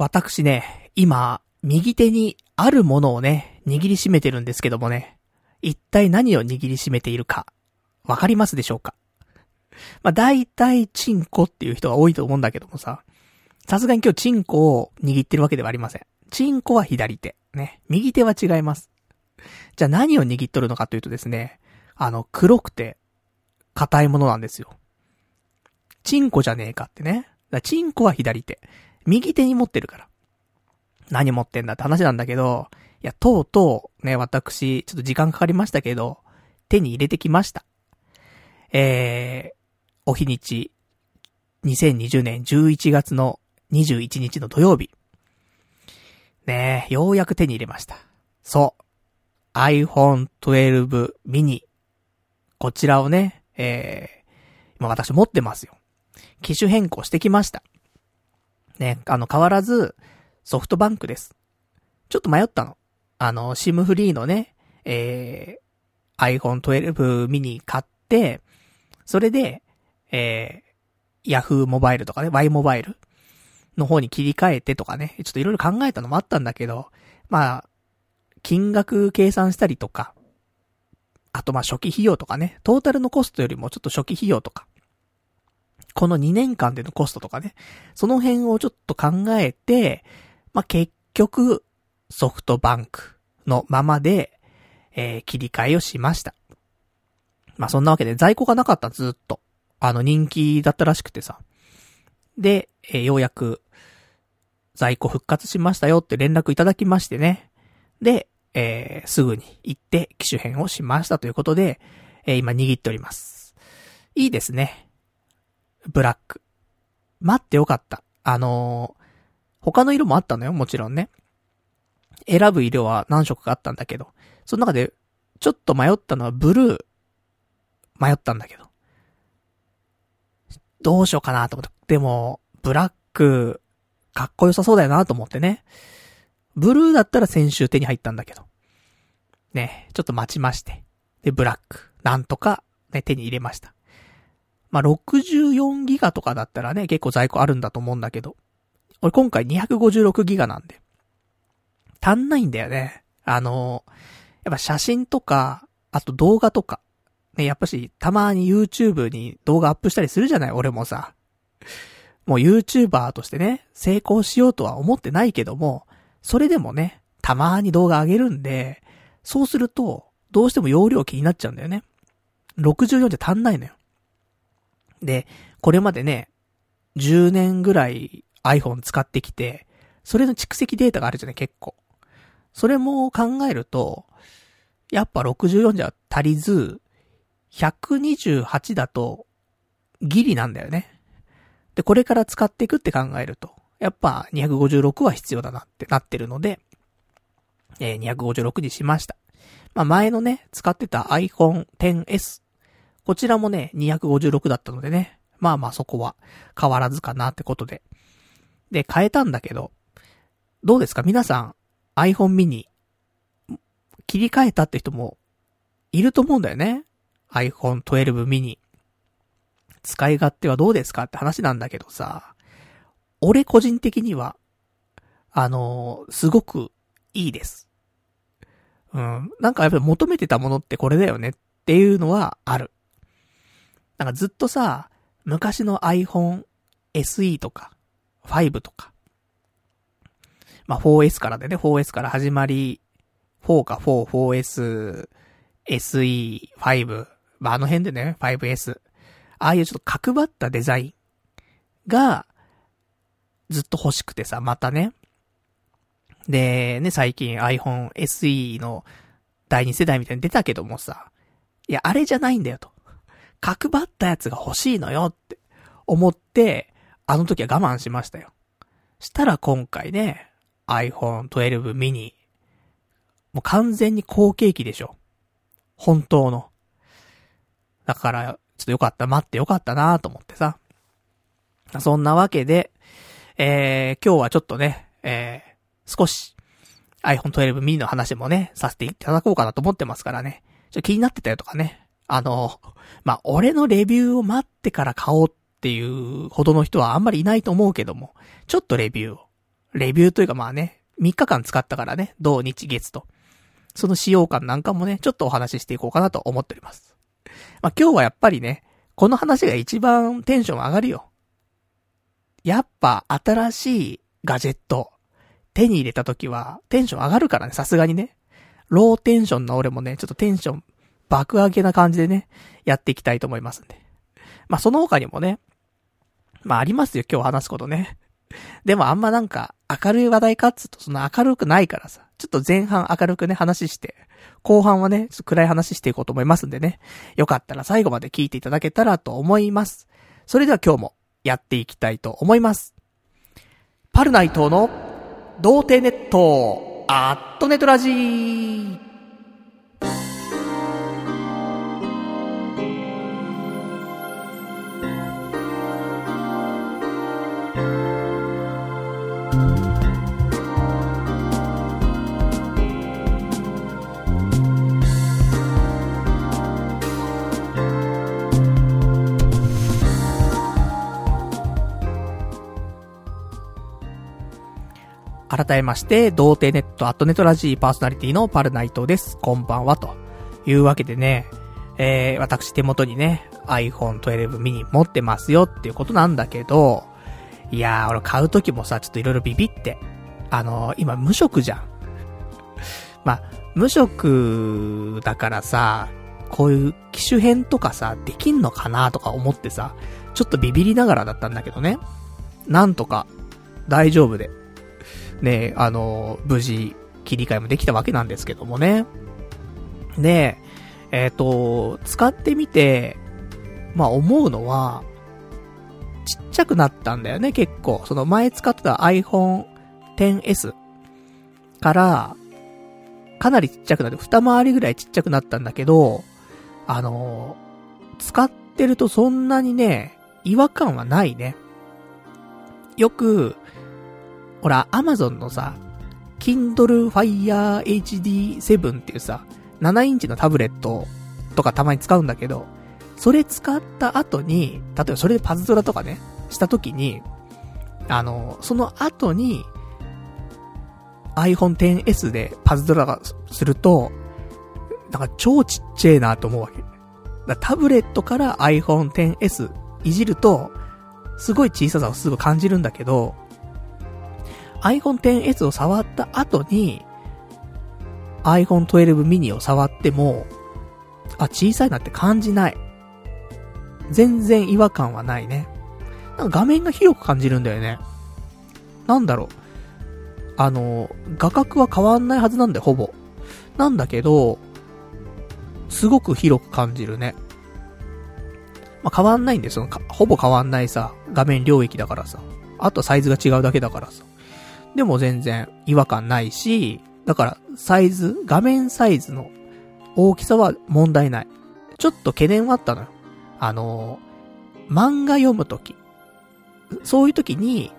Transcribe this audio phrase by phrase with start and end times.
[0.00, 5.18] 私ね、今、右手にあるものをね、握りしめてるんですけどもね、
[5.60, 7.44] 一体何を握りしめているか、
[8.04, 8.94] わかりますでしょうか？
[10.02, 13.02] まあ、大体、チンコっていう人が多いと思うんだけどもさ、
[13.68, 16.02] さすがに今日チンコを握ってるわけではありません。
[16.30, 17.36] チンコは左手。
[17.52, 17.82] ね。
[17.90, 18.88] 右手は違います。
[19.76, 21.60] じゃあ何を握っとるのかというとですね、
[21.94, 22.96] あの、黒くて、
[23.74, 24.70] 硬いものなんですよ。
[26.04, 27.28] チンコじゃねえかってね。
[27.50, 28.58] だチンコは左手。
[29.06, 30.08] 右手に持ってるから。
[31.10, 32.68] 何持ってんだって話なんだけど、
[33.02, 36.18] いや、とうとう、ね、私、ちょっと時間かかりましたけど、
[36.68, 37.64] 手に入れてきました。
[38.72, 39.56] えー、
[40.06, 40.70] お日にち、
[41.64, 43.40] 2020年11月の
[43.72, 44.90] 21日の土曜日。
[46.46, 47.96] ねえ、ようやく手に入れました。
[48.42, 49.58] そう。
[49.58, 51.62] iPhone 12 mini。
[52.58, 55.76] こちらをね、えー、今私持ってますよ。
[56.42, 57.62] 機種変更してきました。
[58.80, 59.94] ね、あの、変わらず、
[60.42, 61.36] ソフトバンクです。
[62.08, 62.76] ちょっと迷ったの。
[63.18, 68.40] あの、シムフリーのね、えー、iPhone 12 mini 買って、
[69.04, 69.62] それで、
[70.10, 72.96] えー、Yahoo モバイルとかね、Y モバイル
[73.76, 76.88] の方に切り替えてとかね、ちょっといろいろ考えたのもあったんだけど、
[77.28, 77.68] まあ、
[78.42, 80.14] 金額計算したりとか、
[81.32, 84.66] あとまあ初期費用とかね、トータルのコストよりもちょっと初期費用とか、
[85.94, 87.54] この2年間でのコストとかね、
[87.94, 90.04] その辺をちょっと考えて、
[90.52, 91.64] まあ、結局、
[92.10, 94.38] ソフトバンクのままで、
[94.94, 96.34] えー、切り替えをしました。
[97.56, 99.40] まあ、そんなわけで在庫がなかったずっと。
[99.82, 101.38] あの人気だったらしくてさ。
[102.36, 103.62] で、えー、ようやく、
[104.74, 107.50] 在庫復活しましたよって連絡いただきましてね。
[108.02, 111.80] で、えー、すぐに行って機種変をしましたということで、
[112.26, 113.54] えー、今握っております。
[114.14, 114.89] いいですね。
[115.88, 116.42] ブラック。
[117.20, 118.02] 待ってよかった。
[118.22, 119.02] あのー、
[119.60, 121.10] 他の色もあったのよ、もちろんね。
[122.28, 124.08] 選ぶ色は何色かあったんだけど、
[124.44, 124.92] その中で、
[125.38, 126.78] ちょっと迷ったのはブルー。
[127.98, 128.70] 迷ったんだけど。
[130.82, 131.70] どうしようかなと思って。
[131.86, 133.60] でも、ブラック、
[134.14, 135.64] かっこよさそうだよなと思ってね。
[136.56, 138.44] ブルーだったら先週手に入ったんだけど。
[139.52, 140.84] ね、ちょっと待ちまして。
[141.22, 142.62] で、ブラック、なんとか、
[142.92, 143.74] ね、手に入れました。
[144.70, 148.36] まあ、64ギガとかだったらね、結構在庫あるんだと思うんだけど。
[149.02, 150.80] 俺今回256ギガなんで。
[152.00, 153.02] 足んないんだよね。
[153.24, 153.84] あの、
[154.44, 156.80] やっぱ写真とか、あと動画とか。
[157.36, 160.50] ね、やっぱし、たまに YouTube に動画アップしたりするじゃない？
[160.52, 161.14] 俺もさ。
[162.26, 165.86] もう YouTuber としてね、成功しようとは思ってないけども、
[166.22, 168.82] それでもね、たまに動画上げるんで、
[169.22, 171.82] そうすると、どうしても容量気になっちゃうんだよね。
[172.58, 173.72] 64じゃ足んないのよ。
[175.02, 175.26] で、
[175.60, 176.28] これまでね、
[176.96, 179.66] 10年ぐらい iPhone 使ってきて、
[180.04, 181.74] それの蓄積データがあるじゃない、結構。
[182.52, 184.04] それも考えると、
[184.90, 186.80] やっぱ64じゃ足りず、
[187.52, 189.26] 128だと、
[190.02, 191.00] ギリなんだよね。
[191.74, 196.60] で、これから使っていくって考えると、やっぱ256は必要だなってなってるので、
[197.78, 199.16] えー、256にしました。
[199.74, 202.42] まあ前のね、使ってた iPhone XS。
[203.10, 205.18] こちらもね、256だったのでね。
[205.40, 206.14] まあまあそこは
[206.56, 207.82] 変わらずかなってことで。
[208.70, 209.72] で、変えたんだけど、
[210.62, 211.02] どうですか？
[211.02, 211.54] 皆さん、
[211.96, 212.66] iPhone mini、
[214.06, 215.18] 切り替えたって人も、
[215.90, 216.84] いると思うんだよね。
[217.32, 218.58] iPhone 12 mini。
[219.82, 222.36] 使い勝手はどうですかって話なんだけどさ、
[223.20, 224.36] 俺個人的には、
[225.32, 226.70] あのー、すごく
[227.12, 227.68] いいです。
[228.94, 229.30] うん。
[229.40, 231.32] なんかやっぱり求めてたものってこれだよねっ
[231.66, 232.70] ていうのはある。
[234.00, 234.88] なんかずっとさ、
[235.26, 236.44] 昔の iPhone
[236.94, 237.70] SE とか、
[238.24, 238.92] 5とか。
[240.66, 242.80] まあ 4S からでね、4S から始まり、
[243.44, 245.06] 4か4、4S、
[245.68, 247.06] SE、5、
[247.40, 248.80] まああの辺でね、5S。
[249.38, 250.94] ああいうちょっと角張ったデザイン
[251.86, 252.24] が、
[253.50, 254.94] ずっと欲しくてさ、またね。
[256.26, 258.82] で、ね、最近 iPhone SE の
[259.50, 261.10] 第2世代みたいに出たけどもさ、
[261.68, 262.70] いや、あれじゃないんだよと。
[263.40, 265.38] 角張ったやつが欲しいのよって
[265.86, 266.72] 思って、
[267.06, 268.32] あの時は我慢しましたよ。
[268.98, 270.30] したら今回ね、
[270.66, 272.12] iPhone 12 mini。
[273.32, 274.96] もう完全に後継機でしょ。
[275.76, 276.50] 本当の。
[277.86, 280.58] だから、ちょっとよかった、待ってよかったなと思ってさ。
[281.78, 282.70] そんなわけで、
[283.36, 286.36] えー、今日はちょっとね、えー、少し
[287.02, 290.42] iPhone 12 mini の話もね、させていただこうかなと思ってますからね。
[290.70, 291.79] ちょっと気になってたよとかね。
[292.12, 292.60] あの、
[293.04, 298.14] まあ、俺のレビューを待ってから買おうっていうほどの人はあんまりいないと思うけども、
[298.46, 299.20] ちょっとレビューを
[299.72, 303.06] レビューというかまあね、3日間使ったからね、土日月と。
[303.76, 306.96] その使用感なんかもね、ちょっとお話ししていこうかなと思っております。
[307.62, 308.64] まあ今日はやっぱりね、
[308.96, 311.10] この話が一番テンション上がるよ。
[312.42, 314.90] やっぱ新しいガジェット、
[315.54, 318.16] 手に入れた時はテンション上がるからね、さすがにね。
[318.68, 320.64] ローテンションの俺もね、ちょっとテンション
[321.10, 322.28] 爆上げな感じでね、
[322.64, 323.78] やっていきたいと思いますんで。
[324.48, 325.38] まあその他にもね、
[326.42, 327.98] まあありますよ、今日話すことね。
[328.64, 333.94] でもあんまなんか明るい話題かっつうとその明るくないからさ、ちょっと前半明るくね話して、
[334.42, 336.78] 後半はね、ちょっと暗い話していこうと思いますんでね。
[337.16, 339.88] よかったら最後まで聞いていただけたらと思います。
[340.26, 342.74] それでは今日もやっていきたいと思います。
[343.92, 344.70] パルナイトの
[345.40, 348.89] 童貞ネット、アットネトラジー。
[375.44, 379.16] 改めまして、童貞ネットアットネトラジーパーソナリティのパルナイトです。
[379.16, 379.96] こんばんは、と
[380.44, 381.26] いうわけでね、
[381.78, 386.84] えー、私手元にね、iPhone 12 mini 持ってますよっていうことなんだけど、
[387.50, 389.78] いやー、俺買う時もさ、ちょっといろいろビビって、
[390.28, 391.62] あのー、今無職じゃん。
[393.06, 393.22] まあ、
[393.54, 395.88] 無職だからさ、
[396.28, 399.74] こういう機種編とかさ、できんのかなとか思ってさ、
[400.12, 401.78] ちょっとビビりながらだったんだけどね。
[402.46, 403.06] なんとか、
[403.68, 404.28] 大丈夫で、
[405.22, 408.86] ね、あの、無事、切り替えもできたわけなんですけどもね。
[409.98, 410.38] で、
[410.92, 412.96] えっ、ー、と、使ってみて、
[413.74, 414.82] まあ思うのは、
[416.06, 417.82] ちっちゃくなったんだよね、結構。
[417.84, 419.44] その前使ってた iPhone
[419.96, 420.54] XS
[421.60, 422.16] から、
[423.18, 426.02] かなりちっちゃくなって、二回りぐらいちっちゃくなったんだけど、
[426.66, 427.36] あの、
[427.98, 431.36] 使ってるとそんなにね、違和感はないね。
[432.76, 433.36] よく、
[434.42, 435.54] ほら、アマゾンのさ、
[436.18, 439.24] Kindle Fire HD7 っていうさ、
[439.60, 440.86] 7インチのタブレット
[441.36, 442.46] とかたまに使うんだけど、
[442.96, 445.98] それ使った後に、例えばそれでパズドラとかね、
[446.28, 447.02] した時に、
[447.88, 449.44] あの、その後に、
[451.16, 453.00] iPhone XS でパズドラが
[453.30, 453.90] すると、
[454.90, 456.62] なんか超ちっちゃいなと思うわけ。
[457.26, 459.50] だタブレットから iPhone XS
[459.84, 460.50] いじると、
[461.18, 463.14] すごい小ささをすぐ感じるんだけど、
[464.62, 466.84] iPhone XS を触った後に、
[468.24, 470.26] iPhone 12 mini を触っても、
[471.18, 472.56] あ、小さいなって感じない。
[473.90, 475.48] 全然違和感はないね。
[476.18, 477.78] なんか画面が広く感じるんだよね。
[478.86, 479.28] なんだろう。
[480.36, 482.92] あの、画角は変わんないはずなんだよ、ほぼ。
[483.56, 484.38] なんだけど、
[485.68, 487.14] すごく広く感じるね。
[488.82, 492.20] まあ、変わんないんで、その、ほぼ変わんないさ、画面領域だからさ。
[492.58, 494.04] あとサイズが違うだけだからさ。
[494.74, 499.30] でも全然違和感ないし、だからサイズ、画面サイズの
[499.96, 501.28] 大きさは問題ない。
[501.78, 502.88] ちょっと懸念はあったのよ。
[503.38, 503.98] あの
[504.68, 505.74] 漫画読むとき。
[506.84, 507.72] そういうときに、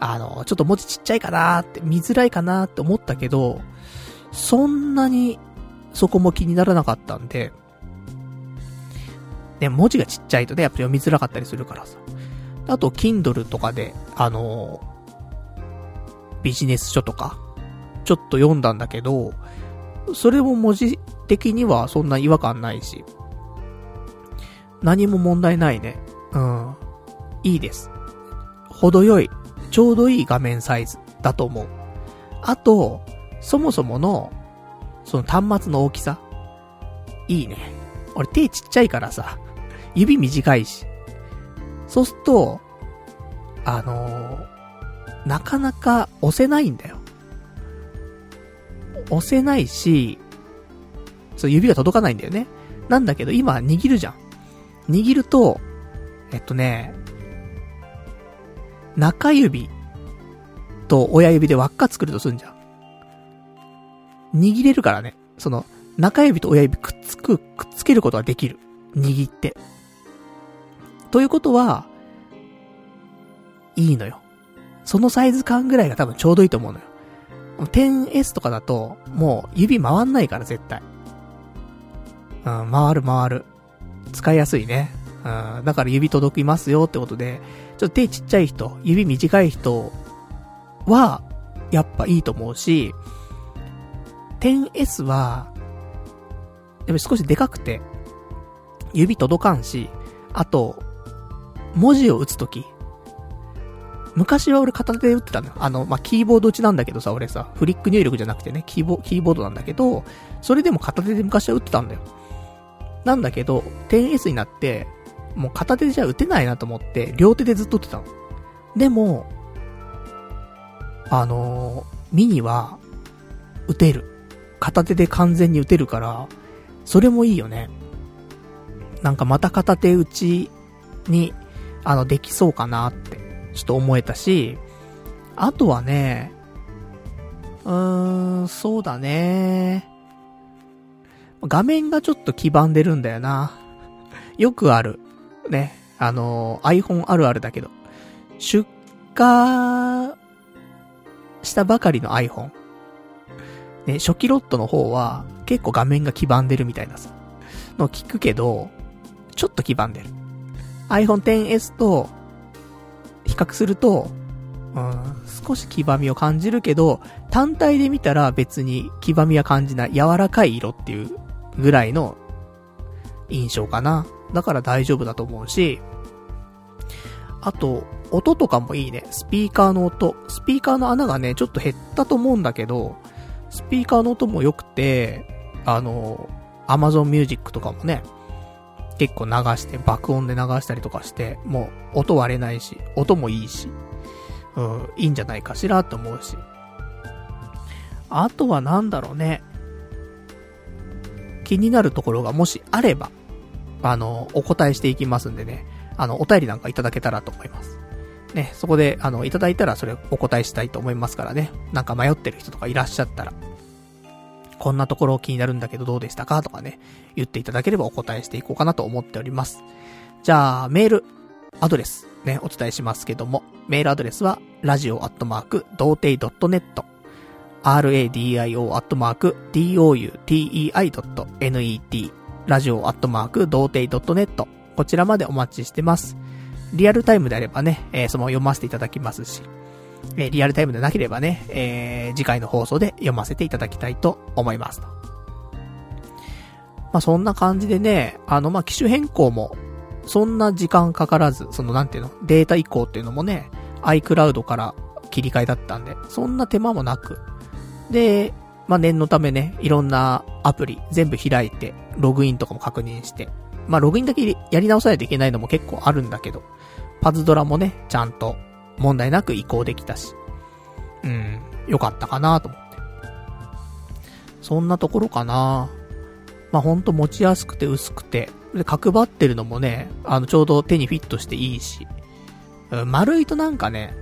[0.00, 3.60] あのちょっと文字ちっちゃいかなーって、見づらいかなーって思ったけど、
[4.32, 5.38] そんなに
[5.92, 7.52] そこも気にならなかったんで、
[9.60, 11.98] ね、文字がちっちゃいとね、やっぱり読みづらかったりするからさ。
[12.68, 14.80] あと、Kindle とかで、あの
[16.42, 17.38] ビジネス書とか、
[18.04, 19.32] ちょっと読んだんだけど、
[20.14, 23.04] それも文字的にはそんな違和感ないし、
[24.82, 25.98] 何も問題ないね。
[26.32, 26.76] うん。
[27.42, 27.90] いいです。
[28.68, 29.28] 程よい、
[29.70, 31.66] ちょうどいい画面サイズだと思う。
[32.42, 33.00] あと、
[33.40, 34.32] そもそもの、
[35.04, 36.18] その端末の大きさ。
[37.26, 37.56] いいね。
[38.14, 39.38] 俺手ちっちゃいからさ、
[39.94, 40.86] 指短いし。
[41.86, 42.60] そうすると、
[43.64, 44.57] あのー、
[45.28, 46.96] なかなか押せないんだよ。
[49.10, 50.18] 押せないし、
[51.36, 52.46] そう、指が届かないんだよね。
[52.88, 54.14] なんだけど、今、握るじゃん。
[54.90, 55.60] 握ると、
[56.32, 56.94] えっとね、
[58.96, 59.68] 中指
[60.88, 64.40] と親指で輪っか作るとすんじゃん。
[64.40, 65.14] 握れるからね。
[65.36, 65.66] その、
[65.98, 68.58] 中指と親指くっつく、くっつけることができる。
[68.96, 69.54] 握って。
[71.10, 71.84] ということは、
[73.76, 74.22] いいのよ。
[74.88, 76.84] そのサイズ感ぐらいが多分ちょうどいいと思うのよ。
[77.58, 80.80] 10S とかだと、もう指回んないから絶対。
[82.46, 83.44] うん、回る回る。
[84.14, 84.90] 使いやすいね。
[85.26, 87.42] うん、だから指届きますよってことで、
[87.76, 89.92] ちょっと手ちっちゃい人、指短い人
[90.86, 91.20] は、
[91.70, 92.94] やっぱいいと思うし、
[94.40, 95.52] 10S は、
[96.78, 97.82] やっぱり少しでかくて、
[98.94, 99.90] 指届かんし、
[100.32, 100.82] あと、
[101.74, 102.64] 文字を打つとき、
[104.18, 105.52] 昔は俺片手で打ってたのよ。
[105.58, 110.02] あの、まあ、キーボード打ちなんだけどさ、俺さ、フリック入力じゃなくてね、キーボ、キーボードなんだけど、
[110.42, 112.00] それでも片手で昔は打ってたんだよ。
[113.04, 114.88] なんだけど、10S になって、
[115.36, 118.04] もう片手じゃ打てないなと思って、両手でずっと打ってたの。
[118.76, 119.30] でも、
[121.10, 122.76] あのー、ミニは、
[123.68, 124.26] 打てる。
[124.58, 126.26] 片手で完全に打てるから、
[126.84, 127.70] それもいいよね。
[129.02, 130.50] なんかまた片手打ち
[131.06, 131.32] に、
[131.84, 133.27] あの、できそうかなって、
[133.58, 134.56] ちょっと思えたし、
[135.34, 136.30] あとはね、
[137.64, 139.84] うーん、そうだね。
[141.42, 143.50] 画面がちょっと黄ばんでるんだよな。
[144.36, 145.00] よくある。
[145.50, 145.76] ね。
[145.98, 147.68] あの、iPhone あるあるだけど。
[148.38, 148.64] 出
[149.18, 150.14] 荷
[151.42, 152.52] したばかりの iPhone。
[153.86, 157.10] ね、初期ロットの方は結構画面が黄ばんでるみたいなさ、
[157.76, 158.70] の聞くけど、
[159.34, 160.06] ちょっと黄ばんでる。
[160.90, 162.17] iPhone XS と
[163.28, 164.10] 比較すると、
[164.74, 165.16] うん、
[165.46, 171.10] 少し黄ばみを感じるけど、単体で見たら別に黄ばみは感じない柔らかい色っていう
[171.58, 172.16] ぐらいの
[173.28, 174.06] 印象かな。
[174.34, 175.80] だから大丈夫だと思うし、
[177.40, 179.04] あと、音とかもいいね。
[179.10, 180.16] スピーカーの音。
[180.28, 182.96] スピーカーの穴がね、ちょっと減ったと思うんだけど、
[183.50, 185.24] スピーカーの音も良くて、
[185.64, 186.28] あの、
[186.66, 188.02] Amazon Music とかもね、
[188.98, 193.68] 結構流して、爆音で流したりとかして、もう音割れないし、音もいいし、
[194.56, 196.36] うん、いいんじゃないかしらと思うし。
[198.10, 199.42] あとはなんだろうね。
[201.44, 203.10] 気になるところがもしあれば、
[203.82, 205.64] あの、お答えしていきますんでね、
[205.96, 207.78] あの、お便りなんかいただけたらと思います。
[208.34, 211.50] ね、そこで、あの、いただいたらそれお答えしたいと思いますからね。
[211.72, 213.32] なんか迷ってる人とかいらっしゃったら、
[214.58, 216.78] こんなところ気になるんだけどどうでしたかとかね、
[217.16, 219.62] 言っていただければお答えしていこうかなと思っております。
[220.22, 221.04] じゃあ、メール、
[221.60, 226.62] アドレス、ね、お伝えしますけども、メールアドレスは、radio アットマーク、童貞 .net、
[227.62, 232.12] radio アットマーク、doutei.net、
[232.46, 234.46] ラジオアットマーク、童貞 .net、
[234.76, 236.16] こちらまでお待ちしてます。
[236.72, 239.42] リアルタイムであればね、えー、その読ませていただきますし、
[240.16, 244.80] え、リアルタイムでなければね、えー、次回の放送で読ませていただきたいと思います。
[244.80, 244.88] ま
[246.98, 249.56] あ、そんな感じでね、あの、まあ、機種変更も、
[250.06, 253.50] そんな時間かからず、その、なんていうの、データ移行っていうのもね、
[253.82, 254.74] iCloud から
[255.10, 257.18] 切り替えだったんで、そんな手間もなく。
[257.90, 258.32] で、
[258.66, 263.28] まあ、念のためね、いろんなアプリ全部開いて、ログインとかも確認して。
[263.66, 266.42] まあ、ログインだけやり直さないといけないのも結構あるんだけど、
[267.02, 268.36] パズドラもね、ちゃんと
[268.78, 270.14] 問題なく移行できたし。
[271.04, 272.78] うん、よかったかなと思って。
[274.42, 275.68] そんなところかな
[276.52, 281.86] まあ、ほんと持ちやすくて薄くて、で、角張ってるのもね、あの、ちょうど手にフィットしていいし、
[282.70, 283.94] うん、丸いとなんかね、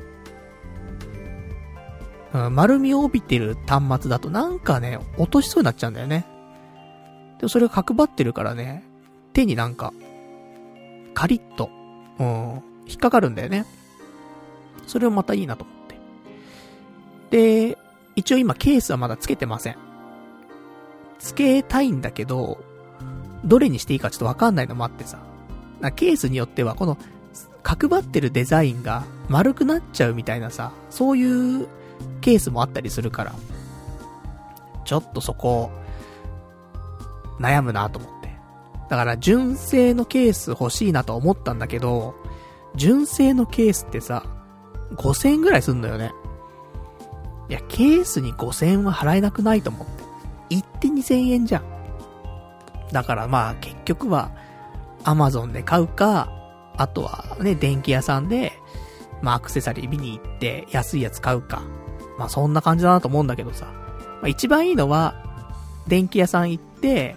[2.33, 6.27] うん、丸みを帯びてる端末だとなんかね、落としそうになっちゃうんだよね。
[7.39, 8.85] でもそれが角張ってるからね、
[9.33, 9.93] 手になんか、
[11.15, 11.71] カリッと、
[12.19, 13.65] うん、引っかかるんだよね。
[14.87, 15.77] それもまたいいなと思っ
[17.31, 17.69] て。
[17.71, 17.79] で、
[18.15, 19.77] 一応今ケースはまだ付けてません。
[21.19, 22.59] 付けたいんだけど、
[23.45, 25.19] どれにしていいかちょっとわかんないのもあってさ。
[25.95, 26.97] ケースによってはこの、
[27.63, 31.69] 角張ってるデザインが丸くなっちゃうみたいなさ、そういう
[32.21, 33.35] ケースもあったりするから、
[34.85, 35.71] ちょっとそこ、
[37.41, 38.31] 悩むなと思って。
[38.89, 42.15] だから純正のケース欲しいなと思ったんだけど、
[42.77, 44.25] 純正のケースってさ、
[44.95, 46.13] 5000円ぐらいすんのよね。
[47.49, 50.05] いや、ケースに5000円は払えなくないと思って。
[50.49, 51.65] 行って2000円じゃん。
[52.93, 54.31] だからまあ結局は、
[55.05, 56.29] アマゾンで買うか、
[56.77, 58.53] あとはね、電気屋さんで、
[59.23, 61.63] まあアクセサリー見に行って安いやつ買うか。
[62.19, 63.67] まあそんな感じだなと思うんだけどさ。
[63.67, 65.15] まあ一番いいのは、
[65.87, 67.17] 電気屋さん行って、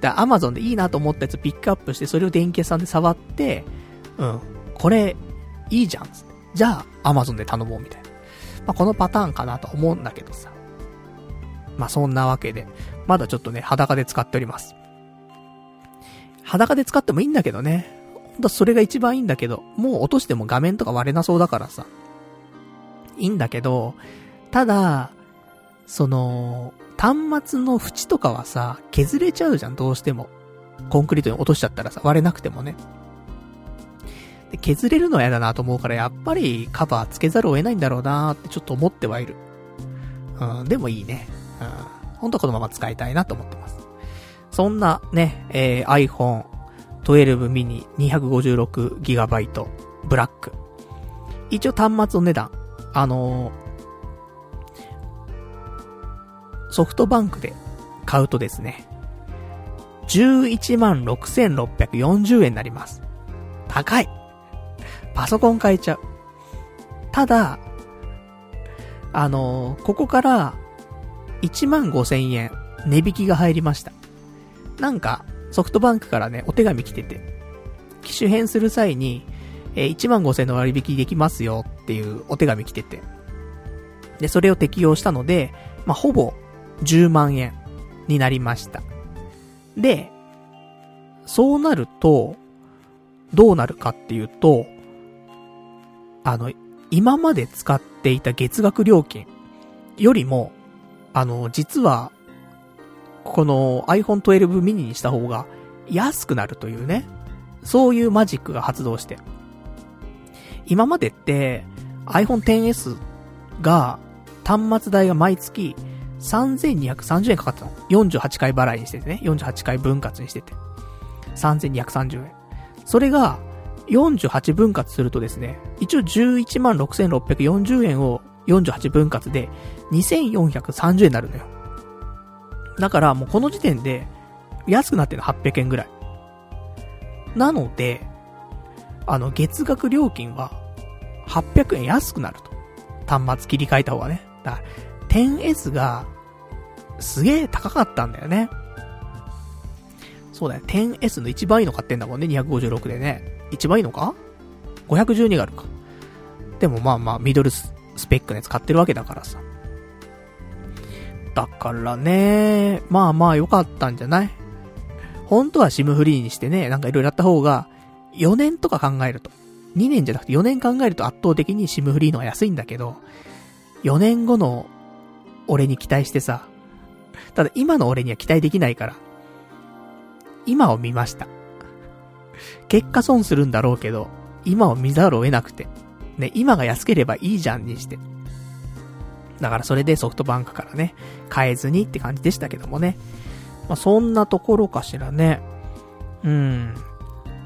[0.00, 3.64] だアマゾンでいいなと思ったやつピックアップして、それを電気屋さんで触って、
[4.18, 4.40] うん、
[4.74, 5.16] これ、
[5.70, 6.08] いいじゃん、
[6.56, 8.08] じゃあ、アマゾンで頼もう、みたいな。
[8.66, 10.50] まあ、このパターンかなと思うんだけどさ。
[11.76, 12.66] まあ、そんなわけで、
[13.06, 14.74] まだちょっとね、裸で使っております。
[16.42, 17.86] 裸で使ってもいいんだけどね。
[18.32, 21.84] ほんとそれが一番いいんだけど、もう落としても画面とか割れなそうだからさ。
[23.18, 23.94] いいんだけど、
[24.50, 25.10] ただ、
[25.86, 30.30] その、端末の縁とかはさ、削れちゃうじゃん、どうしても。
[30.88, 32.76] コンクリートに落としちゃったらさ、割れなくてもね。
[34.56, 39.36] 削れるのは嫌だなと思うから、やっぱりカバーつけざるを得ないんだろうなってちょっと思ってはいる。
[40.40, 41.26] うん、でもいいね。
[41.60, 41.68] うん。
[42.18, 43.76] 本当はこのまま使いたいなと思ってます。
[44.50, 46.44] そんなね、えー、iPhone
[47.04, 49.66] 12 mini 256GB
[50.04, 50.52] ブラック。
[51.50, 52.50] 一応端末の値段。
[52.92, 57.52] あのー、ソフトバンクで
[58.06, 58.86] 買うとですね、
[60.08, 63.02] 11万6640円になります。
[63.68, 64.15] 高い。
[65.16, 66.00] パソコン買えちゃう。
[67.10, 67.58] ただ、
[69.12, 70.54] あのー、ここから、
[71.42, 72.52] 1万5千円、
[72.86, 73.92] 値引きが入りました。
[74.78, 77.20] なんか、ソフトバンクからね、お手紙来てて、
[78.02, 79.24] 機種変する際に、
[79.74, 83.00] えー、1万5千の割引できますよっていうお手紙来てて。
[84.18, 85.52] で、それを適用したので、
[85.86, 86.34] まあ、ほぼ
[86.82, 87.54] 10万円
[88.06, 88.82] になりました。
[89.78, 90.10] で、
[91.24, 92.36] そうなると、
[93.32, 94.66] どうなるかっていうと、
[96.26, 96.50] あの、
[96.90, 99.28] 今まで使っていた月額料金
[99.96, 100.50] よりも、
[101.12, 102.10] あの、実は、
[103.22, 105.46] この iPhone 12 mini にした方が
[105.88, 107.06] 安くなるというね、
[107.62, 109.18] そういうマジックが発動して。
[110.66, 111.64] 今までって
[112.06, 112.96] iPhone XS
[113.60, 114.00] が
[114.44, 115.76] 端末代が毎月
[116.18, 117.70] 3230円かかったの。
[117.88, 119.20] 48回払いにしててね。
[119.22, 120.54] 48回分割にしてて。
[121.36, 122.32] 3230円。
[122.84, 123.38] それが、
[123.88, 129.48] 48分割するとですね、一応11万6640円を48分割で
[129.92, 131.44] 2430円になるのよ。
[132.78, 134.06] だからもうこの時点で
[134.66, 135.88] 安くなってるの800円ぐらい。
[137.36, 138.06] なので、
[139.06, 140.50] あの月額料金は
[141.28, 142.56] 800円安くなると。
[143.06, 144.20] 端末切り替えた方がね。
[144.42, 144.64] だから
[145.08, 146.06] 10S が
[146.98, 148.50] すげえ高かったんだよね。
[150.32, 150.62] そうだよ。
[150.66, 153.35] 10S の一番いいの買ってんだもんね、256でね。
[153.50, 154.14] 一番いいのか
[154.88, 155.64] ?512 があるか。
[156.58, 157.72] でもまあまあ、ミドルス
[158.08, 159.38] ペックのやつ買ってるわけだからさ。
[161.34, 164.30] だからね、まあまあ良かったんじゃない？
[165.26, 167.68] 本当は SIM フリーにしてね、なんか色々やった方が、
[168.14, 169.30] 4年とか考えると。
[169.76, 172.96] 2年じゃなくて4年考えると圧倒的に SIM フリーのが安いんだけど、
[173.82, 174.66] 4年後の
[175.46, 176.46] 俺に期待してさ、
[177.34, 178.94] ただ今の俺には期待できないから、
[180.46, 181.26] 今を見ました。
[182.68, 184.08] 結果損するんだろうけど、
[184.44, 185.66] 今を見ざるを得なくて。
[186.18, 187.98] ね、今が安ければいいじゃんにして。
[189.40, 190.94] だからそれでソフトバンクからね、
[191.34, 192.96] 変えずにって感じでしたけどもね。
[193.68, 195.40] まあ、そんなところかしらね。
[196.24, 196.74] うん。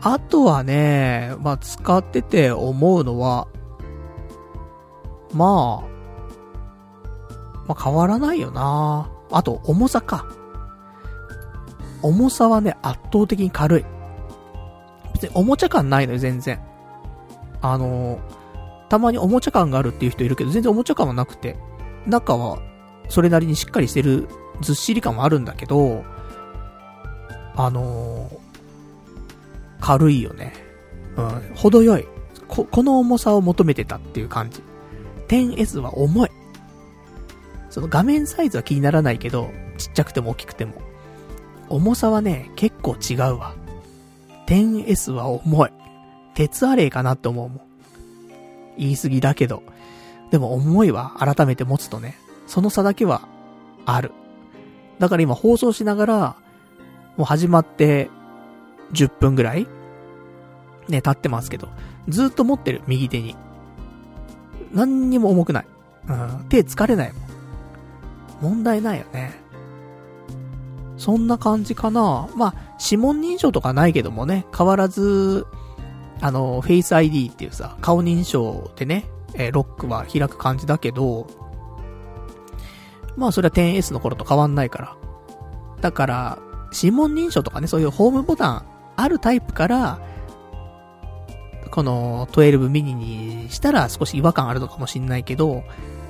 [0.03, 3.49] あとはね、まあ、使ってて思うのは、
[5.33, 5.91] まあ、
[7.67, 10.27] まあ、変わらないよなあと、重さか。
[12.03, 13.85] 重さはね、圧倒的に軽い。
[15.21, 16.59] 別におもちゃ感ないのよ、全然。
[17.61, 18.21] あのー、
[18.89, 21.57] たまにおもちゃ感があるっていう人いるけど、全然おもちゃ感はなくて、
[22.07, 22.63] 中は、
[23.09, 24.29] それなりにしっかりしてる、
[24.63, 26.05] ずっしり感もあるんだけど、
[27.55, 28.39] あのー、
[29.81, 30.55] 軽いよね。
[31.17, 32.07] うん、程よい。
[32.49, 34.63] こ、この重さを求めてたっていう感じ。
[35.29, 36.31] 10S は重い。
[37.69, 40.75] その画面サイズは気にならないけど、ちっちゃくても大きくても。
[41.69, 43.55] 重さはね、結構違うわ。
[44.51, 45.71] 10S は重い。
[46.35, 47.61] 鉄アレイかなって思うもん。
[48.77, 49.63] 言い過ぎだけど。
[50.33, 51.15] でも重いわ。
[51.19, 52.17] 改めて持つとね。
[52.49, 53.29] その差だけは、
[53.87, 54.11] ある。
[54.99, 56.37] だから今放送しながら、
[57.17, 58.11] もう始まって、
[58.93, 59.69] 10分ぐらい
[60.89, 61.69] ね、経ってますけど。
[62.09, 63.37] ずっと持ってる、右手に。
[64.73, 65.67] 何にも重くない。
[66.09, 68.55] うん、手疲れないもん。
[68.55, 69.33] 問題ないよね。
[71.01, 72.29] そんな感じかな。
[72.37, 75.47] まあ、指紋認証とかないけどもね、変わらず、
[76.21, 81.27] あの、フェイス ID っていうさ、顔認証でね、えー、ロックは開く感じだけど、
[83.17, 84.97] まあそれは 10S の頃と変わんないから。
[85.81, 86.39] だから、
[86.71, 90.01] 指紋認証とかね、そういうホームボタンあるタイプから、
[91.71, 95.65] この12ミニにしたら少し違和感あるのかもしんないけど、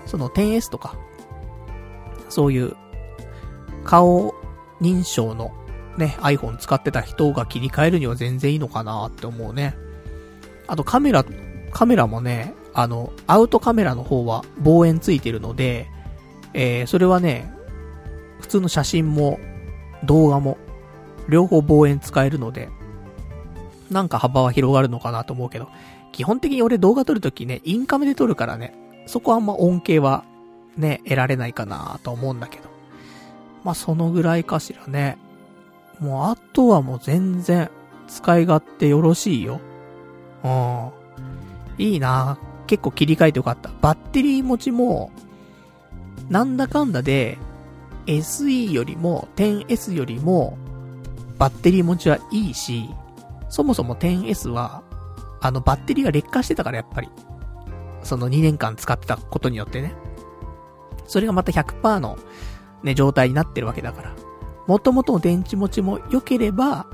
[0.05, 0.96] その 10S とか、
[2.29, 2.74] そういう、
[3.85, 4.35] 顔
[4.80, 5.52] 認証の
[5.96, 9.76] ね、iPhone 使ってた人が切り替えるには全然いいのかなって思うね。
[10.66, 11.24] あとカメラ、
[11.72, 15.88] カメラもね、あの、アウトカメラの方は望遠ついてるので、
[16.54, 17.52] えー、それはね、
[18.40, 19.38] 普通の写真も
[20.04, 20.56] 動画も
[21.28, 22.68] 両方望遠使えるので、
[23.90, 25.68] なんか幅は広がるのかなと思うけど、
[26.12, 28.74] 基本的に俺動画撮るときね、インカメで撮るからね、
[29.06, 30.24] そこはあんま恩恵は
[30.76, 32.70] ね、得られないかなと思うんだけど。
[33.64, 35.18] まあ、そのぐらいかしらね。
[35.98, 37.70] もう、あとはもう全然、
[38.08, 39.60] 使い勝手よろしいよ。
[40.44, 40.90] うん。
[41.78, 43.70] いいな結構切り替えてよかった。
[43.80, 45.10] バッテリー持ちも、
[46.28, 47.38] なんだかんだで、
[48.06, 50.56] SE よりも、10S よりも、
[51.38, 52.88] バッテリー持ちはいいし、
[53.48, 54.82] そもそも 10S は、
[55.40, 57.08] あのバッテリーが劣化してたからやっぱり。
[58.02, 59.94] その2年間使ってたことによってね。
[61.06, 62.18] それがまた100%の
[62.82, 64.14] ね、状態になってるわけだから。
[64.66, 66.86] もともと電池持ちも良ければ、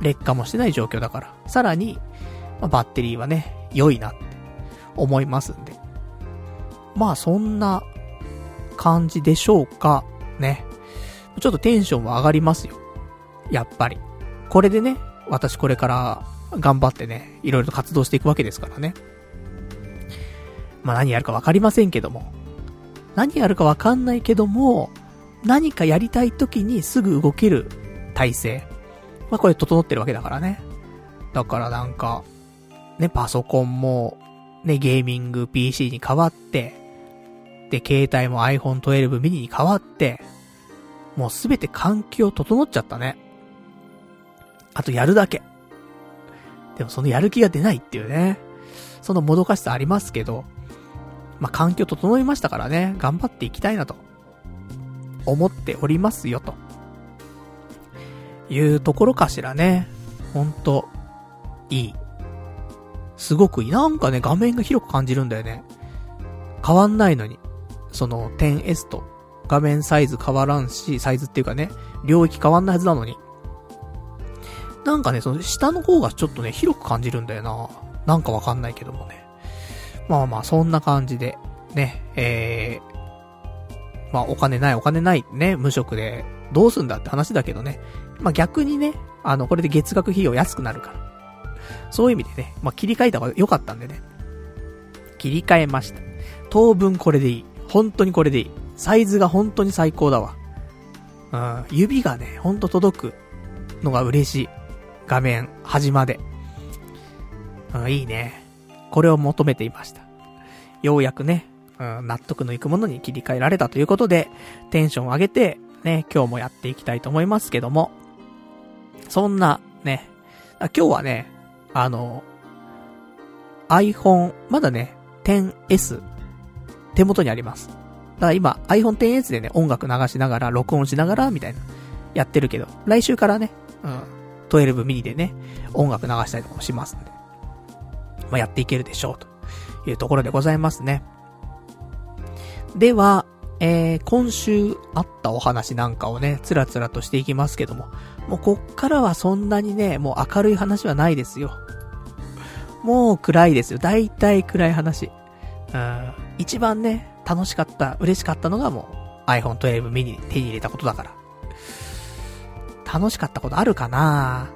[0.00, 1.34] 劣化もしてない状況だから。
[1.46, 1.98] さらに、
[2.60, 4.18] まあ、バッテリーはね、良いなって
[4.96, 5.72] 思いますんで。
[6.94, 7.82] まあそんな
[8.76, 10.04] 感じでしょうか。
[10.38, 10.64] ね。
[11.40, 12.78] ちょっとテンションは上がりますよ。
[13.50, 13.98] やっぱり。
[14.48, 14.96] これでね、
[15.28, 16.26] 私これから
[16.60, 18.94] 頑張ってね、いろいろと活動していくわけですからね。
[20.82, 22.32] まあ何やるかわかりませんけども。
[23.14, 24.90] 何やるかわかんないけども、
[25.44, 27.68] 何かやりたい時にすぐ動ける
[28.14, 28.68] 体制。
[29.30, 30.60] まあこれ整ってるわけだからね。
[31.32, 32.22] だからなんか、
[32.98, 34.18] ね、パソコンも、
[34.64, 36.74] ね、ゲーミング PC に変わって、
[37.70, 40.22] で、携帯も iPhone 12 mini に変わって、
[41.16, 43.16] もうすべて環境整っちゃったね。
[44.74, 45.42] あとやるだけ。
[46.76, 48.38] でもそのやる気が出ないっていうね。
[49.02, 50.44] そのもどかしさありますけど、
[51.38, 53.96] まあ、環境整いましたからね、頑張っていきたいなと、
[55.26, 56.54] 思っておりますよ、と。
[58.50, 59.88] いうところかしらね。
[60.32, 60.88] ほんと、
[61.70, 61.94] いい。
[63.16, 63.70] すごくいい。
[63.70, 65.64] なんかね、画面が広く感じるんだよね。
[66.64, 67.38] 変わんないのに。
[67.92, 69.04] その 10S と
[69.46, 71.70] 画面サイズ変わらんし、サイズっていうかね、
[72.04, 73.16] 領域変わんないはずなのに。
[74.84, 77.68] なんかね、その下の方がちょっとね、広く感じるんだよな。
[78.06, 79.24] なんかわかんないけどもね。
[80.08, 81.38] まあまあ、そんな感じで、
[81.74, 82.93] ね、えー、
[84.14, 87.80] まあお金ないお金ないね、無職で、どうすんだって話だけどね。
[88.20, 91.90] まあ逆にね、あの、これで月額費用安くなるから。
[91.90, 94.00] そういう意味でね、まあ切り替えた方が良かったんでね。
[95.18, 96.00] 切り替えました。
[96.48, 97.44] 当分これでいい。
[97.68, 98.50] 本当にこれでいい。
[98.76, 100.36] サイズが本当に最高だわ。
[101.32, 103.14] うん、指がね、ほんと届く
[103.82, 104.48] のが嬉しい。
[105.08, 106.20] 画面、端まで。
[107.74, 108.44] うん、いいね。
[108.92, 110.02] これを求めていました。
[110.82, 111.46] ようやくね、
[111.78, 114.28] うん、納得のいくものに切り替えられたということで、
[114.70, 117.90] テンションを上げて、ね、今日もやっていきたいと思いますけども、
[119.08, 120.08] そんな、ね、
[120.60, 121.30] 今日はね、
[121.72, 122.22] あの、
[123.68, 126.02] iPhone、まだね、10S、
[126.94, 127.68] 手元にあります。
[127.68, 127.78] だか
[128.26, 131.60] ら今、iPhone XS でね、音楽流しながら、録音しながら、みたいな、
[132.14, 133.50] やってるけど、来週からね、
[133.82, 134.00] うん、
[134.48, 135.34] 12ミニでね、
[135.72, 137.10] 音楽流したりとかもしますんで、
[138.30, 139.18] まあ、やっていけるでしょう、
[139.84, 141.02] というところでございますね。
[142.76, 143.26] では、
[143.60, 147.88] えー、今週あったお話なんかをね、つらつらとしていきますけども、
[148.28, 151.52] もうこっからはそんなにね、もう明るい話はないですよ。
[152.82, 153.78] もう暗いですよ。
[153.78, 155.10] 大体暗い話。
[155.72, 156.12] うん。
[156.38, 158.88] 一番ね、楽しかった、嬉しかったのがも
[159.26, 161.10] う iPhone 12 mini 手に入れたことだから。
[162.92, 164.50] 楽しかったことあるかな？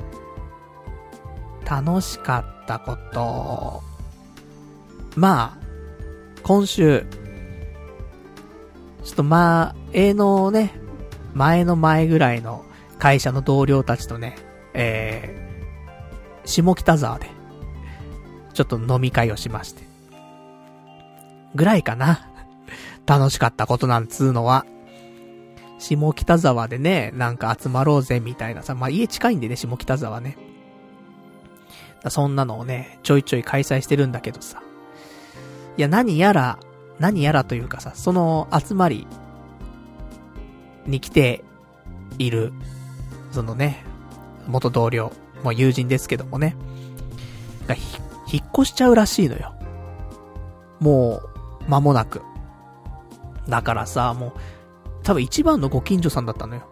[1.65, 3.83] 楽しかったこと。
[5.17, 5.67] まあ、
[6.43, 7.07] 今週、
[9.05, 9.75] ちょっと前
[10.15, 10.73] のね、
[11.35, 12.65] 前の前ぐらいの
[12.99, 14.37] 会社の同僚たちとね、
[14.75, 17.31] えー、下北沢で、
[18.55, 19.83] ちょっと飲み会をしまして。
[21.55, 22.29] ぐらいかな。
[23.07, 24.67] 楽しかったことなんつうのは。
[25.79, 30.37] 下北沢でね、なんか集まろうぜみたいなさ、まあ家近いんでね、下北沢ね。
[32.11, 34.63] そんなのをね、ちょいちょい開催してるんだけどさ。
[35.77, 36.59] いや、何やら、
[36.99, 39.07] 何やらというかさ、その集まり
[40.87, 41.45] に来て
[42.19, 42.53] いる、
[43.31, 43.85] そのね、
[44.47, 45.13] 元同僚、
[45.45, 46.57] もう友人ですけどもね、
[47.67, 47.75] が
[48.31, 49.55] 引っ越しちゃうらしいのよ。
[50.81, 51.21] も
[51.67, 52.23] う、間もなく。
[53.49, 54.33] だからさ、もう、
[55.03, 56.63] 多分一番のご近所さんだったのよ。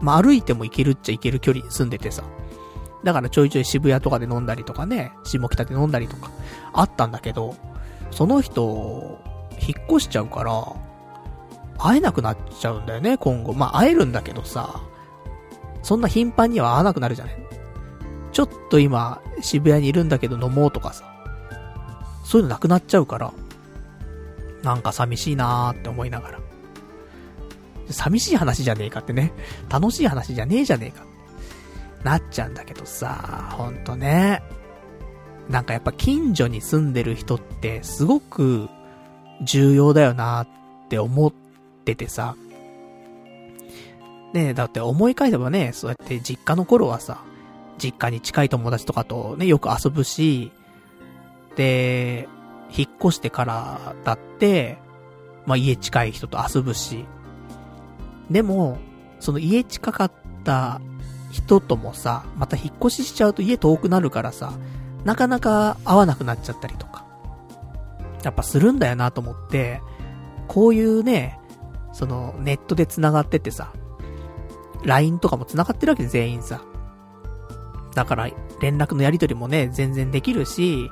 [0.00, 2.24] まあ、歩いても行けるっちゃ行ける距離に住んでてさ。
[3.04, 6.30] だからちょいちょい渋谷とかで飲んだりとかね、下北で飲んだりとか、
[6.72, 7.54] あったんだけど、
[8.10, 9.18] その人、
[9.60, 10.52] 引っ越しちゃうから、
[11.78, 13.52] 会えなくなっちゃうんだよね、今後。
[13.52, 14.80] まあ、会えるんだけどさ、
[15.82, 17.36] そんな頻繁には会わなくなるじゃない。
[18.32, 21.04] ちょっと今、渋谷にいるんだけど飲もうとかさ、
[22.24, 23.32] そういうのなくなっちゃうから、
[24.62, 26.40] なんか寂しいなーって思いながら。
[27.90, 29.32] 寂しい話じゃねえかってね。
[29.70, 31.06] 楽しい話じゃねえじゃねえか。
[32.04, 34.42] なっちゃうんだけどさ、ほんとね。
[35.48, 38.68] なんかやっぱ近所に住んでる人ってすごく
[39.42, 41.32] 重要だよなって思っ
[41.84, 42.36] ててさ。
[44.32, 47.22] ねえ、だって思い返せばね、そうやって実家の頃はさ、
[47.78, 50.52] 実家に近い友達とかとね、よく遊ぶし、
[51.56, 52.28] で、
[52.76, 54.78] 引っ越してからだって、
[55.46, 57.06] まあ家近い人と遊ぶし、
[58.30, 58.78] でも、
[59.20, 60.12] その家近かっ
[60.44, 60.80] た
[61.30, 64.52] 人ともさ、また引っ越ししちゃうと家遠くなるからさ、
[65.04, 67.06] なかなか会わなくなっちゃったりとか、
[68.22, 69.80] やっぱするんだよなと思って、
[70.46, 71.38] こういうね、
[71.92, 73.72] そのネットで繋がっててさ、
[74.84, 76.62] LINE とかも繋がってるわけで全員さ。
[77.94, 80.90] だから連絡のやり取りもね、全然できるし、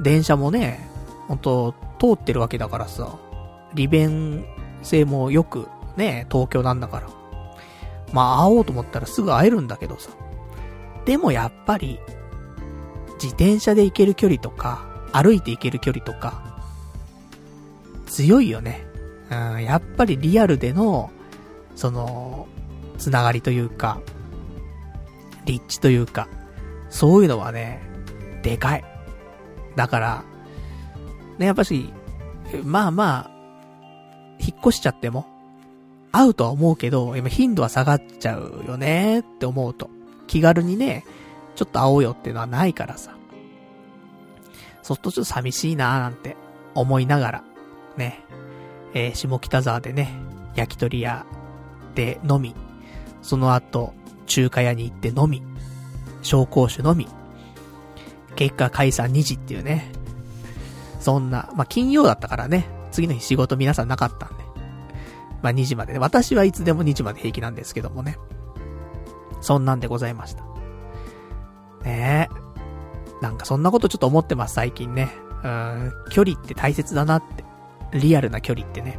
[0.00, 0.88] 電車もね、
[1.28, 3.18] ほんと通ってるわけだからさ、
[3.74, 4.44] 利便
[4.82, 7.08] 性もよくね、東京なんだから。
[8.12, 10.10] まあ会おうと思ったらすぐ会えるんだけどさ。
[11.04, 11.98] でもやっぱり、
[13.14, 16.45] 自転車で行ける距離とか、歩いて行ける距離とか、
[18.06, 18.86] 強いよね。
[19.30, 21.10] うん、やっぱりリアルでの、
[21.74, 22.46] その、
[22.98, 24.00] つながりというか、
[25.44, 26.28] 立地というか、
[26.88, 27.80] そういうのはね、
[28.42, 28.84] でかい。
[29.74, 30.24] だから、
[31.38, 31.92] ね、やっぱし、
[32.64, 33.30] まあまあ、
[34.38, 35.26] 引っ越しちゃっても、
[36.12, 39.90] 会うとは思うけど、今頻度は下がっちゃうよねって思うと、
[40.26, 41.04] 気軽にね、
[41.56, 43.16] ちょっと会おうよっていうのはないからさ。
[44.82, 46.36] そうするとちょっと寂しいなーなんて
[46.74, 47.44] 思いながら、
[47.96, 48.24] ね、
[48.94, 50.10] えー、下北沢でね、
[50.54, 51.26] 焼き鳥屋
[51.94, 52.54] で飲み、
[53.22, 53.94] その後、
[54.26, 55.42] 中華屋に行って飲み、
[56.22, 57.08] 紹興酒飲み、
[58.34, 59.90] 結果解散2時っていうね、
[61.00, 64.44] そんな、まあ、金曜だったからね、次の日仕事皆さんなかったんで、
[65.42, 68.18] まあ、2時までね、私はいつでも2時まで平気なんですけどもね、
[69.40, 70.44] そんなんでございました。
[71.84, 72.28] ね。
[72.30, 72.46] え。
[73.22, 75.10] なんかそんなことちょっと思ってます、最近ね。
[75.44, 77.44] うん、距離って大切だなって。
[77.96, 78.98] リアルな距離ってね。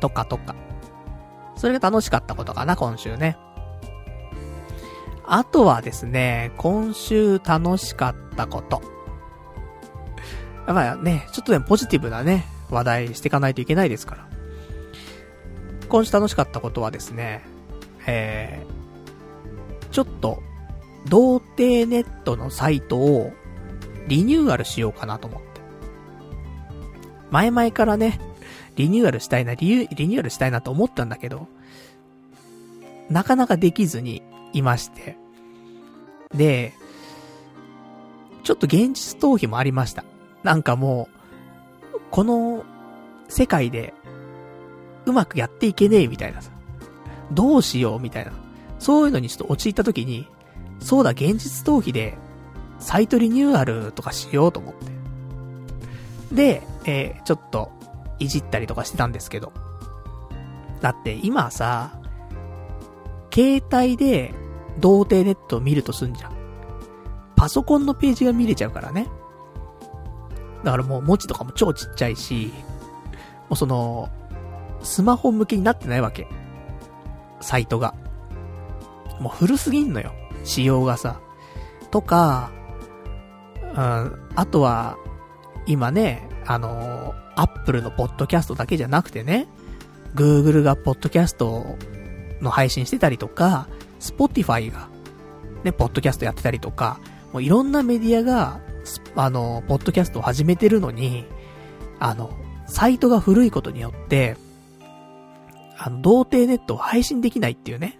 [0.00, 0.54] とかとか。
[1.56, 3.36] それが楽しかったことかな、今週ね。
[5.24, 8.82] あとはですね、今週楽しかったこと。
[10.66, 14.28] やっぱね、ちょっとでもポジティブなね、話題していかないといけないですから。
[15.88, 17.44] 今週楽しかったことはですね、
[18.06, 20.42] えー、ちょっと
[21.08, 23.32] 童貞ネットのサイトを
[24.08, 25.51] リニューアルしようかなと思って。
[27.32, 28.20] 前々からね、
[28.76, 31.48] リニューアルしたいな、リリニューアルしたいなと思ったんだけど、
[33.08, 35.16] なかなかできずにいまして。
[36.34, 36.74] で、
[38.44, 40.04] ちょっと現実逃避もありました。
[40.42, 41.08] なんかも
[41.94, 42.64] う、この
[43.28, 43.94] 世界で
[45.06, 46.50] うまくやっていけねえみたいなさ。
[47.32, 48.32] どうしようみたいな。
[48.78, 50.28] そういうのにちょっと陥った時に、
[50.80, 52.18] そうだ、現実逃避で、
[52.78, 56.34] サイトリニューアルとかしようと思って。
[56.34, 57.70] で、えー、ちょっと、
[58.18, 59.52] いじったりとかしてたんですけど。
[60.80, 61.98] だって今さ、
[63.32, 64.34] 携帯で、
[64.78, 66.32] 童貞ネットを見るとすんじゃん。
[67.36, 69.08] パソコンのページが見れちゃうからね。
[70.64, 72.52] だからもう文字とかも超ちっちゃいし、
[73.48, 74.08] もうその、
[74.82, 76.26] スマホ向けになってないわけ。
[77.40, 77.94] サイトが。
[79.20, 80.12] もう古すぎんのよ。
[80.44, 81.20] 仕様がさ。
[81.90, 82.50] とか、
[83.62, 84.96] うん、あとは、
[85.66, 89.48] 今ね、あのアップルのポッドキャストだけじゃなくてね、
[90.14, 91.76] Google がポッドキャスト
[92.40, 93.68] の配信してたりとか、
[94.00, 94.88] Spotify が、
[95.64, 97.00] ね、ポッドキャストやってたりとか、
[97.32, 98.60] もういろんなメディアが、
[99.14, 101.24] あの、ポッドキャストを始めてるのに、
[101.98, 104.36] あの、サイトが古いことによって、
[105.78, 107.98] あの、童貞ネットを配信できないっていうね。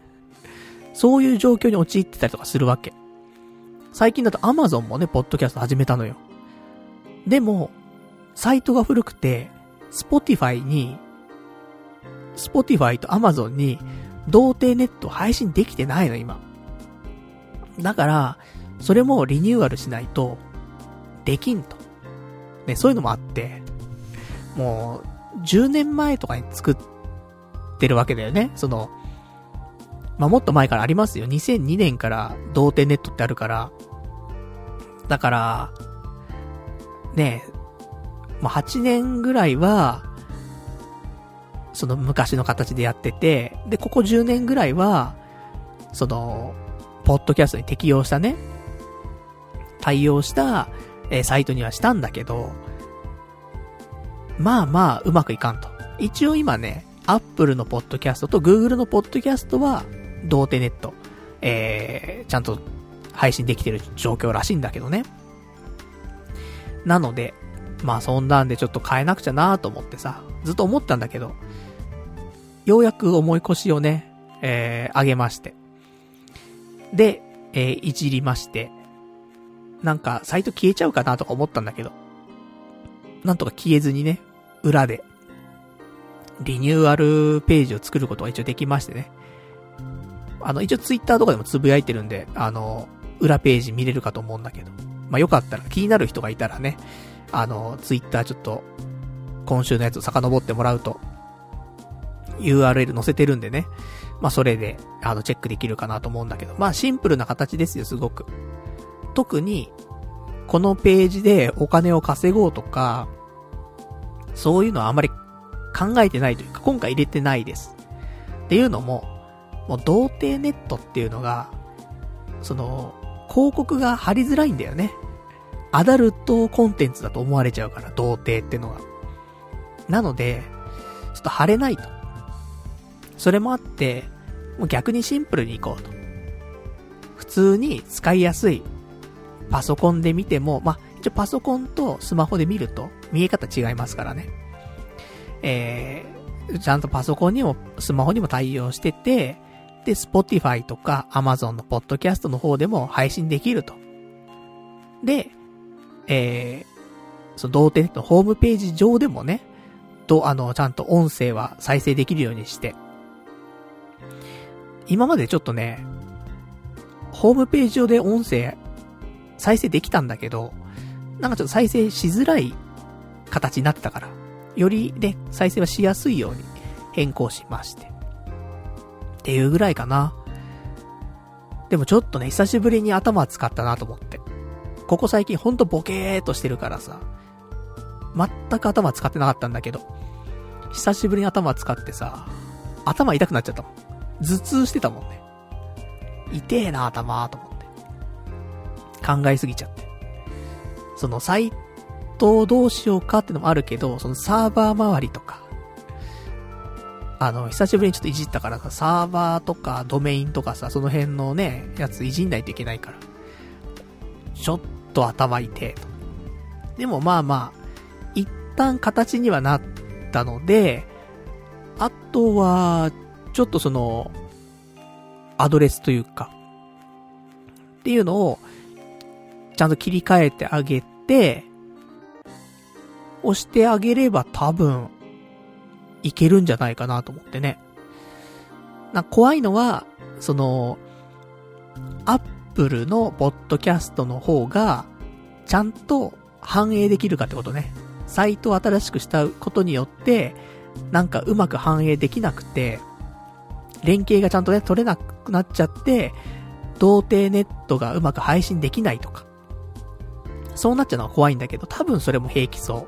[0.95, 2.93] そういう状況に陥ってたりとかするわけ。
[3.93, 6.17] 最近だと Amazon もね、ポッドキャスト始めたのよ。
[7.27, 7.71] でも、
[8.35, 9.51] サイトが古くて、
[9.91, 10.99] Spotify に、
[12.37, 13.79] Spotify と Amazon に、
[14.29, 16.41] 童貞ネット配信できてないの、今。
[17.81, 18.39] だから、
[18.81, 20.39] それもリニューアルしないと、
[21.25, 21.77] できんと。
[22.67, 23.63] ね、そういうのもあって、
[24.57, 25.03] も
[25.37, 26.77] う、10年前とかに作っ
[27.79, 28.51] てるわけだよね。
[28.55, 28.91] その、
[30.19, 31.27] まあ、もっと前からありますよ。
[31.27, 33.71] 2002年から童貞ネットってあるから。
[35.09, 35.73] だから、
[37.15, 37.45] ね、
[38.43, 40.03] まあ、8年ぐらいは、
[41.73, 45.15] その昔の形でやってて、で、ここ10年ぐらいは、
[45.93, 46.55] その、
[47.05, 48.37] ポッドキャストに適用したね、
[49.81, 50.69] 対応した、
[51.11, 52.53] えー、サイトにはしたんだけど、
[54.39, 55.69] まあまあ、うまくいかんと。
[55.99, 59.85] 一応今ね、アップルのポッドキャストと Google のポッドキャストは、
[60.25, 60.95] 童貞ネット、
[61.43, 62.59] えー、ちゃんと
[63.13, 65.05] 配信できてる状況らしいんだけどね。
[66.85, 67.35] なので、
[67.83, 71.33] まあそんなんでちょっと変えなくちゃなと思ってさ、ずっと思ったんだけど、
[72.65, 75.55] ようやく思い越しをね、えー、上げまして。
[76.93, 78.71] で、えー、いじりまして、
[79.83, 81.91] なんか、サイト消えちゃうかなとか思ったんだけど、
[83.25, 84.21] なんとか消えずにね、
[84.63, 85.03] 裏で、
[86.41, 89.11] リニューアルページを作ることが一応できましてね。
[90.41, 92.89] あの、一応ツイッターとかでもつぶやいてるんで、あの、
[93.21, 94.71] 裏ページ見れるかと思うんだけど。
[95.11, 96.77] まあ、よかったら気になる人がいたらね、
[97.33, 98.63] あの、ツイッターちょっと、
[99.47, 101.01] 今週のやつを遡ってもらうと、
[102.39, 103.67] URL 載せてるんでね。
[104.21, 106.55] まあ、それで、あの、チェックできるかなと思うんだけど。
[106.59, 108.27] まあ、シンプルな形ですよ、すごく。
[109.15, 109.73] 特に、
[110.47, 113.09] このページでお金を稼ごうとか、
[114.35, 117.75] そういうのはあまり考えてないというか、今回入れてないです。
[118.45, 119.05] っていうのも、
[119.69, 121.51] もう童貞ネットっていうのが、
[122.43, 122.95] その、
[123.31, 124.93] 広告が貼りづらいんだよね。
[125.73, 128.81] アダルトコンテンツだと思われちゃうから、童貞ってのが。
[129.89, 130.43] なので、
[131.15, 131.83] ちょっと貼れないと。
[133.17, 134.05] それもあって、
[134.59, 135.91] もう逆にシンプルに行こうと。
[137.17, 138.63] 普通に使いやすい。
[139.51, 144.29] パソコンで見ても、まあ、一応パソコンとスマホで見ると見え方違いますからね。
[145.43, 149.37] えー、ちゃんとパソコンにもスマホにも対応してて、
[149.85, 153.75] で、Spotify とか Amazon のポッドキャストの方でも配信できると。
[155.05, 155.31] で、
[156.07, 159.41] えー、その同点のホームページ上でもね、
[160.07, 162.75] と、あの、ちゃんと音声は再生できるようにして。
[164.87, 165.85] 今までちょっとね、
[167.13, 168.57] ホームページ上で音声
[169.39, 170.53] 再生できたんだけど、
[171.21, 172.55] なんかちょっと再生しづらい
[173.31, 174.09] 形になってたから、
[174.57, 176.43] よりね、再生はしやすいように
[176.93, 177.85] 変更しまして。
[177.85, 177.89] っ
[179.23, 180.15] ていうぐらいかな。
[181.71, 184.21] でもちょっとね、久しぶりに頭使ったなと思って。
[184.93, 187.01] ここ最近ほんとボケーっとしてるからさ、
[188.15, 189.81] 全く頭使ってなかったんだけど、
[190.75, 192.27] 久しぶりに頭使ってさ、
[192.85, 193.73] 頭痛くなっちゃったもん。
[194.21, 195.19] 頭痛してたもんね。
[196.31, 197.51] 痛えな、頭、と思っ
[199.01, 199.07] て。
[199.25, 199.89] 考えすぎちゃって。
[200.99, 201.51] その、サイ
[202.19, 205.41] トをどうしようかってのもあるけど、そのサーバー周りとか、
[207.19, 213.12] あの、久しぶりにちょっといじったからさ、サーバーとかドメインとかさ、その辺のね、やついじんないといけないから。
[214.93, 215.83] ちょっと頭痛えと。
[216.77, 217.63] でもまあまあ、
[218.15, 219.63] 一旦形にはなっ
[220.13, 220.85] たので、
[221.79, 222.91] あとは、
[223.33, 224.11] ちょっとその、
[225.39, 226.31] アドレスというか、
[227.81, 228.39] っていうのを、
[229.57, 231.45] ちゃんと切り替えてあげて、
[233.23, 234.89] 押してあげれば多分、
[236.03, 237.59] いけるんじゃないかなと思ってね。
[238.93, 239.87] な、怖いのは、
[240.21, 240.77] その、
[242.05, 242.21] アッ
[242.55, 244.85] プルのポッドキャストの方が、
[245.47, 247.73] ちゃんと反映できるかってことね。
[248.07, 250.35] サイトを新しくしたことによって、
[250.91, 252.79] なんかうまく反映できなくて、
[253.85, 256.13] 連携がちゃんとね、取れなくなっちゃって、
[256.79, 259.25] 童貞ネットがうまく配信できないとか。
[260.55, 262.87] そうなっちゃうのは怖いんだけど、多分それも平気そ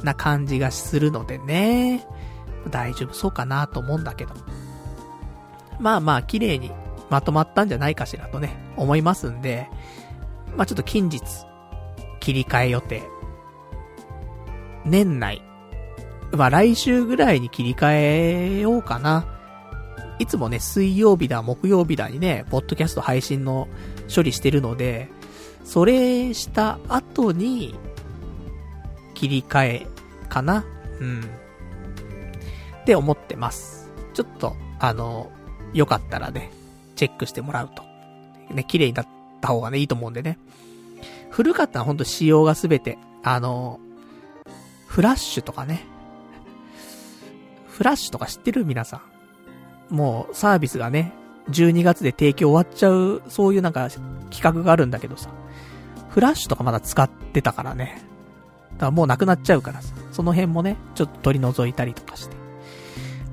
[0.00, 2.06] うな感じがするのでね。
[2.70, 4.32] 大丈夫そうかなと思うんだけど。
[5.78, 6.70] まあまあ、綺麗に
[7.10, 9.68] まとまったんじゃないかしらとね、思いますんで、
[10.56, 11.22] まあちょっと近日、
[12.20, 13.02] 切り替え予定。
[14.84, 15.42] 年内。
[16.32, 19.26] まあ来週ぐらいに切り替えようかな。
[20.18, 23.68] いつもね、水曜日だ、木曜日だにね、ポッドキャスト配信の
[24.14, 25.08] 処理してるので、
[25.64, 27.74] それした後に、
[29.14, 29.86] 切り替え
[30.28, 30.64] かな。
[31.00, 31.20] うん。
[32.82, 33.90] って思ってます。
[34.12, 35.30] ちょっと、あの、
[35.72, 36.50] よかったらね、
[36.94, 37.82] チェックしてもらうと。
[38.52, 39.06] ね、綺麗になっ
[39.40, 40.38] た方がね、いいと思うんでね。
[41.30, 43.80] 古かったらほんと仕様がすべて、あの、
[44.86, 45.84] フラッシュとかね。
[47.68, 48.64] フラッシュとか知ってる？
[48.64, 49.02] 皆さ
[49.90, 49.94] ん。
[49.94, 51.12] もうサービスがね、
[51.50, 53.88] 12月で提供終わっちゃう、そういうなんか
[54.30, 55.30] 企画があるんだけどさ。
[56.10, 58.00] フラッシュとかまだ使ってたからね。
[58.74, 59.94] だからもうなくなっちゃうからさ。
[60.12, 62.36] その辺もね、ちょっと取り除いたりとかして。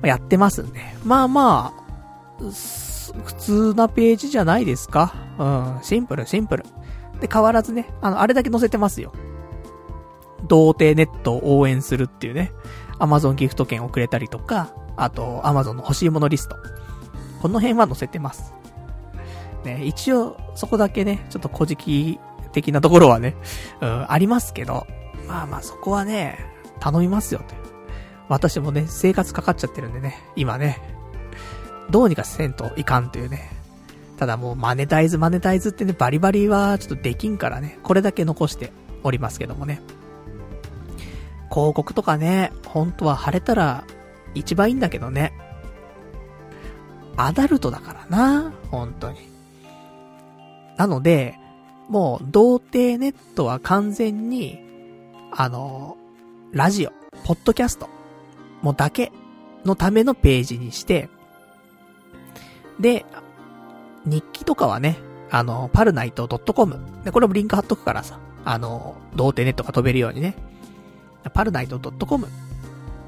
[0.02, 0.80] やってますんで。
[1.04, 1.72] まあま
[2.40, 2.52] あ、
[3.24, 6.64] 普通なページじゃないですかうん、シンプル、シンプル。
[7.20, 9.12] で、変わらずね、あの、あれだけ載せてますよ。
[10.48, 12.52] 童貞ネットを応援するっていうね。
[12.98, 16.56] アマゾンギフト券をくれたりとか、あと、アマゾンの欲しいものリスト。
[17.40, 18.54] この辺は載せてます。
[19.64, 22.20] ね、一応、そこだけね、ちょっと古事記
[22.52, 23.36] 的なところはね、
[23.80, 24.86] うん、ありますけど、
[25.26, 26.38] まあまあそこはね、
[26.80, 27.60] 頼みますよという。
[28.28, 30.80] 私もね、生活かかっちゃってるんでね、今ね、
[31.90, 33.50] どうにかせんといかんというね。
[34.18, 38.72] ただもうマネタイズマネタイズってね、バリバリはちょっとできんからね、これだけ残して
[39.02, 39.80] おりますけどもね。
[41.50, 43.84] 広告とかね、本当は晴れたら
[44.34, 45.32] 一番いいんだけどね。
[47.16, 49.18] アダルトだからな、本当に。
[50.76, 51.38] なので、
[51.88, 54.58] もう、童貞ネットは完全に、
[55.30, 55.96] あの、
[56.52, 56.90] ラジオ、
[57.24, 57.88] ポッドキャスト、
[58.62, 59.12] もうだけ
[59.64, 61.08] のためのページにして、
[62.80, 63.04] で、
[64.04, 64.98] 日記とかはね、
[65.30, 66.78] あの、パルナイト .com。
[67.04, 70.34] で、これもリンク貼っとくからさ、あの、童貞ネットが飛べるようにね。
[71.32, 72.26] パルナイト .com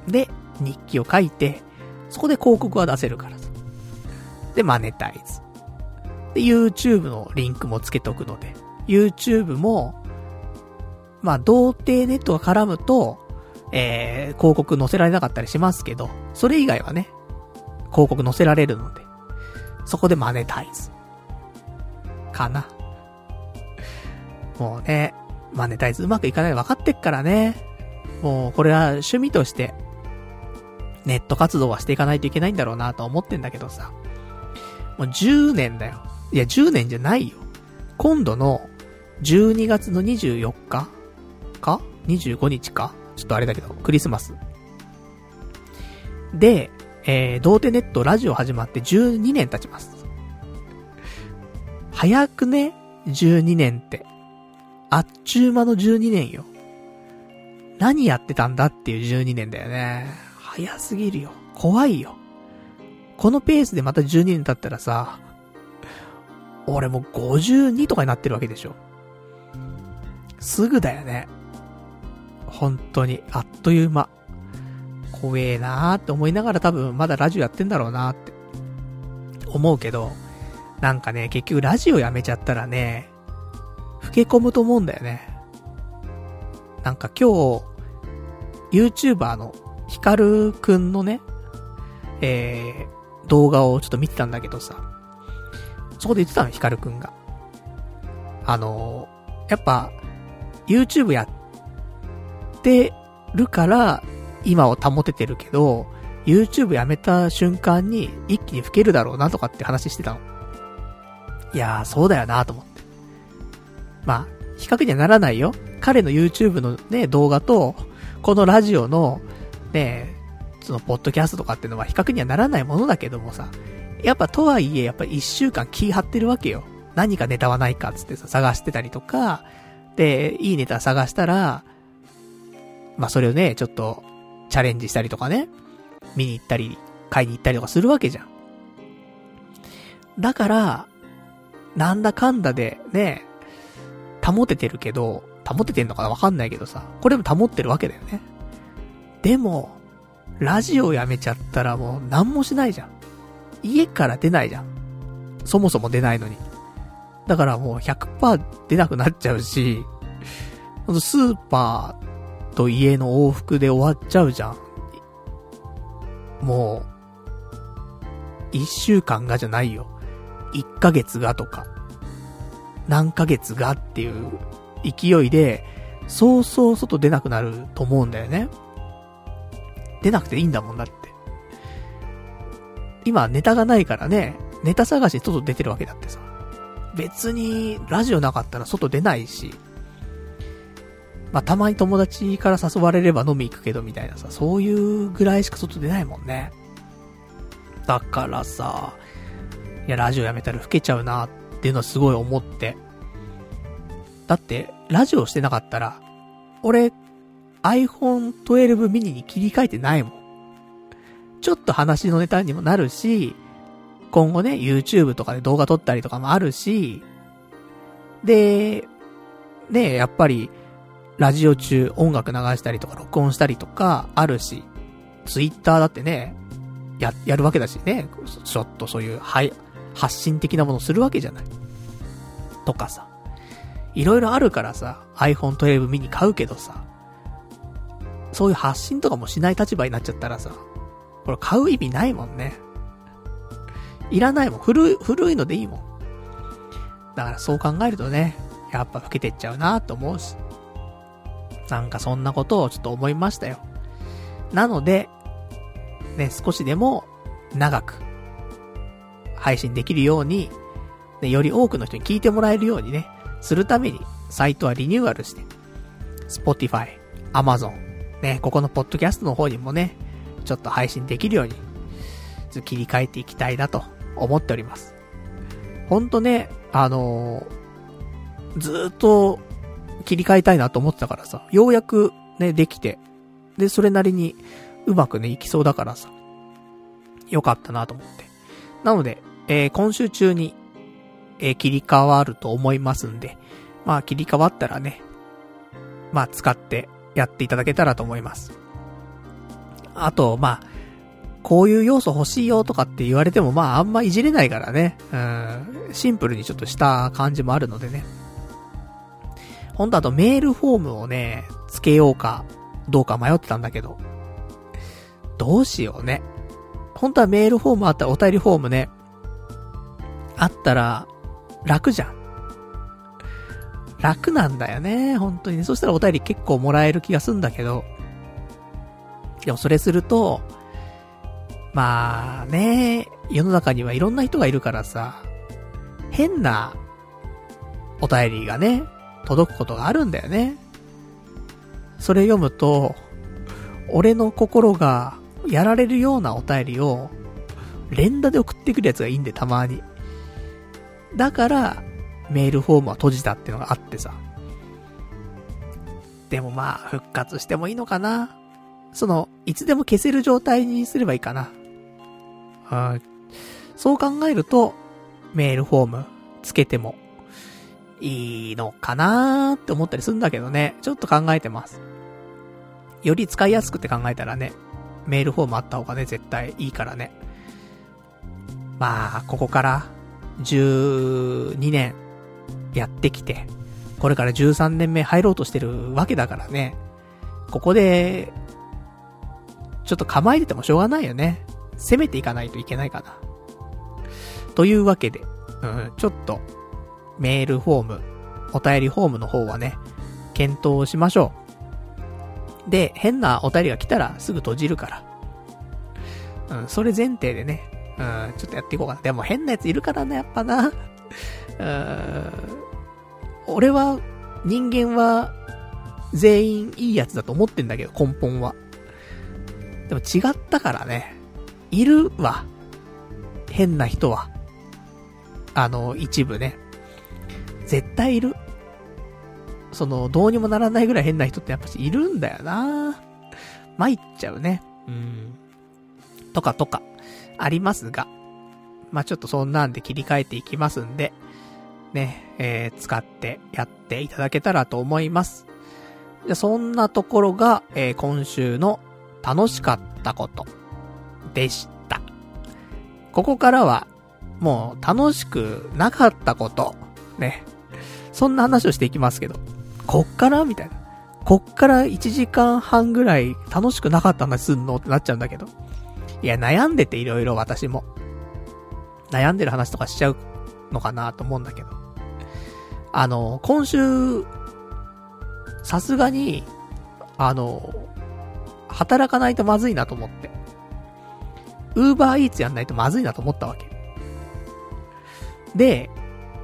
[0.07, 0.29] で
[0.61, 1.63] 日記を書いて、
[2.09, 3.49] そこで広告は出せるからさ。
[4.55, 5.41] で、マネタイズ。
[6.35, 8.55] で、YouTube のリンクもつけておくので、
[8.87, 10.03] YouTube も、
[11.23, 13.19] まあ、童貞ネットが絡むと、
[13.73, 17.09] えー、広告載せられなかったりしますけど、それ以外はね、
[17.91, 19.03] 広告載せられるので、
[19.85, 20.91] そこでマネタイズ。
[22.33, 22.67] かな。
[24.59, 25.15] もうね、
[25.53, 27.55] マネタイズうまくいかない分かってっからね。
[28.23, 29.75] もう、これは趣味として、
[31.05, 33.93] ネット活動はしていかないといけないんだろうなと思ってんだけどさ。
[34.99, 36.03] もう10年だよ。
[36.33, 37.37] いや、10年じゃないよ。
[37.99, 38.69] 今度の
[39.23, 40.89] 12月の24日？
[41.61, 42.93] か ?25 日か？
[43.17, 44.35] ちょっとあれだけど、クリスマス。
[46.33, 46.71] で、
[47.07, 50.07] えー、童貞ネットラジオ始まって12年経ちます。
[51.93, 52.75] 早くね
[53.07, 54.07] ?12 年って。
[54.91, 56.45] あっちゅう間の12年よ。
[57.79, 60.07] 何やってたんだっていう12年だよね。
[60.39, 61.31] 早すぎるよ。
[61.55, 62.17] 怖いよ。
[63.17, 65.19] このペースでまた12年経ったらさ、
[66.67, 68.75] 俺もう52とかになってるわけでしょ。
[70.41, 71.29] すぐだよね。
[72.47, 74.09] 本当に、あっという間。
[75.25, 78.33] 怖えなーって思いながら多分まだラジオやってんだろうなって
[79.49, 80.13] 思うけど、
[80.81, 83.09] なんかね、結局ラジオやめちゃったらね、
[84.03, 85.29] 老け込むと思うんだよね。
[86.83, 87.65] なんか今日、
[88.73, 89.55] YouTuber の
[89.89, 91.21] ヒカルくんのね、
[92.21, 94.77] えー、動画をちょっと見てたんだけどさ、
[95.99, 97.13] そこで言ってたの、ヒカルくんが。
[98.45, 99.91] あのー、やっぱ、
[100.67, 102.93] YouTube やって
[103.35, 104.03] るから、
[104.45, 105.87] 今を保ててるけど、
[106.27, 110.21] YouTube やめた瞬間に一気に老けるだろうなとかって話してたの。
[111.53, 112.83] いやー、そうだよなと思って。
[114.05, 114.27] まあ、
[114.57, 115.53] 比較にはならないよ。
[115.81, 117.75] 彼の YouTube のね、動画と、
[118.23, 119.21] このラジオの、
[119.73, 120.15] ね、
[120.63, 123.49] その、ポッドキャストとかっていうのは比較にはならないものだけどもさ、
[124.03, 126.65] やっぱとはいえ、やっぱ一週間気張ってるわけよ。
[126.95, 129.45] 何かネタはないかっつってさ、探してたりとか、
[129.97, 131.65] で、いいネタ探したら、
[132.97, 134.03] まあそれをね、ちょっと、
[134.49, 135.49] チャレンジしたりとかね、
[136.17, 136.79] 見に行ったり、
[137.11, 138.29] 買いに行ったりとかするわけじゃん。
[140.19, 140.87] だから、
[141.77, 143.25] なんだかんだで、ね、
[144.25, 148.21] 保ててるけど、保ててんのかなわかんないけどさ、これも保ってるわけだよね。
[149.23, 149.77] でも、
[150.39, 152.89] ラジオやめちゃったらもう何もしないじゃん。
[153.63, 154.65] 家から出ないじゃん。
[155.45, 156.37] そもそも出ないのに。
[157.27, 159.85] だからもう100%出なくなっちゃうし、
[161.01, 162.14] スーパー
[162.55, 164.57] と家の往復で終わっちゃうじゃん。
[166.41, 166.83] も
[168.53, 169.87] う、一週間がじゃないよ。
[170.53, 171.67] 一ヶ月がとか、
[172.89, 174.31] 何ヶ月がっていう
[174.85, 175.65] 勢いで、
[176.07, 178.49] そうそう外出なくなると思うんだよね。
[180.03, 180.93] 出なくていいんだもんだって。
[183.05, 186.21] 今ネタがないからね、ネタ探し外出てるわけだってさ。
[186.95, 189.53] 別に、ラジオなかったら外出ないし、
[191.35, 196.53] まあ、たまに友達から誘われれば飲み行くけどみたいなさ、そういうぐらいしか外出ないもんね。
[197.89, 198.95] だからさ、
[199.89, 201.29] いや、ラジオやめたら老けちゃうなっ
[201.61, 202.77] ていうのはすごい思って。
[204.29, 206.01] だって、ラジオしてなかったら、
[206.63, 206.93] 俺、
[207.65, 210.13] iPhone 12 mini に切り替えてないもん。
[211.41, 213.35] ちょっと話のネタにもなるし、
[214.13, 217.03] 今後ね、YouTube とかで動画撮ったりとかもあるし、
[218.23, 218.87] で、
[219.69, 220.49] ね、やっぱり、
[221.19, 224.65] ラジオ中音楽流したりとか録音したりとかあるし、
[225.27, 226.35] Twitter だってね、
[226.99, 228.09] や、やるわけだしね、
[228.45, 229.53] ちょっとそういう、はい、
[229.95, 231.45] 発信的なものするわけじゃない。
[232.65, 233.09] とかさ。
[233.95, 236.75] いろいろあるからさ、iPhone 12 mini 買うけどさ、
[238.33, 240.51] そういう発信とかもしない立場になっちゃったらさ、
[241.25, 242.55] これ買う意味ないもんね。
[244.11, 244.61] いらないもん。
[244.61, 245.81] 古い、古いのでいいもん。
[247.15, 248.37] だからそう考えるとね、
[248.73, 250.37] やっぱ老けてっちゃうなと思うし。
[251.69, 253.59] なんかそんなことをちょっと思いましたよ。
[254.53, 255.09] なので、
[256.17, 257.05] ね、少しでも
[257.55, 257.95] 長く
[259.37, 260.51] 配信できるように、
[261.23, 263.07] ね、より多くの人に聞いてもらえるようにね、
[263.41, 264.01] するために、
[264.31, 265.43] サイトはリニューアルして、
[266.29, 266.89] Spotify、
[267.33, 267.73] Amazon、
[268.23, 269.97] ね、ここのポッドキャストの方にもね、
[270.45, 271.55] ちょっと配信できるように、
[272.63, 273.83] 切り替えていきたいなと
[274.17, 274.95] 思っております。
[275.89, 277.47] ほんとね、あの
[278.57, 279.39] ずっと
[280.05, 282.99] 切り替えたいなと思ってたからさ、ようやくね、できて、
[283.57, 284.37] で、それなりに
[284.87, 286.09] うまくね、いきそうだからさ、
[287.29, 288.25] よかったなと思って。
[288.85, 290.55] なので、えー、今週中に、
[291.39, 293.37] えー、切り替わると思いますんで、
[293.85, 295.01] まあ切り替わったらね、
[296.13, 298.53] まあ使ってやっていただけたらと思います。
[299.95, 300.61] あと、まあ、
[301.43, 304.97] こういう要素欲しいよとかって言われても、まああんまいじれないからね。
[305.13, 305.91] うん。
[305.93, 308.05] シンプルにちょっとした感じもあるのでね。
[309.75, 312.45] ほんとあとメールフォームをね、つけようか、
[312.89, 313.99] どうか迷ってたんだけど。
[315.37, 316.23] どうしようね。
[316.95, 318.89] 本当はメールフォームあったら、お便りフォームね、
[320.37, 321.07] あったら、
[321.65, 322.15] 楽じゃん。
[324.01, 325.65] 楽なんだよね、本当にね。
[325.65, 327.85] そしたらお便り結構もらえる気がすんだけど。
[329.45, 330.41] でもそれすると、
[331.73, 335.23] まあね、世の中にはいろんな人がいるからさ、
[336.11, 336.75] 変な
[338.01, 338.85] お便りがね、
[339.25, 340.57] 届くことがあるんだよね。
[341.99, 342.95] それ読むと、
[343.91, 345.15] 俺の心が
[345.47, 347.11] やられるようなお便りを、
[347.91, 349.83] 連打で送ってくるやつがいいんで、たまに。
[351.17, 351.83] だから、
[352.31, 354.13] メールフォームは閉じたっていうのがあってさ。
[356.31, 358.37] でもまあ、復活してもいいのかな。
[358.93, 361.51] その、いつでも消せる状態にすればいいかな。
[362.65, 363.03] はい。
[363.77, 364.75] そう考えると、
[365.35, 366.07] メールフォーム
[366.43, 366.95] つけても
[368.01, 370.77] いいのかなーって思ったりするんだけどね。
[370.83, 371.81] ちょっと考えてます。
[373.03, 374.53] より使いやすくって考えたらね、
[375.07, 377.13] メールフォームあった方がね、絶対いいからね。
[378.79, 379.87] まあ、ここから
[380.43, 381.95] 12年
[382.73, 383.47] やってきて、
[383.99, 386.75] これから13年目入ろうとしてるわけだからね。
[387.51, 388.33] ここで、
[389.85, 391.45] ちょっと構えててもしょうがないよね。
[391.77, 393.17] 攻めていかないといけないかな。
[394.55, 395.21] というわけで、
[395.63, 396.41] うん、ちょっと、
[397.19, 398.01] メールフォーム、
[398.53, 399.77] お便りフォームの方はね、
[400.35, 401.33] 検討しましょ
[402.69, 402.71] う。
[402.71, 404.87] で、変なお便りが来たらすぐ閉じるか
[406.49, 406.61] ら。
[406.61, 407.63] うん、それ前提でね、
[407.99, 409.03] うん、ちょっとやっていこうかな。
[409.03, 410.73] でも変なやついるからね、やっぱな。
[411.59, 412.33] うん、
[413.47, 413.99] 俺は、
[414.45, 415.33] 人間は、
[416.13, 418.55] 全員いいやつだと思ってんだけど、根本は。
[419.89, 421.15] でも違ったからね。
[421.71, 422.45] いるわ。
[423.51, 424.29] 変な人は。
[425.55, 426.57] あの、一部ね。
[427.67, 428.35] 絶対いる。
[429.73, 432.97] その、どうにもならないぐらい変な人ってやっぱしいるんだよな
[433.77, 434.63] 参っちゃうね。
[434.87, 435.35] うん。
[436.33, 436.83] とかとか、
[437.39, 438.07] ありますが。
[438.93, 441.13] まあ、ちょっとそんなんで切り替えていきますんで、
[441.93, 445.47] ね、えー、使ってやっていただけたらと思います。
[446.27, 448.79] じゃ、そんなところが、えー、今週の
[449.23, 450.47] 楽しかったこと
[451.35, 452.01] でした。
[453.13, 453.87] ここからは、
[454.41, 456.75] もう楽しくなかったこと、
[457.19, 457.43] ね。
[458.15, 459.35] そんな話をしていきますけど、
[459.87, 460.45] こっから？
[460.45, 460.81] みたいな。
[461.25, 465.47] こっから1時間半ぐらい楽しくなかった話すんのってなっちゃうんだけど。
[466.23, 467.85] いや、悩んでていろいろ私も。
[469.11, 470.17] 悩んでる話とかしちゃう
[470.71, 471.69] のかなと思うんだけど。
[472.93, 474.25] あの、今週、
[475.63, 476.45] さすがに、
[477.19, 477.75] あの、
[478.69, 480.31] 働かないとまずいなと思って。
[481.75, 483.67] ウーバーイーツやんないとまずいなと思ったわけ。
[485.57, 485.91] で、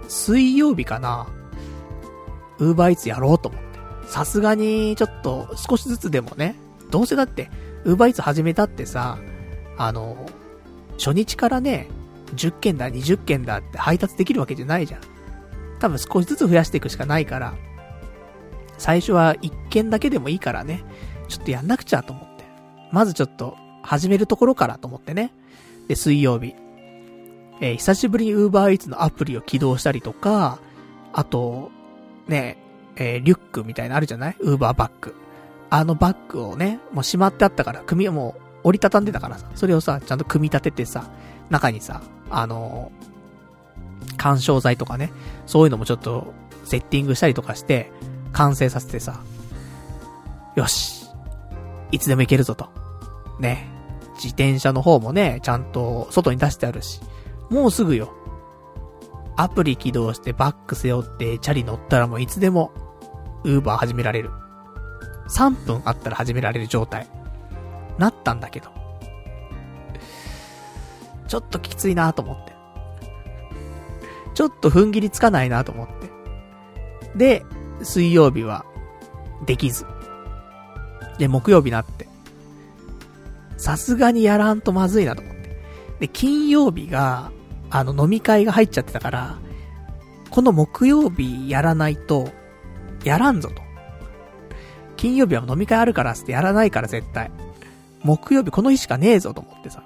[0.08, 1.28] 水曜日かな、
[2.60, 3.68] ウーバーイーツやろうと思って。
[4.06, 6.56] さすがに、ちょっと、少しずつでもね、
[6.90, 7.50] どうせだって、
[7.84, 9.18] ウーバーイーツ始めたってさ、
[9.76, 10.26] あの、
[10.98, 11.88] 初日からね、
[12.36, 15.00] 10件だ、20件だって配達できるわけじゃないじゃん。
[15.78, 17.54] 多分少しずつ増やしていくしかないから、
[18.78, 20.84] 最初は1件だけでもいいからね、
[21.28, 22.44] ちょっとやんなくちゃと思って。
[22.92, 25.32] まずちょっと、始めるところからと思ってね。
[25.88, 26.54] で、水曜日。
[27.60, 30.58] えー、久しぶりに Uber Eats のアプリを起動したりとか、
[31.12, 31.70] あと、
[32.30, 32.56] ね、
[32.96, 35.14] えー、リュックみたいなあるじゃない ?Uber バッグ。
[35.68, 41.10] あのバッグをね、もうしまってあったから、組をもう折りたたんでたからさ、それをさ、ちゃんと組み立ててさ、
[41.50, 42.00] 中にさ、
[42.30, 45.12] あのー、干渉剤とかね、
[45.46, 46.32] そういうのもちょっと、
[46.64, 47.90] セッティングしたりとかして、
[48.32, 49.22] 完成させてさ、
[50.56, 51.06] よし、
[51.92, 52.68] いつでも行けるぞと。
[53.38, 53.68] ね。
[54.16, 57.00] 自転車の方もね、ちゃんと外に出してあるし、
[57.48, 58.12] もうすぐよ。
[59.36, 62.72] アプリ起動してバック背負ってチャリ乗ったらもういつでも、
[63.44, 64.30] ウーバー始められる。
[65.28, 67.08] 3分あったら始められる状態。
[67.98, 68.70] なったんだけど。
[71.28, 72.52] ちょっときついなと思って。
[74.34, 76.10] ちょっと踏ん切りつかないなと思って。
[77.16, 77.44] で、
[77.82, 78.64] 水曜日は、
[79.46, 79.86] できず。
[81.18, 82.08] で、木曜日なって。
[83.56, 85.60] さすがにやらんとまずいなと思って。
[86.00, 87.30] で、金曜日が、
[87.70, 89.38] あの、飲み会が入っちゃってたから、
[90.30, 92.30] この木曜日やらないと、
[93.04, 93.62] やらんぞと。
[94.96, 97.30] 金曜日は飲み会あるからってやらないから絶対。
[98.02, 99.82] 木曜日この日しかねえぞと思ってさ。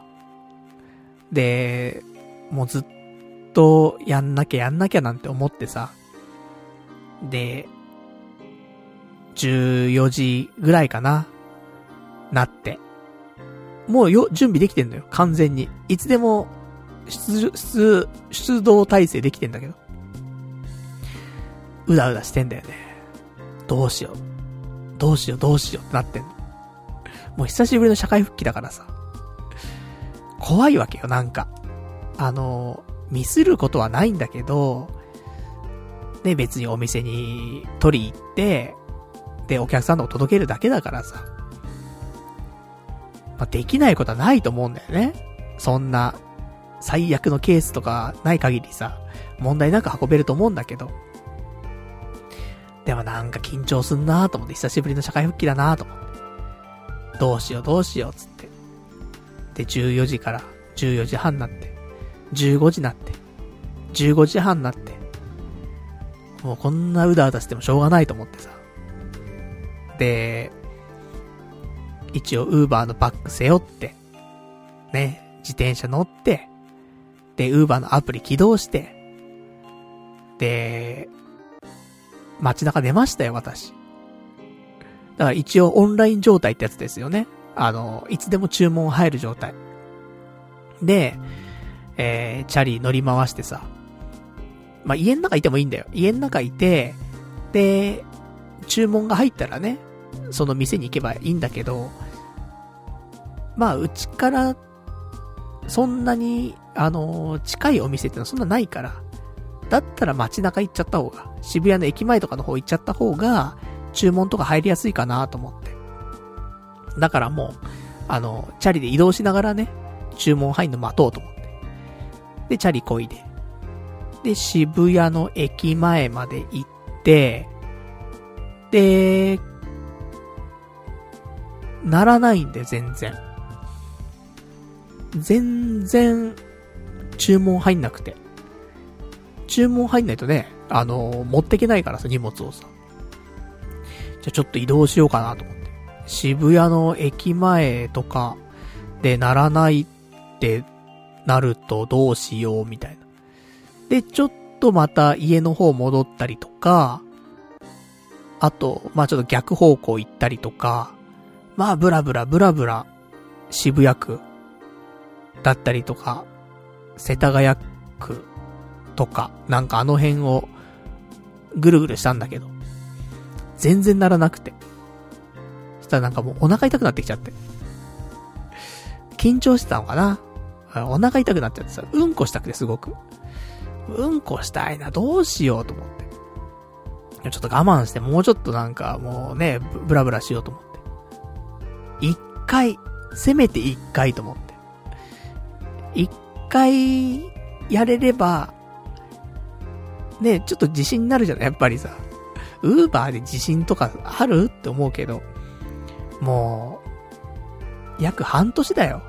[1.30, 2.02] で、
[2.50, 2.84] もうずっ
[3.52, 5.90] とやんなきゃやんなきゃなんて思ってさ。
[7.30, 7.68] で、
[9.36, 11.26] 14時ぐらいかな。
[12.32, 12.78] なって。
[13.86, 15.06] もうよ、準備できてんのよ。
[15.10, 15.68] 完全に。
[15.88, 16.46] いつでも、
[17.08, 19.74] 出、出、出動体制できてんだけど。
[21.86, 22.74] うだうだしてんだよね。
[23.66, 24.98] どうしよう。
[24.98, 26.28] どうしよう、どうしようってなってんの。
[27.36, 28.86] もう久しぶりの社会復帰だからさ。
[30.40, 31.48] 怖いわけよ、なんか。
[32.16, 34.88] あの、ミスることはないんだけど、
[36.22, 38.74] ね、別にお店に取り行って、
[39.46, 41.24] で、お客さんのを届けるだけだからさ。
[43.36, 45.12] まあ、できないことはないと思うんだよね。
[45.58, 46.14] そんな、
[46.84, 48.98] 最悪のケースとかない限りさ、
[49.38, 50.90] 問題なく運べると思うんだけど。
[52.84, 57.18] でもなんか緊張すんなーと思って、久しぶりの社会復帰だなーと思って。
[57.18, 58.48] どうしようどうしようつって。
[59.54, 60.42] で、14時から
[60.76, 61.74] 14時半になって、
[62.34, 63.12] 15時になって、
[63.94, 64.92] 15時半になって、
[66.42, 68.50] もうこんなうだうだしてもしょうがないと思ってさ。
[69.98, 70.52] で、
[72.12, 73.94] 一応ウーバーのバッグ背負って、
[74.92, 76.50] ね、自転車乗って、
[77.36, 78.94] で、ウーバーのアプリ起動して、
[80.38, 81.08] で、
[82.40, 83.72] 街中出ましたよ、私。
[85.16, 87.26] だから一応オンライン状態ってやつですよね。
[87.56, 89.54] あの、いつでも注文入る状態。
[90.82, 91.16] で、
[91.96, 93.62] えー、チャリ乗り回してさ。
[94.84, 95.86] まあ、家の中いてもいいんだよ。
[95.92, 96.94] 家の中いて、
[97.52, 98.04] で、
[98.66, 99.78] 注文が入ったらね、
[100.30, 101.90] その店に行けばいいんだけど、
[103.56, 104.56] まあ、うちから、
[105.68, 108.94] そんなに、あのー、近いお店ってのはそんなないから、
[109.70, 113.56] だったら街中行っちゃった方が、渋谷の駅前とかの方行っちゃった方が、
[113.92, 115.74] 注文とか入りやすいかなと思って。
[116.98, 117.66] だからもう、
[118.08, 119.68] あの、チャリで移動しながらね、
[120.16, 121.48] 注文入んの待とうと思って。
[122.50, 123.24] で、チャリこいで。
[124.22, 126.66] で、渋谷の駅前まで行っ
[127.02, 127.48] て、
[128.70, 129.38] で、
[131.84, 133.14] ならないんで、全然。
[135.16, 136.34] 全然、
[137.14, 138.16] 注文入んなくて。
[139.46, 142.66] 注文入んないとね、あの、持ってけないからさ、荷物をさ。
[144.22, 145.64] じゃちょっと移動しようかなと思って。
[146.06, 148.36] 渋谷の駅前とか
[149.02, 149.86] でならないっ
[150.38, 150.64] て
[151.26, 153.06] なるとどうしようみたいな。
[153.88, 157.02] で、ちょっとまた家の方戻ったりとか、
[158.40, 160.94] あと、まあちょっと逆方向行ったりとか、
[161.56, 162.86] まあブラブラブラブラ
[163.50, 164.20] 渋谷区
[165.42, 166.24] だったりとか、
[166.96, 167.56] 世田谷
[167.98, 168.24] 区
[168.96, 170.48] とか、なんかあの辺を
[171.56, 172.48] ぐるぐるしたんだけど、
[173.56, 174.52] 全然ならなくて。
[175.82, 177.32] したらなんかもうお腹痛くなってきちゃって。
[179.16, 180.18] 緊張してたのかな？
[180.86, 182.94] お腹痛くなっちゃってさ、うんこしたくてすごく。
[183.88, 185.86] うんこしたいな、どうしようと思っ
[187.22, 187.30] て。
[187.30, 190.62] ちょっと我慢して、もうちょっとなんかもうね、ブラブラしようと思っ
[192.00, 192.06] て。
[192.06, 192.78] 一回、
[193.14, 194.54] せめて一回と思って。
[195.94, 196.10] 一
[196.48, 197.24] 回、
[197.68, 198.52] やれれば、
[200.20, 201.44] ね、ちょっと自信になるじゃない？
[201.44, 201.90] やっぱりさ。
[202.62, 204.50] ウーバーで自信とかある？
[204.50, 205.22] って思うけど、
[206.20, 206.80] も
[207.98, 209.02] う、約半年だよ。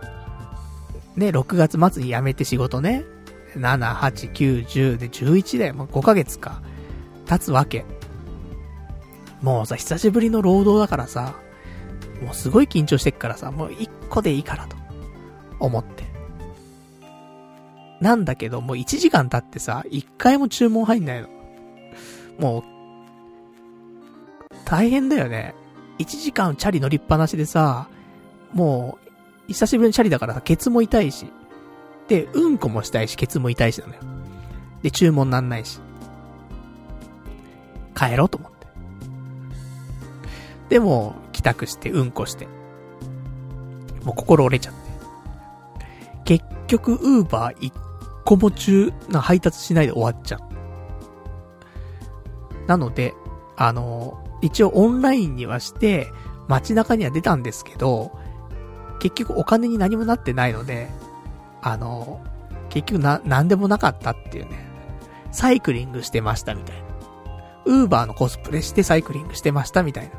[1.15, 3.05] ね、6月末に辞めて仕事ね。
[3.55, 5.73] 7、8、9、10で11だよ。
[5.75, 6.61] もう5ヶ月か。
[7.25, 7.85] 経つわけ。
[9.41, 11.35] もうさ、久しぶりの労働だからさ、
[12.21, 14.75] もうすごい緊張してっからさ、もう1個でいいからと、
[15.59, 16.04] 思って。
[18.05, 21.27] なんだけど、もう1時間経ってさ、1回も注文入んないの。
[22.37, 22.63] もう
[24.63, 25.55] 大変だよね。
[25.97, 27.89] 1時間チャリ乗りっぱなしでさ、
[28.53, 28.99] も
[29.47, 31.31] う、久しぶりのチャリだからさ、ケツも痛いし。
[32.07, 33.99] で、うんこもしたいし、ケツも痛いしなのよ。
[34.83, 35.79] で、注文なんないし。
[37.95, 38.67] 帰ろうと思って。
[40.69, 42.45] でも、帰宅して、うんこして。
[44.03, 44.79] もう心折れちゃって。
[46.23, 47.73] 結局、ウーバー一
[48.25, 50.39] 個も中、な配達しないで終わっちゃう。
[52.67, 53.13] なので、
[53.55, 56.11] あの一応オンラインにはして、
[56.47, 58.11] 街中には出たんですけど、
[58.99, 60.89] 結局お金に何もなってないので、
[61.61, 62.21] あの、
[62.69, 64.65] 結局な、なんでもなかったっていうね。
[65.31, 66.83] サイクリングしてましたみたいな。
[67.65, 70.11] ウーバーのコスプレしてサイクリングしてましたみたいな。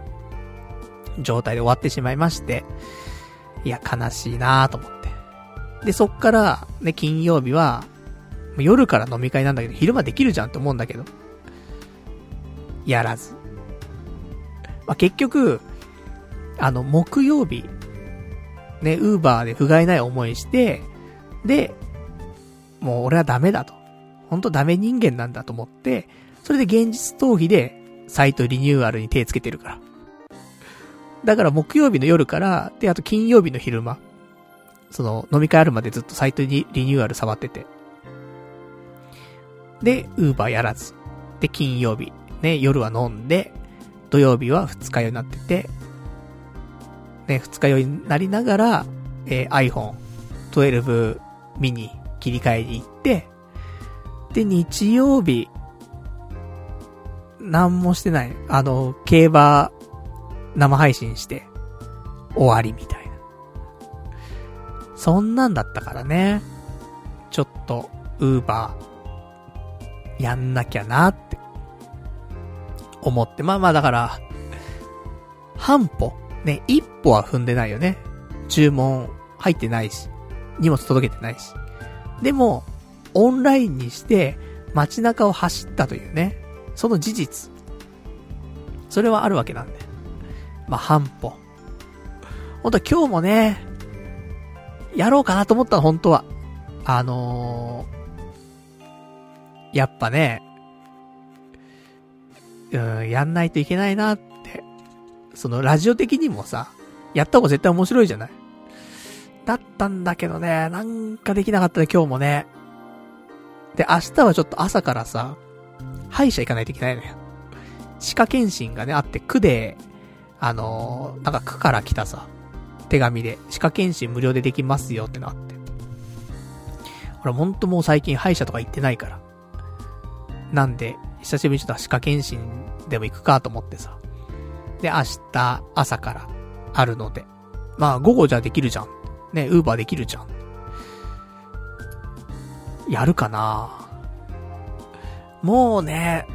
[1.22, 2.64] 状態で終わってしまいまして、
[3.64, 5.08] いや、悲しいなぁと思って。
[5.84, 7.84] で、そっから、ね、金曜日は、
[8.62, 11.04] 夜から飲み会なんだけど、昼間できるじゃんって思うんだけど。
[12.86, 13.34] やらず。
[14.86, 15.60] まあ、結局、
[16.58, 17.64] あの、木曜日、
[18.82, 20.82] ね、ウーバーで不甲斐ない思いして、
[21.44, 21.74] で、
[22.80, 23.74] もう俺はダメだと。
[24.30, 26.08] ほんとダメ人間なんだと思って、
[26.42, 29.78] それで現実逃避で、サイトリニューアルに手つけてるから。
[31.24, 33.98] だから木曜日の夜から、で、あと金曜日の昼間、
[34.90, 37.66] その、飲み会あるまでずっとサイトにリニューアル触ってて。
[39.82, 40.94] で、ウーバーやらず。
[41.40, 42.12] で、金曜日、
[42.42, 43.52] ね、夜は飲んで、
[44.10, 45.68] 土曜日は二日酔いになってて、
[47.26, 48.86] ね、二日酔いになりながら、
[49.26, 49.94] えー、iPhone
[50.52, 51.20] 12
[51.58, 53.28] mini 切り替えに行って、
[54.32, 55.48] で、日曜日、
[57.40, 58.32] なんもしてない。
[58.48, 59.72] あの、競馬、
[60.56, 61.46] 生配信して、
[62.34, 63.12] 終わりみたいな。
[64.96, 66.42] そんなんだったからね。
[67.30, 68.85] ちょっと、ウーバー、
[70.18, 71.38] やんなきゃなって、
[73.02, 73.42] 思って。
[73.42, 74.18] まあまあだから、
[75.56, 76.12] 半歩、
[76.44, 77.98] ね、一歩は踏んでないよね。
[78.48, 79.08] 注文
[79.38, 80.08] 入ってないし、
[80.58, 81.52] 荷物届けてないし。
[82.22, 82.64] でも、
[83.14, 84.38] オンラインにして
[84.74, 86.36] 街中を走ったというね、
[86.74, 87.50] その事実。
[88.90, 89.78] それはあるわけなんで。
[90.68, 91.32] まあ、半歩。
[92.62, 93.64] ほんと今日もね、
[94.94, 96.24] やろうかなと思ったの、本当は。
[96.84, 97.95] あのー、
[99.76, 100.42] やっぱね、
[102.72, 104.64] うん、やんないといけないなって。
[105.34, 106.68] その、ラジオ的にもさ、
[107.14, 108.30] やった方が絶対面白いじゃない？
[109.44, 112.46] だったんだけどね、なんかできなかったね、今日もね。
[113.76, 115.36] で、明日はちょっと朝からさ、
[116.08, 117.08] 歯医者行かないといけないのよ。
[118.00, 119.76] 歯科検診がね、あって、区で、
[120.40, 122.26] あのー、なんか区から来たさ、
[122.88, 125.54] 手紙で、歯科検診無料でできますよってなって。
[127.24, 129.20] 俺ほんともう最近歯医者とか行ってないから。
[130.52, 132.40] なんで、久しぶりにちょっと歯科検診
[132.88, 133.98] でも行くかと思ってさ。
[134.80, 136.28] で、明日、朝から
[136.74, 137.24] あるので。
[137.78, 138.88] まあ、午後じゃできるじゃん。
[139.32, 140.26] ね、ウーバーできるじゃん。
[142.88, 143.70] やるかな
[145.42, 146.26] もうね、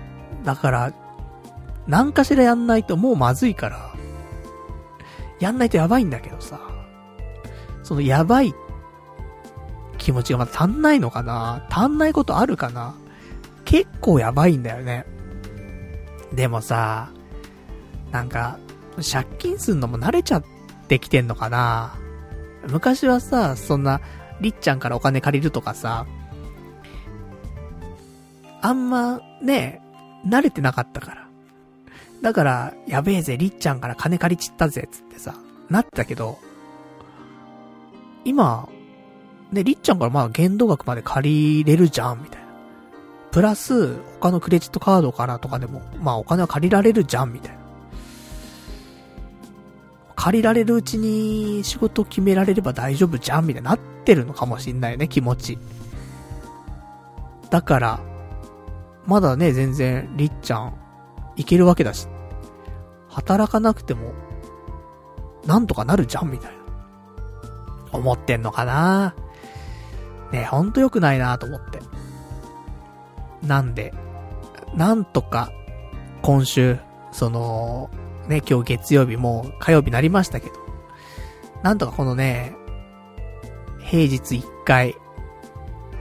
[0.43, 0.93] だから、
[1.88, 3.93] 何かしらやんないともうまずいから、
[5.39, 6.59] やんないとやばいんだけどさ、
[7.84, 8.53] そのやばい
[9.97, 12.95] 気持ちがまだ足んないのかな足んないことあるかな
[13.72, 15.05] 結構やばいんだよね。
[16.34, 17.09] でもさ、
[18.11, 18.59] なんか、
[18.97, 20.43] 借金すんのも慣れちゃっ
[20.89, 21.95] てきてんのかな
[22.67, 24.01] 昔はさ、そんな、
[24.41, 26.05] りっちゃんからお金借りるとかさ、
[28.61, 29.82] あんま、ね、
[30.28, 31.28] 慣れてなかったから。
[32.22, 35.36] だから、やべえぜ、りっちゃんから金借りちったぜ、つってさ、
[35.69, 36.39] なってたけど、
[38.26, 38.67] 今、
[39.53, 42.41] ね、りっちゃんからまあ限度額まで借りれるじゃん、みたいな。
[43.32, 47.61] プラス、他のクレジットカードからとかでも、まあお金は借りられるじゃん、みたいな。
[50.15, 55.57] 借りられるうちに仕事決められれば大丈夫じゃん、みたいになってるのかもしんないよね、気持ち。
[57.49, 57.99] だから、
[59.05, 60.73] まだね、全然、りっちゃん、
[61.38, 62.07] いけるわけだし、
[63.09, 64.13] 働かなくても、
[65.45, 66.61] なんとかなるじゃん、みたいな。
[67.93, 69.15] 思ってんのかな
[70.32, 71.79] ねほんと良くないなと思って。
[73.44, 73.94] なんで、
[74.76, 75.52] なんとか、
[76.22, 76.78] 今週、
[77.12, 77.89] その、
[78.28, 80.56] ね、今日月曜日もう火曜日になりましたけど、
[81.64, 82.56] なんとかこのね、
[83.80, 84.96] 平日一回、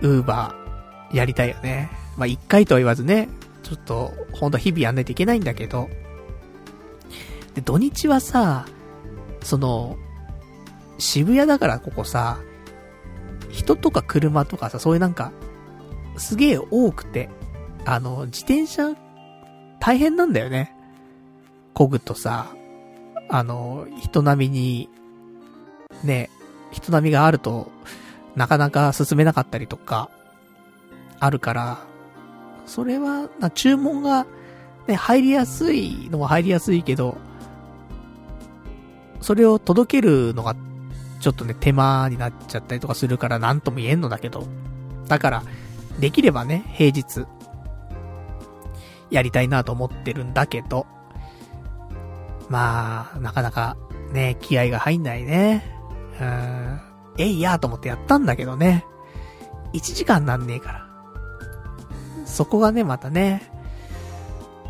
[0.02, 1.90] ウーバー、やりたいよね。
[2.16, 3.28] まあ、一回とは言わずね、
[3.62, 5.88] ちょっと、ほんと日々やんないといけないんだけど、
[7.54, 8.66] で、土日はさ、
[9.42, 9.96] その、
[10.98, 12.38] 渋谷だからここさ、
[13.50, 15.32] 人とか車とかさ、そういうなんか、
[16.20, 17.30] すげえ多くて、
[17.86, 18.94] あの、自転車、
[19.80, 20.76] 大変なんだよね。
[21.74, 22.54] 漕ぐとさ、
[23.30, 24.90] あの、人並みに、
[26.04, 26.28] ね、
[26.70, 27.70] 人並みがあると、
[28.36, 30.10] なかなか進めなかったりとか、
[31.18, 31.78] あるから、
[32.66, 34.26] それは、な、注文が、
[34.86, 37.16] ね、入りやすいのは入りやすいけど、
[39.22, 40.54] それを届けるのが、
[41.20, 44.46] ちょっとね、手間になっちゃったりとかするからなんとも言えんのだけど。
[45.08, 45.42] だから、
[46.00, 47.26] できればね、平日、
[49.10, 50.86] やりたいなと思ってるんだけど、
[52.48, 53.76] まあ、なかなか、
[54.12, 55.64] ね、気合が入んないね。
[56.20, 56.80] うん、
[57.18, 58.84] えいやと思ってやったんだけどね。
[59.72, 60.86] 1時間なんねえから。
[62.24, 63.42] そこがね、またね、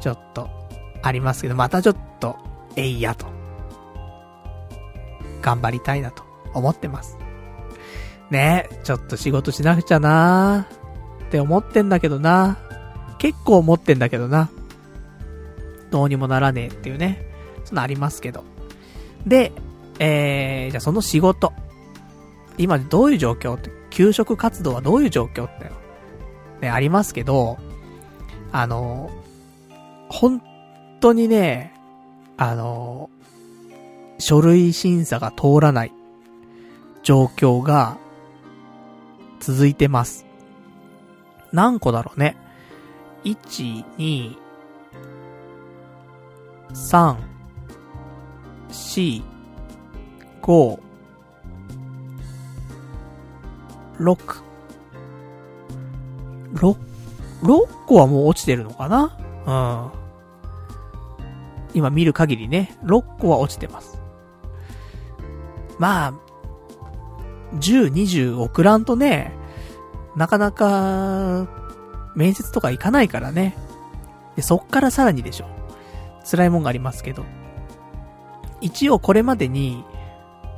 [0.01, 0.49] ちょっと、
[1.03, 2.37] ありますけど、またちょっと、
[2.77, 3.27] えいやと。
[5.41, 6.23] 頑張りたいなと
[6.55, 7.17] 思ってます。
[8.31, 10.69] ねちょっと仕事しなくちゃな
[11.31, 12.59] って思ってんだけどな。
[13.19, 14.51] 結構思ってんだけどな。
[15.93, 17.25] どうにもならねえっていうね。
[17.65, 18.43] そんなありますけど。
[19.25, 19.53] で、
[20.01, 21.53] えー、じゃあその仕事。
[22.59, 25.71] 今どういう状況って、給食活動はどういう状況って、
[26.63, 27.59] ね、ありますけど、
[28.51, 29.13] あの、
[30.09, 30.43] 本
[30.99, 31.73] 当にね、
[32.39, 33.09] あの、
[34.19, 35.93] 書類審査が通らない
[37.05, 37.99] 状況が
[39.39, 40.27] 続いてます。
[41.53, 42.37] 何個だろうね。
[43.25, 44.37] 1、2、
[46.73, 47.17] 3、
[48.69, 49.23] 4、
[50.43, 50.81] 5、
[53.99, 54.43] 6、
[56.55, 56.77] 6、
[57.43, 59.17] 6個はもう落ちてるのかな？
[59.47, 59.53] う
[59.97, 60.01] ん。
[61.75, 64.01] 今見る限りね、6個は落ちてます。
[65.79, 66.13] まあ、
[67.55, 69.33] 10、20送らんとね、
[70.17, 71.47] なかなか、
[72.15, 73.57] 面接とか行かないからね。
[74.37, 75.47] で、そっからさらにでしょ。
[76.29, 77.25] 辛いもんがありますけど。
[78.61, 79.85] 一応これまでに、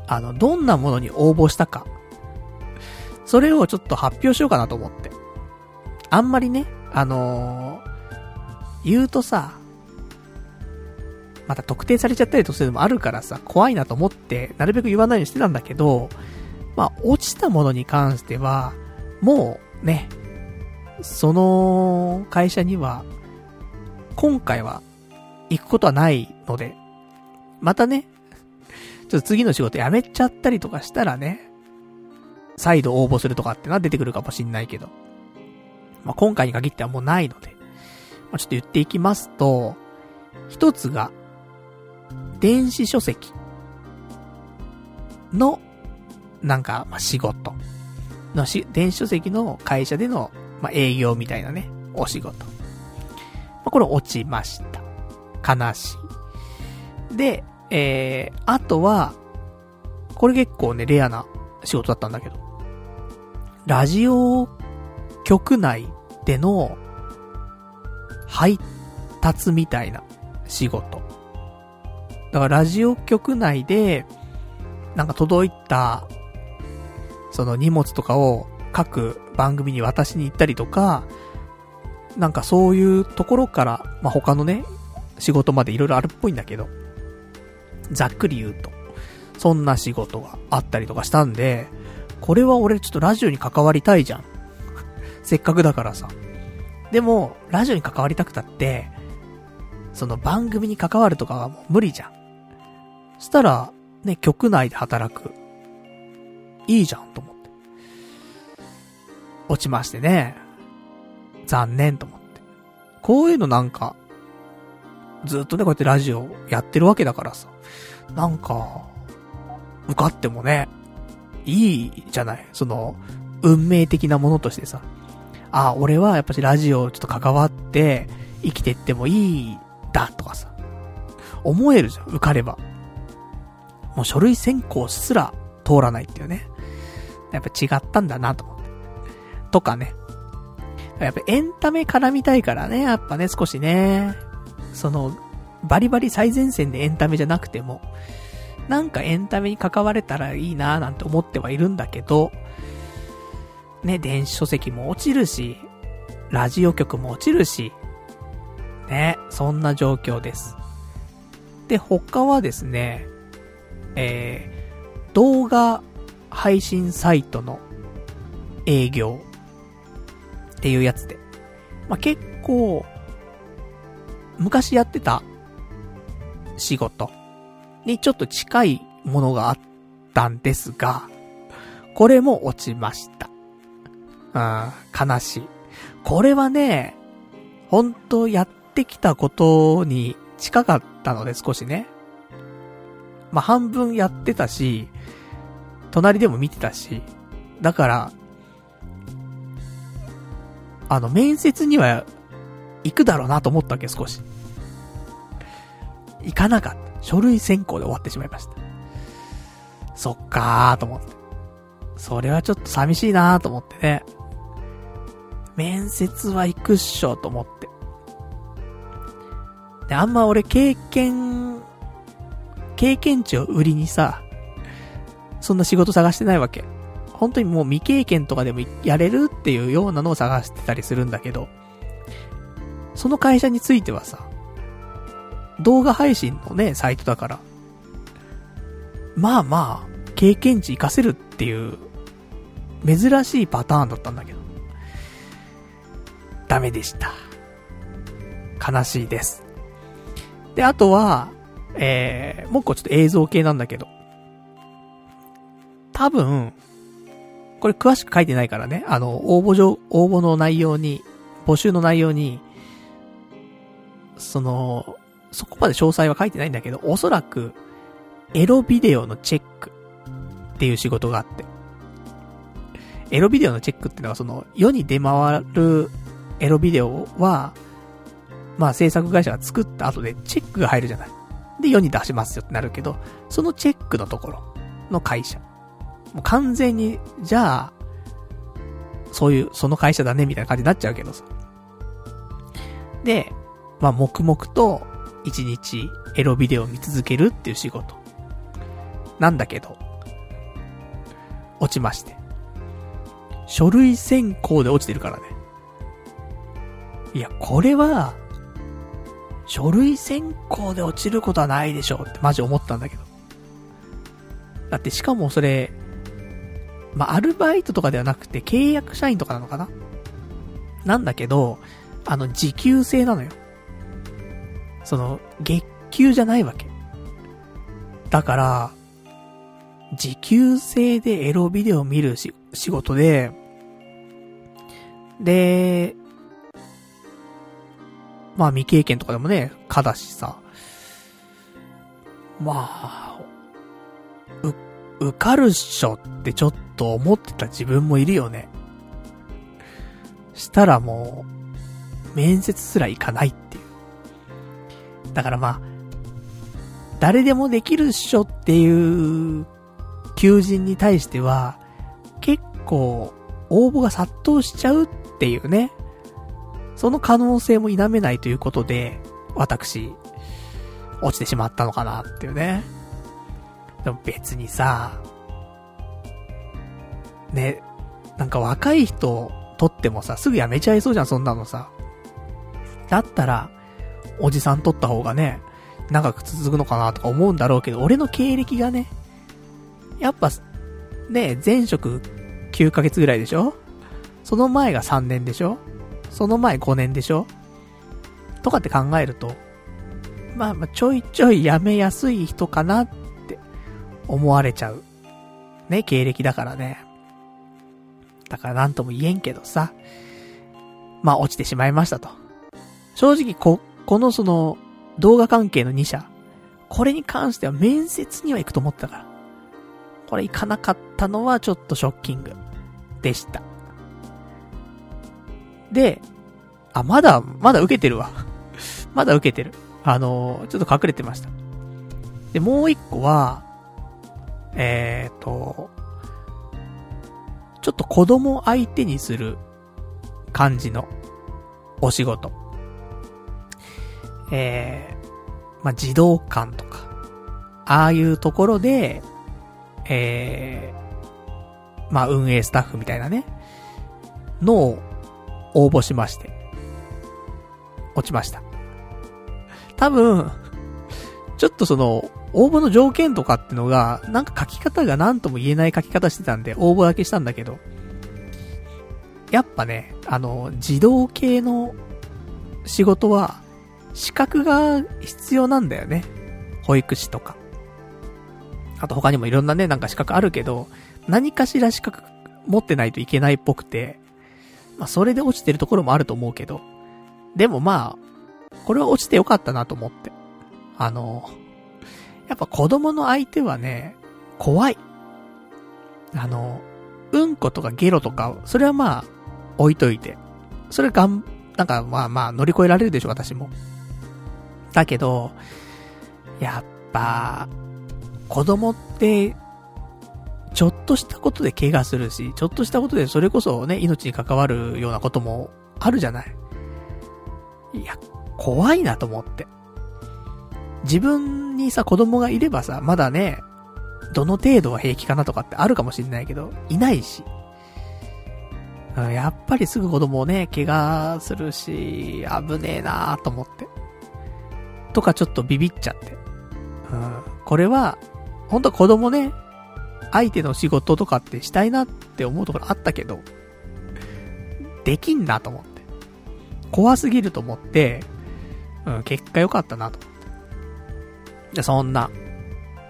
[0.07, 1.87] あの、どんなものに応募したか。
[3.25, 5.11] それをちょっと発表しようかなと思って。
[6.11, 9.53] あんまりね、あのー、言うとさ、
[11.47, 16.09] また特定されちゃったりとするのもあるからさ、怖いなと思って、なるべく言わないようにしてたんだけど、
[16.77, 18.73] まあ、落ちたものに関しては、
[19.23, 20.09] もうね、
[21.01, 23.05] その会社には、
[24.17, 24.83] 今回は
[25.49, 26.77] 行くことはないので、
[27.61, 28.05] またね、
[29.09, 31.49] ちょっと次の仕事辞めちゃったりとかしたらね、
[32.57, 34.89] 再度応募するとかってのは出てくるかもしんないけど、
[36.05, 37.55] まあ、今回に限ってはもうないので、
[38.31, 39.77] まあ、ちょっと言っていきますと、
[40.49, 41.11] 一つが、
[42.41, 43.33] 電子書籍
[45.33, 45.61] の、
[46.43, 47.55] なんか、まあ、仕事。
[48.35, 50.31] のし、電子書籍の会社での、
[50.61, 52.45] まあ、営業みたいなね、お仕事。
[52.45, 52.45] ま
[53.67, 54.61] あ、これ落ちまし
[55.43, 55.55] た。
[55.55, 55.97] 悲し
[57.13, 57.17] い。
[57.17, 59.15] で、えー、あとは、
[60.15, 61.27] これ結構ね、レアな
[61.65, 62.37] 仕事だったんだけど、
[63.67, 64.49] ラジオ
[65.25, 65.89] 局内
[66.25, 66.77] での
[68.27, 68.59] 配
[69.21, 70.03] 達みたいな
[70.47, 71.03] 仕事。
[72.33, 74.07] だからラジオ局内で、
[74.97, 76.07] なんか届いた、
[77.33, 81.03] その荷物とかを各番組に渡しに行ったりとか、
[82.17, 84.65] なんかそういうところから、まあ、他のね、
[85.19, 86.69] 仕事まで色々あるっぽいんだけど、
[87.91, 88.71] ざっくり言うと、
[89.39, 91.67] そんな仕事があったりとかしたんで、
[92.21, 94.25] これは俺ちょっとラジオに関わりたいじゃん。
[95.25, 96.09] せっかくだからさ。
[96.93, 98.91] でも、ラジオに関わりたくたって、
[99.95, 102.13] その番組に関わるとかはもう無理じゃん。
[103.19, 103.73] そしたら、
[104.05, 105.42] ね、局内で働く。
[106.67, 107.51] いいじゃん、と思って。
[109.49, 110.37] 落ちましてね。
[111.47, 112.41] 残念と思って。
[113.03, 113.97] こういうのなんか、
[115.25, 117.49] ずっとね、こうやってラジオやってるわけだからさ。
[118.15, 118.83] なんか、
[119.89, 120.69] 受かってもね、
[121.45, 122.47] いいじゃない。
[122.53, 122.95] その、
[123.43, 124.81] 運命的なものとしてさ。
[125.51, 128.09] あ、俺はやっぱしラジオちょっと関わって
[128.43, 129.59] 生きてってもいい
[129.93, 130.49] だとかさ。
[131.45, 132.59] 思えるじゃん、受かれば。
[133.97, 135.35] もう書類選考すら
[135.65, 136.49] 通らないっていうね。
[137.33, 138.71] やっぱ違ったんだなと思って。
[139.51, 139.95] とかね。
[140.99, 144.15] やっぱエンタメ絡みたいからね、やっぱね、少しね。
[144.73, 145.17] その、
[145.65, 147.81] バリバリ最前線でエンタメじゃなくても、
[148.69, 152.31] なんかエンタメに関われたらいいなーなんて思ってはいるんだけど、
[153.83, 155.57] ね、電子書籍も落ちるし、
[156.31, 157.73] ラジオ局も落ちるし、
[158.89, 160.57] ね、そんな状況です。
[161.69, 163.07] で、他はですね、
[163.97, 165.83] えー、動画
[166.35, 167.59] 配信サイトの
[168.67, 169.21] 営業
[170.57, 171.19] っていうやつで。
[171.89, 172.85] まあ、結構、
[174.39, 175.23] 昔やってた
[176.57, 177.11] 仕事
[177.85, 179.59] にちょっと近いものがあっ
[180.15, 181.09] たんですが、
[181.95, 183.29] これも落ちました。
[184.35, 185.43] うん、悲しい。
[186.05, 186.97] これはね、
[187.69, 191.87] 本当やってきたことに近かったので少しね。
[193.31, 194.89] まあ、半分やってたし、
[195.93, 197.03] 隣でも見てたし、
[197.61, 198.13] だから、
[200.89, 202.05] あの、面接には
[202.83, 204.21] 行くだろうなと思ったわけ、少し。
[206.23, 206.79] 行かなかった。
[207.03, 208.53] 書類選考で終わってしまいました。
[209.95, 211.07] そっかーと思って。
[211.97, 214.05] それはちょっと寂しいなーと思ってね。
[215.57, 217.69] 面接は行くっしょと思って。
[219.89, 221.61] で、あんま俺経験
[222.77, 224.23] 経験値を売りにさ、
[225.43, 226.65] そんな仕事探してないわけ。
[227.13, 231.49] 本当にもう未経験とかでもやれるっていうようなのを探してたりするんだけど、
[232.95, 234.27] その会社についてはさ、
[235.61, 237.39] 動画配信のね、サイトだから、
[239.17, 241.79] まあまあ、経験値活かせるっていう、
[242.85, 244.39] 珍しいパターンだったんだけど、
[246.49, 247.13] ダメでした。
[248.71, 249.43] 悲しいです。
[250.55, 251.31] で、あとは、
[251.75, 253.87] えー、もう一個ちょっと映像系なんだけど、
[256.03, 256.53] 多分、
[257.61, 261.01] これ詳しく書いてないからね、あの、応募上、応募の内容に、
[261.47, 262.41] 募集の内容に、
[264.19, 264.97] その、
[265.31, 267.53] そこまで詳細は書いてないんだけど、おそらく、
[268.35, 269.71] エロビデオのチェック
[270.57, 271.45] っていう仕事があって。
[273.13, 275.89] エロビデオのチェックってのはその、世に出回る
[276.41, 277.53] エロビデオは、
[278.59, 281.09] まあ制作会社が作った後でチェックが入るじゃない。
[281.61, 282.97] で、世に出しますよってなるけど、
[283.29, 284.55] そのチェックのところ
[284.91, 285.41] の会社。
[286.13, 287.73] もう完全に、じゃあ、
[289.13, 291.25] そういう、その会社だね、みたいな感じになっちゃうけどさ。
[293.05, 293.33] で、
[293.81, 294.83] まあ、黙々と、
[295.25, 297.95] 一日、エロビデオを見続けるっていう仕事。
[299.19, 299.77] なんだけど、
[301.61, 302.17] 落ちまして。
[303.47, 305.23] 書類選考で落ちてるからね。
[307.15, 308.15] いや、これは、
[309.47, 313.03] 書類選考で落ちることはないでしょうってマジ思ったんだけど。
[314.71, 315.73] だってしかもそれ、
[316.95, 319.69] まあ、アルバイトとかではなくて契約社員とかなのかな？
[320.85, 321.59] なんだけど、
[322.05, 323.31] あの、時給制なのよ。
[324.85, 326.67] その、月給じゃないわけ。
[328.11, 328.71] だから、
[329.97, 333.33] 時給制でエロビデオを見るし、仕事で、
[335.21, 335.95] で、
[338.37, 340.37] まあ未経験とかでもね、かだしさ、
[342.41, 343.12] まあ、
[345.03, 348.49] 受かるっしょってちょっと思ってた自分もいるよね。
[350.35, 351.25] したらも
[352.15, 355.15] う、面接すら行かないっていう。
[355.15, 355.61] だからまあ、
[357.01, 359.47] 誰でもできるっしょっていう
[360.15, 361.59] 求人に対しては、
[362.21, 363.13] 結構
[363.51, 364.89] 応募が殺到しちゃうっ
[365.19, 365.73] ていうね。
[366.77, 369.01] その可能性も否めないということで、
[369.35, 369.93] 私、
[371.03, 372.63] 落ちてしまったのかなっていうね。
[373.85, 374.93] でも別にさ、
[377.33, 377.63] ね、
[378.19, 381.71] なんか若い人とってもさ、すぐ辞めちゃいそうじゃん、そんなのさ。
[382.89, 383.51] だったら、
[384.21, 385.41] おじさん取った方がね、
[385.91, 388.87] 長く続くのかなとか思うんだろうけど、俺の経歴がね、
[389.99, 390.31] やっぱ、
[391.11, 392.01] ね、前職
[392.53, 393.55] 9ヶ月ぐらいでしょ？
[394.25, 395.59] その前が3年でしょ？
[396.11, 397.27] その前5年でしょ？
[398.43, 399.35] とかって考えると、
[400.37, 402.89] まあまあちょいちょい辞めやすい人かなっ
[404.09, 404.83] 思われちゃう。
[405.69, 406.85] ね、経歴だからね。
[408.29, 409.73] だからなんとも言えんけどさ。
[411.03, 412.09] まあ落ちてしまいましたと。
[412.95, 414.57] 正直こ、このその
[414.99, 416.05] 動画関係の2社、
[416.69, 419.07] これに関しては面接には行くと思ったから。
[420.09, 422.33] これ行かなかったのはちょっとショッキング
[423.01, 423.43] でした。
[425.73, 426.03] で、
[426.73, 428.11] あ、まだ、まだ受けてるわ。
[428.95, 429.53] まだ受けてる。
[429.85, 431.29] あのー、ちょっと隠れてました。
[432.33, 433.43] で、もう一個は、
[434.55, 435.71] えーと、
[437.63, 439.39] ちょっと子供相手にする
[440.33, 440.89] 感じの
[441.81, 442.33] お仕事。
[444.33, 446.79] えー、まあ、児童館とか、
[447.67, 449.03] ああいうところで、
[449.89, 453.25] えー、まあ、運営スタッフみたいなね、
[454.41, 454.79] のを
[455.55, 456.31] 応募しまして、
[457.95, 458.43] 落ちました。
[459.77, 460.31] 多分、
[461.43, 467.59] ちょっとその、応募の条件とかってのが、なんか書き方が何とも言えない書き方してたんで、応募だけしたんだけど、
[469.33, 471.75] やっぱね、あの、児童系の
[472.65, 473.43] 仕事は、
[473.93, 476.05] 資格が必要なんだよね。
[476.63, 477.35] 保育士とか。
[478.79, 480.69] あと他にもいろんなね、なんか資格あるけど、
[481.09, 482.05] 何かしら資格
[482.47, 483.99] 持ってないといけないっぽくて、
[484.79, 486.61] まあそれで落ちてるところもあると思うけど、
[487.35, 487.97] でもま
[488.53, 490.22] あ、これは落ちてよかったなと思って。
[490.79, 491.31] あの、
[492.29, 493.97] やっぱ子供の相手はね、
[494.39, 494.79] 怖い。
[496.15, 496.61] あの、
[497.13, 499.05] うんことかゲロとか、それはまあ、
[499.59, 500.17] 置いといて。
[500.71, 501.25] それがん、
[501.57, 503.51] なんかまあまあ乗り越えられるでしょ、私も。
[504.73, 505.33] だけど、
[506.41, 507.49] やっぱ、
[508.29, 509.37] 子供って、
[510.55, 515.51] ちょっとしたことで怪我するし、ちょっとしたことでそれこそね、命に関わるようなことも
[515.81, 516.37] あるじゃない。
[517.75, 517.97] いや、
[518.37, 519.47] 怖いなと思って。
[520.85, 523.41] 自分にさ、子供がいればさ、まだね、
[524.13, 527.23] どの程度は平気かなとかってあるかもしれないけど、いないし。
[528.97, 533.67] やっぱりすぐ子供をね、怪我するし、危ねえなーと思って。
[534.93, 536.13] とかちょっとビビっちゃって。
[536.93, 537.23] うん。
[537.47, 537.97] これは、
[538.49, 539.33] ほんと子供ね、
[540.11, 543.21] 相手の仕事とかってしたいなって思うところあったけど、
[544.85, 545.83] できんなと思って。
[546.71, 548.03] 怖すぎると思って、
[548.85, 550.12] うん、結果良かったなと思って。
[551.61, 552.11] そんな、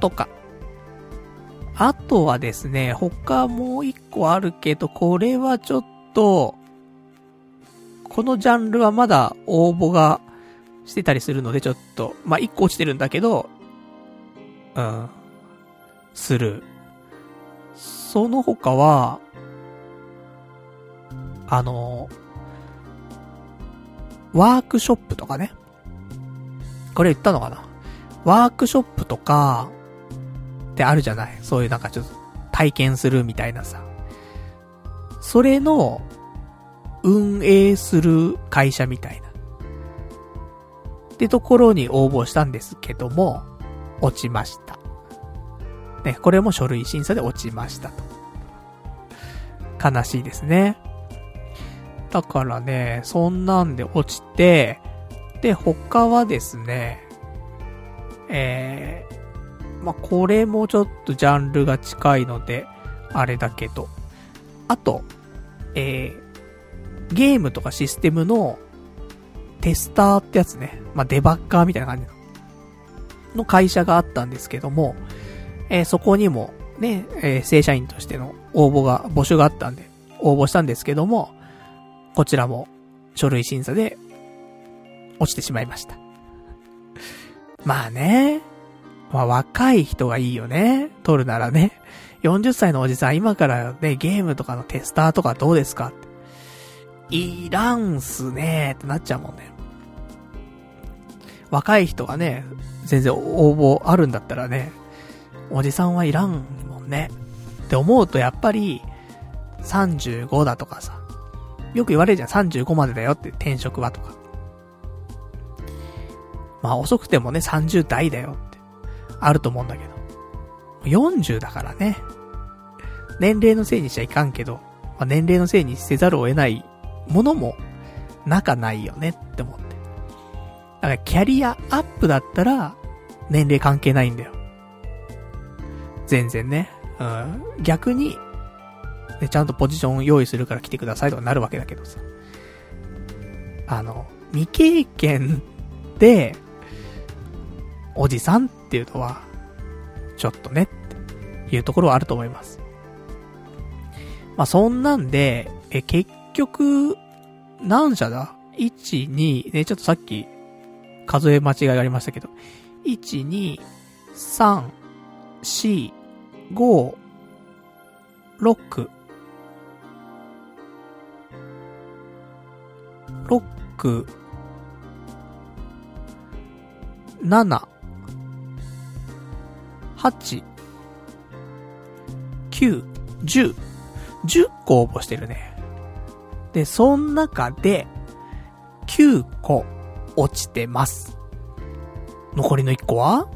[0.00, 0.28] とか。
[1.74, 5.84] あとはですね、他もう一個あるけど、これはちょっ
[6.14, 6.54] と、
[8.04, 10.20] このジャンルはまだ応募が
[10.84, 13.48] してたりするので、ちょっと、まあ、一個落ちてるんだけど、
[14.74, 15.08] うん、
[16.14, 16.62] する。
[17.74, 19.18] その他は、
[21.48, 22.08] あの、
[24.34, 25.52] ワークショップとかね。
[26.94, 27.64] これ言ったのかな？
[28.25, 29.70] ワークショップとか、
[30.73, 31.39] ってあるじゃない？
[31.43, 32.14] そういうなんかちょっと
[32.53, 33.83] 体験するみたいなさ。
[35.20, 36.01] それの、
[37.03, 39.29] 運営する会社みたいな。
[39.29, 43.43] ってところに応募したんですけども、
[44.01, 44.79] 落ちました。
[46.05, 48.03] ね、これも書類審査で落ちましたと。
[49.91, 50.79] 悲しいですね。
[52.11, 54.81] だからね、そんなんで落ちて、
[55.41, 57.01] で、他はですね、
[58.33, 62.66] えー、まあ、これもちょっとジャンルが近いので、
[63.12, 63.89] あれだけど。
[64.68, 65.03] あと、
[65.74, 68.59] えー、ゲームとかシステムの
[69.61, 70.80] テスターってやつね。
[70.95, 72.07] まあ、デバッカーみたいな感じ
[73.37, 74.97] の会社があったんですけども、
[75.68, 79.89] えー、そこにもね、えー、正社員としての応募が、募集があったんで、
[80.20, 81.35] 応募したんですけども、
[82.14, 82.68] こちらも
[83.14, 83.99] 書類審査で
[85.18, 86.01] 落ちてしまいました。
[87.64, 88.40] まあね。
[89.12, 90.90] まあ若い人がいいよね。
[91.02, 91.80] 撮るならね。
[92.22, 95.92] 40歳のおじさん今からね、ゲームとかのテスターとかどうですか？
[97.10, 99.50] いらんすねーってなっちゃうもんね。
[101.50, 102.44] 若い人がね、
[102.86, 104.72] 全然応募あるんだったらね、
[105.50, 107.10] おじさんはいらんもんね。
[107.64, 108.80] って思うとやっぱり、
[109.62, 110.98] 35だとかさ。
[111.74, 114.14] よく言われるじゃん、35までだよって転職はとか。
[116.62, 118.58] まあ遅くてもね、30代だよって、
[119.20, 119.92] あると思うんだけど。
[120.84, 121.96] 40だからね。
[123.20, 126.64] 年齢のせいにしちゃいかんけど、まあ、年齢のせいにせざるを得ない
[127.08, 127.56] ものも、
[128.26, 129.62] 仲ないよねって思って。
[130.80, 132.74] だからキャリアアップだったら、
[133.30, 134.32] 年齢関係ないんだよ。
[136.06, 136.70] 全然ね。
[136.98, 137.62] うん。
[137.62, 138.18] 逆に、
[139.20, 142.00] ね、ちゃんとポジション用意するから来てくださいとかなるわけだけどさ。
[143.66, 145.42] あの、未経験
[145.98, 146.36] で、
[147.95, 149.22] おじさんっていうのは、
[150.16, 150.68] ちょっとね、
[151.47, 152.61] っていうところはあると思います。
[154.36, 156.97] まあ、そんなんで、え、結局、
[157.61, 160.26] 何社だ ?1、2、ね、ちょっとさっき、
[161.07, 162.28] 数え間違いがありましたけど、
[162.84, 163.61] 1、2、
[164.14, 164.64] 3、
[165.43, 165.93] 4、
[166.55, 166.95] 5、
[168.40, 168.88] 6、
[173.28, 174.07] 6、
[177.24, 177.72] 7、
[180.03, 180.42] 8、
[182.50, 182.84] 9、
[183.24, 183.55] 10、
[184.24, 185.56] 10個応募してるね。
[186.52, 187.86] で、その中で、
[188.86, 189.64] 9個
[190.16, 191.16] 落ちてます。
[192.35, 193.28] 残りの1個は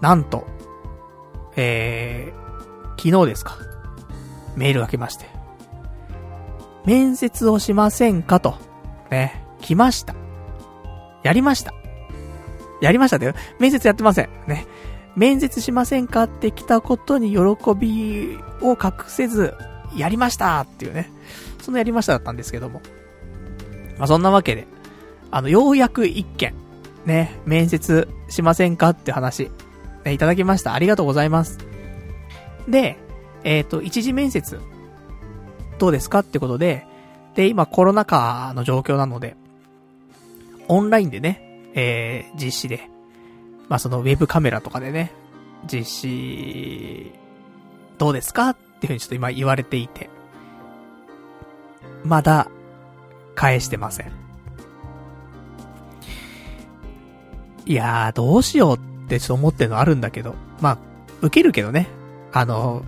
[0.00, 0.46] なんと、
[1.56, 3.58] えー、昨日ですか。
[4.56, 5.26] メールが来まして。
[6.84, 8.54] 面接をしませんかと。
[9.10, 10.14] ね、来ました。
[11.22, 11.74] やりました。
[12.84, 13.32] やりましたよ。
[13.58, 14.28] 面接やってません。
[14.46, 14.66] ね。
[15.16, 17.38] 面接しませんかって来たことに喜
[17.74, 19.54] びを隠せず、
[19.96, 21.10] やりましたっていうね。
[21.62, 22.82] そのやりましただったんですけども。
[23.96, 24.66] まあ、そんなわけで、
[25.30, 26.54] あの、ようやく一件、
[27.06, 29.50] ね、面接しませんかって話、
[30.04, 30.74] ね、いただきました。
[30.74, 31.58] ありがとうございます。
[32.68, 32.98] で、
[33.44, 34.60] えっ、ー、と、一次面接、
[35.78, 36.86] どうですかってことで、
[37.34, 39.36] で、今コロナ禍の状況なので、
[40.68, 41.43] オンラインでね、
[41.74, 42.88] えー、実施で、
[43.68, 45.12] まあ、そのウェブカメラとかでね、
[45.70, 47.12] 実施、
[47.98, 50.10] どうですかっていうふうにちょっと今言われていて、
[52.04, 52.48] まだ、
[53.34, 54.12] 返してません。
[57.66, 60.78] いやー、どうしようってちょっと思ってるのあるんだけど、まあ、
[61.22, 61.88] 受けるけどね。
[62.32, 62.84] あの、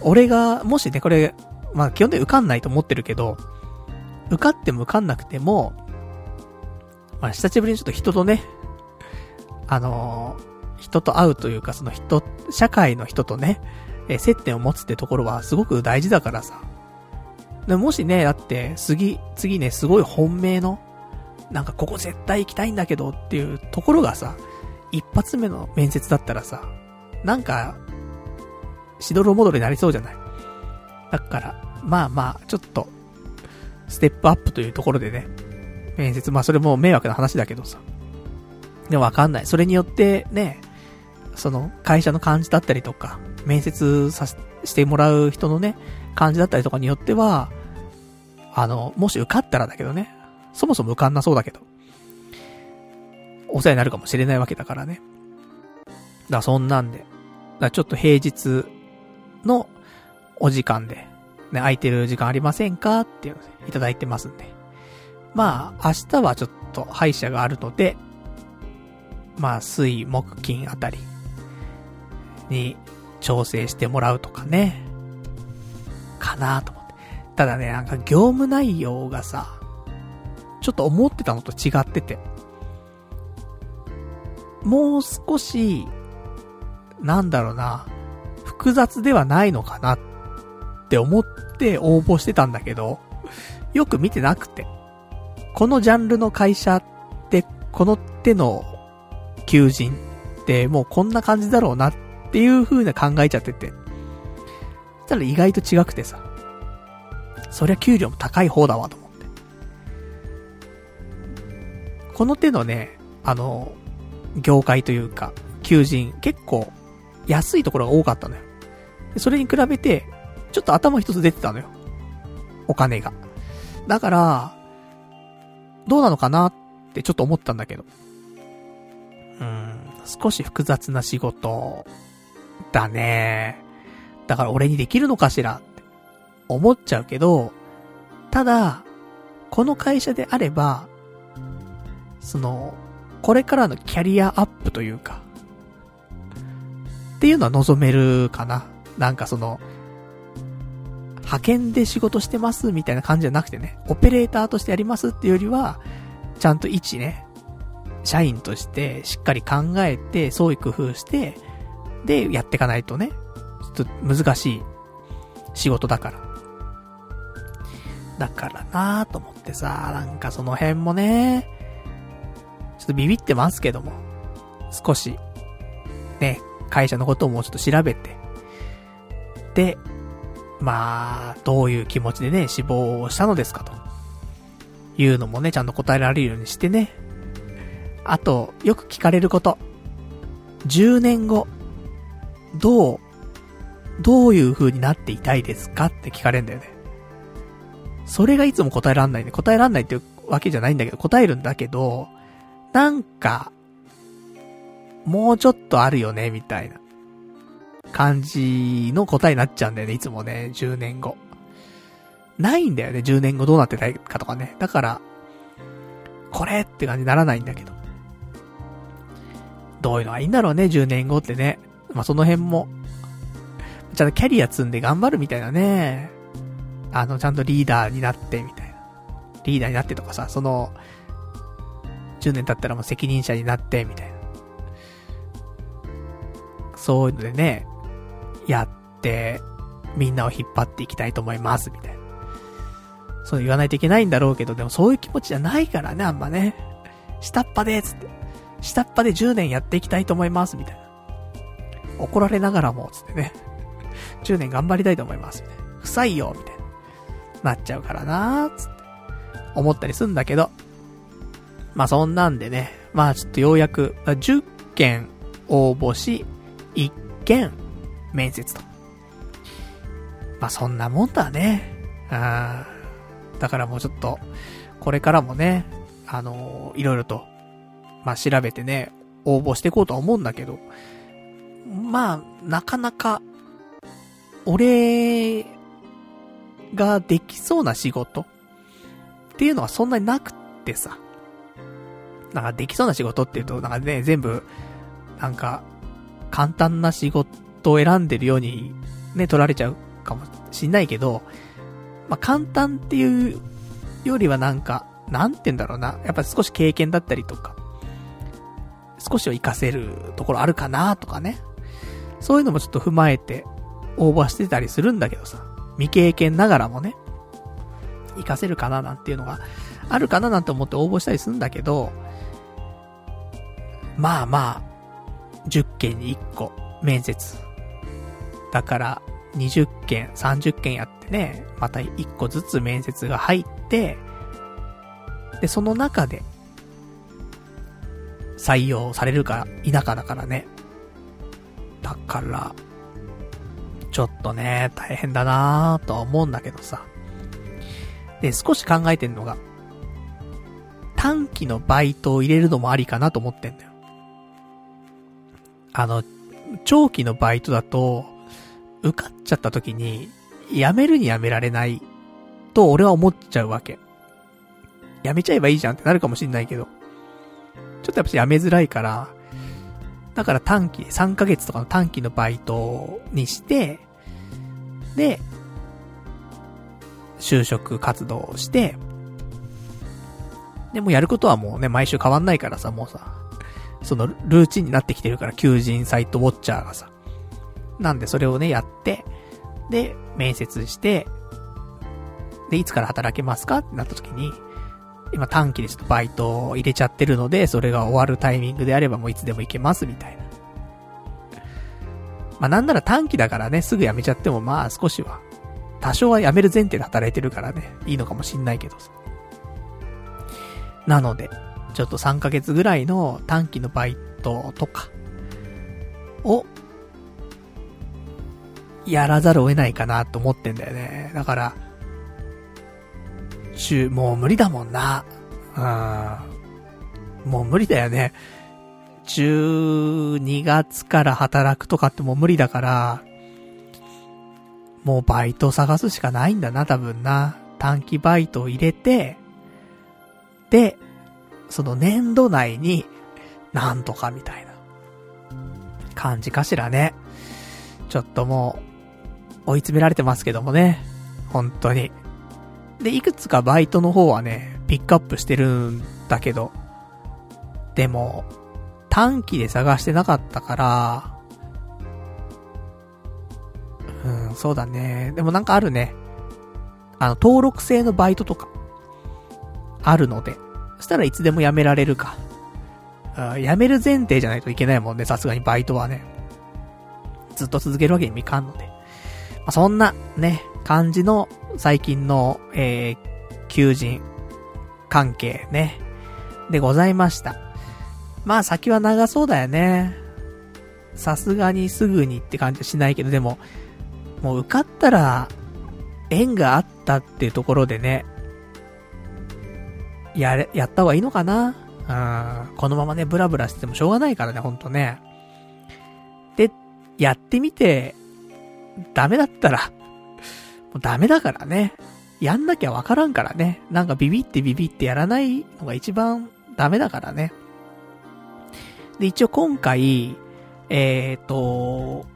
[0.00, 1.34] 俺が、もしね、これ、
[1.74, 3.36] まあ基本的に受かんないと思ってるけど、
[4.30, 5.72] 受かっても受かんなくても、
[7.24, 8.42] まあ、久しぶりにちょっと人とね、
[9.66, 13.62] あのー、人と会うというか、その人、社会の人とね、
[14.10, 16.60] え接点を持つってところはすごく大事だからさ。
[17.66, 20.78] でもしね、だって、次、次ね、すごい本命の、
[21.50, 24.36] なんかここ絶対行きたいんだけどっていうところがさ、
[24.92, 26.60] 一発目の面接だったらさ、
[27.24, 27.74] なんか、
[29.00, 30.16] しどろもどろになりそうじゃない？
[31.10, 32.86] だから、まあまあ、ちょっと、
[33.88, 35.26] ステップアップというところでね、
[35.96, 37.78] 面接、まあそれも迷惑な話だけどさ。
[38.90, 39.46] でわかんない。
[39.46, 40.60] それによってね、
[41.34, 45.76] その会社の感じだったりとか、面接さしてもらう人のね、
[46.14, 47.50] 感じだったりとかによっては、
[48.54, 50.14] あの、もし受かったらだけどね、
[50.52, 51.60] そもそも受かんなそうだけど、
[53.48, 55.00] お世話になるかもしれないわけだからね。
[55.86, 57.08] だからそんなんで、だか
[57.60, 58.64] らちょっと平日
[59.44, 59.68] の
[60.36, 61.06] お時間で、
[61.52, 63.00] ね、空いてる時間ありませんか？
[63.00, 64.53] っていうのいただいてますんで。
[65.34, 67.96] まあ、明日はちょっと歯医者があるので、
[69.38, 70.98] まあ、水、木、金あたり
[72.48, 72.76] に
[73.20, 74.80] 調整してもらうとかね。
[76.18, 76.94] かなと思って。
[77.36, 79.58] ただね、なんか業務内容がさ、
[80.60, 82.18] ちょっと思ってたのと違ってて。
[84.62, 85.86] もう少し、
[87.00, 87.86] なんだろうな、
[88.44, 89.98] 複雑ではないのかなっ
[90.88, 91.24] て思っ
[91.58, 92.98] て応募してたんだけど、
[93.74, 94.66] よく見てなくて。
[95.54, 96.82] このジャンルの会社っ
[97.30, 98.64] て、この手の
[99.46, 99.96] 求人
[100.42, 101.94] ってもうこんな感じだろうなっ
[102.32, 103.68] ていう風な考えちゃってて。
[103.68, 103.74] そ
[105.06, 106.18] したら意外と違くてさ。
[107.50, 109.26] そりゃ給料も高い方だわと思って。
[112.14, 113.72] この手のね、あの、
[114.36, 115.32] 業界というか、
[115.62, 116.72] 求人、結構
[117.28, 118.42] 安いところが多かったのよ。
[119.18, 120.04] それに比べて、
[120.50, 121.66] ちょっと頭一つ出てたのよ。
[122.66, 123.12] お金が。
[123.86, 124.63] だから、
[125.86, 126.52] どうなのかなっ
[126.92, 127.84] てちょっと思ったんだけど。
[129.40, 131.84] うん、少し複雑な仕事、
[132.72, 133.56] だね。
[134.26, 135.82] だから俺にできるのかしらって
[136.48, 137.52] 思っちゃうけど、
[138.30, 138.82] ただ、
[139.50, 140.86] この会社であれば、
[142.20, 142.74] その、
[143.22, 145.22] これからのキャリアアップというか、
[147.16, 148.64] っていうのは望めるかな。
[148.98, 149.60] なんかその、
[151.24, 155.80] 派遣で仕事してますみたいな感じじゃなくてね、オペレーターとしてやりますっていうよりは、
[156.38, 157.24] ちゃんと一ね、
[158.04, 161.36] 社員としてしっかり考えて、創意工夫して、
[162.04, 163.10] で、やっていかないとね、
[163.74, 164.62] ちょっと難しい
[165.54, 166.20] 仕事だから。
[168.18, 171.48] だからなぁと思ってさ、なんかその辺もね、
[172.78, 173.92] ちょっとビビってますけども、
[174.70, 175.18] 少し、
[176.20, 176.40] ね、
[176.70, 178.16] 会社のことをもうちょっと調べて、
[179.54, 179.78] で、
[180.64, 183.72] まあ、どういう気持ちでね、死亡をしたのですかと。
[184.96, 186.90] いうのもね、ちゃんと答えられるようにしてね。
[188.04, 189.58] あと、よく聞かれること。
[190.66, 191.46] 10年後、
[192.60, 192.98] どう、
[194.00, 195.86] どういう風になっていたいですか？
[195.86, 196.70] って聞かれるんだよね。
[198.06, 199.30] それがいつも答えらんないね。
[199.30, 202.08] 答えらんないっていうわけじゃないんだけど、答えるんだけど、
[202.72, 203.52] なんか、
[205.04, 206.76] もうちょっとあるよね、みたいな。
[207.94, 211.16] 感じの答えになっちゃうんだよね、いつもね、10年後。
[212.38, 214.56] ないんだよね、10年後どうなってたいかとかね。
[214.58, 215.00] だから、
[216.32, 217.72] これって感じにならないんだけど。
[219.80, 221.60] どういうのがいいんだろうね、10年後ってね。
[221.92, 222.66] まあ、その辺も、
[223.94, 226.10] ちゃんとキャリア積んで頑張るみたいなね。
[226.92, 228.74] あの、ちゃんとリーダーになって、みたいな。
[229.44, 230.72] リーダーになってとかさ、その、
[232.18, 234.14] 10年経ったらもう責任者になって、みたいな。
[236.74, 237.68] そういうのでね、
[239.96, 241.98] みんなを引っ張っていきたいと思います、みたいな。
[243.24, 246.54] そう言わないといけないんだろうけど、でもそういう気持ちじゃないからね、あんまね。
[247.20, 248.06] 下っ端で、つって。
[248.60, 250.80] 下っ端で10年やっていきたいと思います、みたいな。
[251.98, 253.32] 怒られながらも、つってね。
[254.24, 255.64] 10年頑張りたいと思います、みたいな。
[255.80, 256.56] 不採用、みたい
[257.44, 257.52] な。
[257.52, 258.74] なっちゃうからなー、つって。
[259.54, 260.50] 思ったりすんだけど。
[261.74, 262.72] まあそんなんでね。
[262.92, 264.42] まあちょっとようやく、10
[264.74, 265.08] 件
[265.48, 266.24] 応募し、
[266.74, 266.90] 1
[267.24, 267.52] 件
[268.12, 268.73] 面接と。
[270.44, 271.62] まあそんなもんだね。
[272.10, 272.66] あ
[273.38, 274.18] だからもうちょっと、
[274.78, 275.64] これからもね、
[276.06, 277.24] あのー、いろいろと、
[278.04, 278.92] まあ調べてね、
[279.24, 280.58] 応募していこうとは思うんだけど、
[281.66, 283.22] まあ、なかなか、
[284.44, 285.46] 俺
[286.74, 288.26] ができそうな仕事っ
[289.38, 290.34] ていうのはそんなになくっ
[290.66, 290.98] てさ。
[292.34, 294.42] なんかできそうな仕事っていうと、なんかね、全部、
[295.18, 295.62] なんか、
[296.30, 298.74] 簡単な仕事を選んでるように、
[299.14, 300.22] ね、取られちゃうかも
[300.52, 301.22] しんないけど、
[302.08, 303.40] まあ、簡単っていう
[304.04, 305.98] よりはなんか、なんて言うんだろうな。
[306.04, 307.54] やっぱ少し経験だったりとか、
[308.98, 311.38] 少しは活かせるところあるかなとかね。
[312.20, 313.44] そういうのもちょっと踏まえて
[313.96, 315.44] 応募してたりするんだけどさ。
[315.76, 316.94] 未経験ながらもね、
[318.14, 319.40] 活かせるかななんていうのが
[319.88, 321.92] あるかななんて思って応募したりするんだけど、
[323.96, 324.62] まあま
[325.44, 326.52] あ、10件に1個
[326.82, 327.36] 面接。
[328.52, 329.02] だから、
[329.36, 333.96] 20件、30件やってね、また1個ずつ面接が入って、
[335.40, 336.22] で、その中で、
[338.36, 340.46] 採用されるか否かだからね。
[341.82, 342.54] だから、
[343.90, 346.82] ちょっとね、大変だなぁとは思うんだけどさ。
[348.20, 349.36] で、少し考えてんのが、
[350.96, 353.70] 短期のバイトを入れるのもありかなと思ってんだよ。
[355.72, 356.02] あの、
[356.64, 358.04] 長期のバイトだと、
[358.84, 360.10] 受かっちゃった時に、
[360.52, 361.80] 辞めるに辞められない、
[362.52, 363.78] と俺は思っちゃうわけ。
[365.02, 366.68] 辞めちゃえばいいじゃんってなるかもしんないけど、
[367.82, 369.08] ちょっとやっぱ辞めづらいから、
[370.14, 373.80] だから短期、3ヶ月とかの短期のバイトにして、
[374.96, 375.18] で、
[377.18, 378.76] 就職活動をして、
[380.74, 383.14] でもやることはもうね、毎週変わんないからさ、もうさ、
[383.82, 386.90] そのルーチンになってきてるから、求人サイトウォッチャーがさ。
[387.78, 389.04] なんでそれをね、やって、
[389.70, 391.06] で、面接して、
[392.50, 394.32] で、いつから働けますかってなった時に、
[395.12, 400.24] 今短期でちょっとバイトを入れちゃってるので、それが終わるタイミングであればもういつでも行けますみたいな。
[402.40, 405.20] まあなんなら短期だからね、すぐ辞めちゃってもまあ少しは、
[405.80, 408.90] 多少は辞める前提で働いてるからね、いいのかもしんないけどさ。
[410.86, 411.30] なので、
[411.74, 414.88] ちょっと3ヶ月ぐらいの短期のバイトとか、
[416.24, 416.44] を、
[418.86, 421.10] やらざるを得ないかなと思ってんだよね。
[421.14, 421.54] だから、
[423.56, 425.04] 中、もう無理だもんな。
[425.56, 427.30] うん。
[427.30, 428.12] もう無理だよね。
[429.06, 433.02] 12月から働くとかってもう無理だから、
[434.82, 437.36] もうバイト探すしかないんだな、多分な。
[437.58, 439.16] 短期バイトを入れて、
[440.50, 440.76] で、
[441.48, 442.84] その年度内に、
[443.52, 444.52] なんとかみたいな、
[445.94, 446.94] 感じかしらね。
[447.88, 448.73] ちょっともう、
[449.46, 450.78] 追い詰められてますけどもね。
[451.28, 451.90] 本当に。
[452.80, 456.52] で、いくつかバイトの方はね、ピックアップしてるんだけど、
[457.74, 458.24] でも、
[458.88, 461.14] 短期で探してなかったから、
[464.04, 465.12] うん、そうだね。
[465.16, 465.94] でもなんかあるね。
[466.98, 468.48] あの、登録制のバイトとか、
[469.82, 470.36] あるので、
[470.76, 472.16] そしたらいつでも辞められるか。
[473.36, 476.04] 辞める前提じゃないといけないもんね、さすがにバイトはね。
[477.36, 478.73] ずっと続けるわけにもいかんので。
[479.44, 484.00] まあ、そんな、ね、感じの最近の、えー、求人
[484.88, 485.78] 関係ね、
[486.50, 487.36] でございました。
[488.24, 489.94] まあ先は長そうだよね。
[490.94, 493.38] さすがにすぐにって感じはしないけど、でも、
[494.22, 495.28] もう受かったら、
[496.10, 498.06] 縁があったっていうところでね、
[500.14, 501.54] やれ、やった方がいいのかな
[501.86, 505.00] うん、このままね、ブラブラしててもしょうがないからね、ほんとね。
[506.36, 506.50] で、
[506.96, 507.94] やってみて、
[508.92, 509.70] ダメだったら、
[510.72, 511.74] もうダメだからね。
[512.20, 513.60] やんなきゃわからんからね。
[513.70, 517.32] なんかビビってビビってやらないのが一番ダメだからね。
[518.98, 520.16] で、一応今回、
[520.68, 522.06] えっ、ー、と、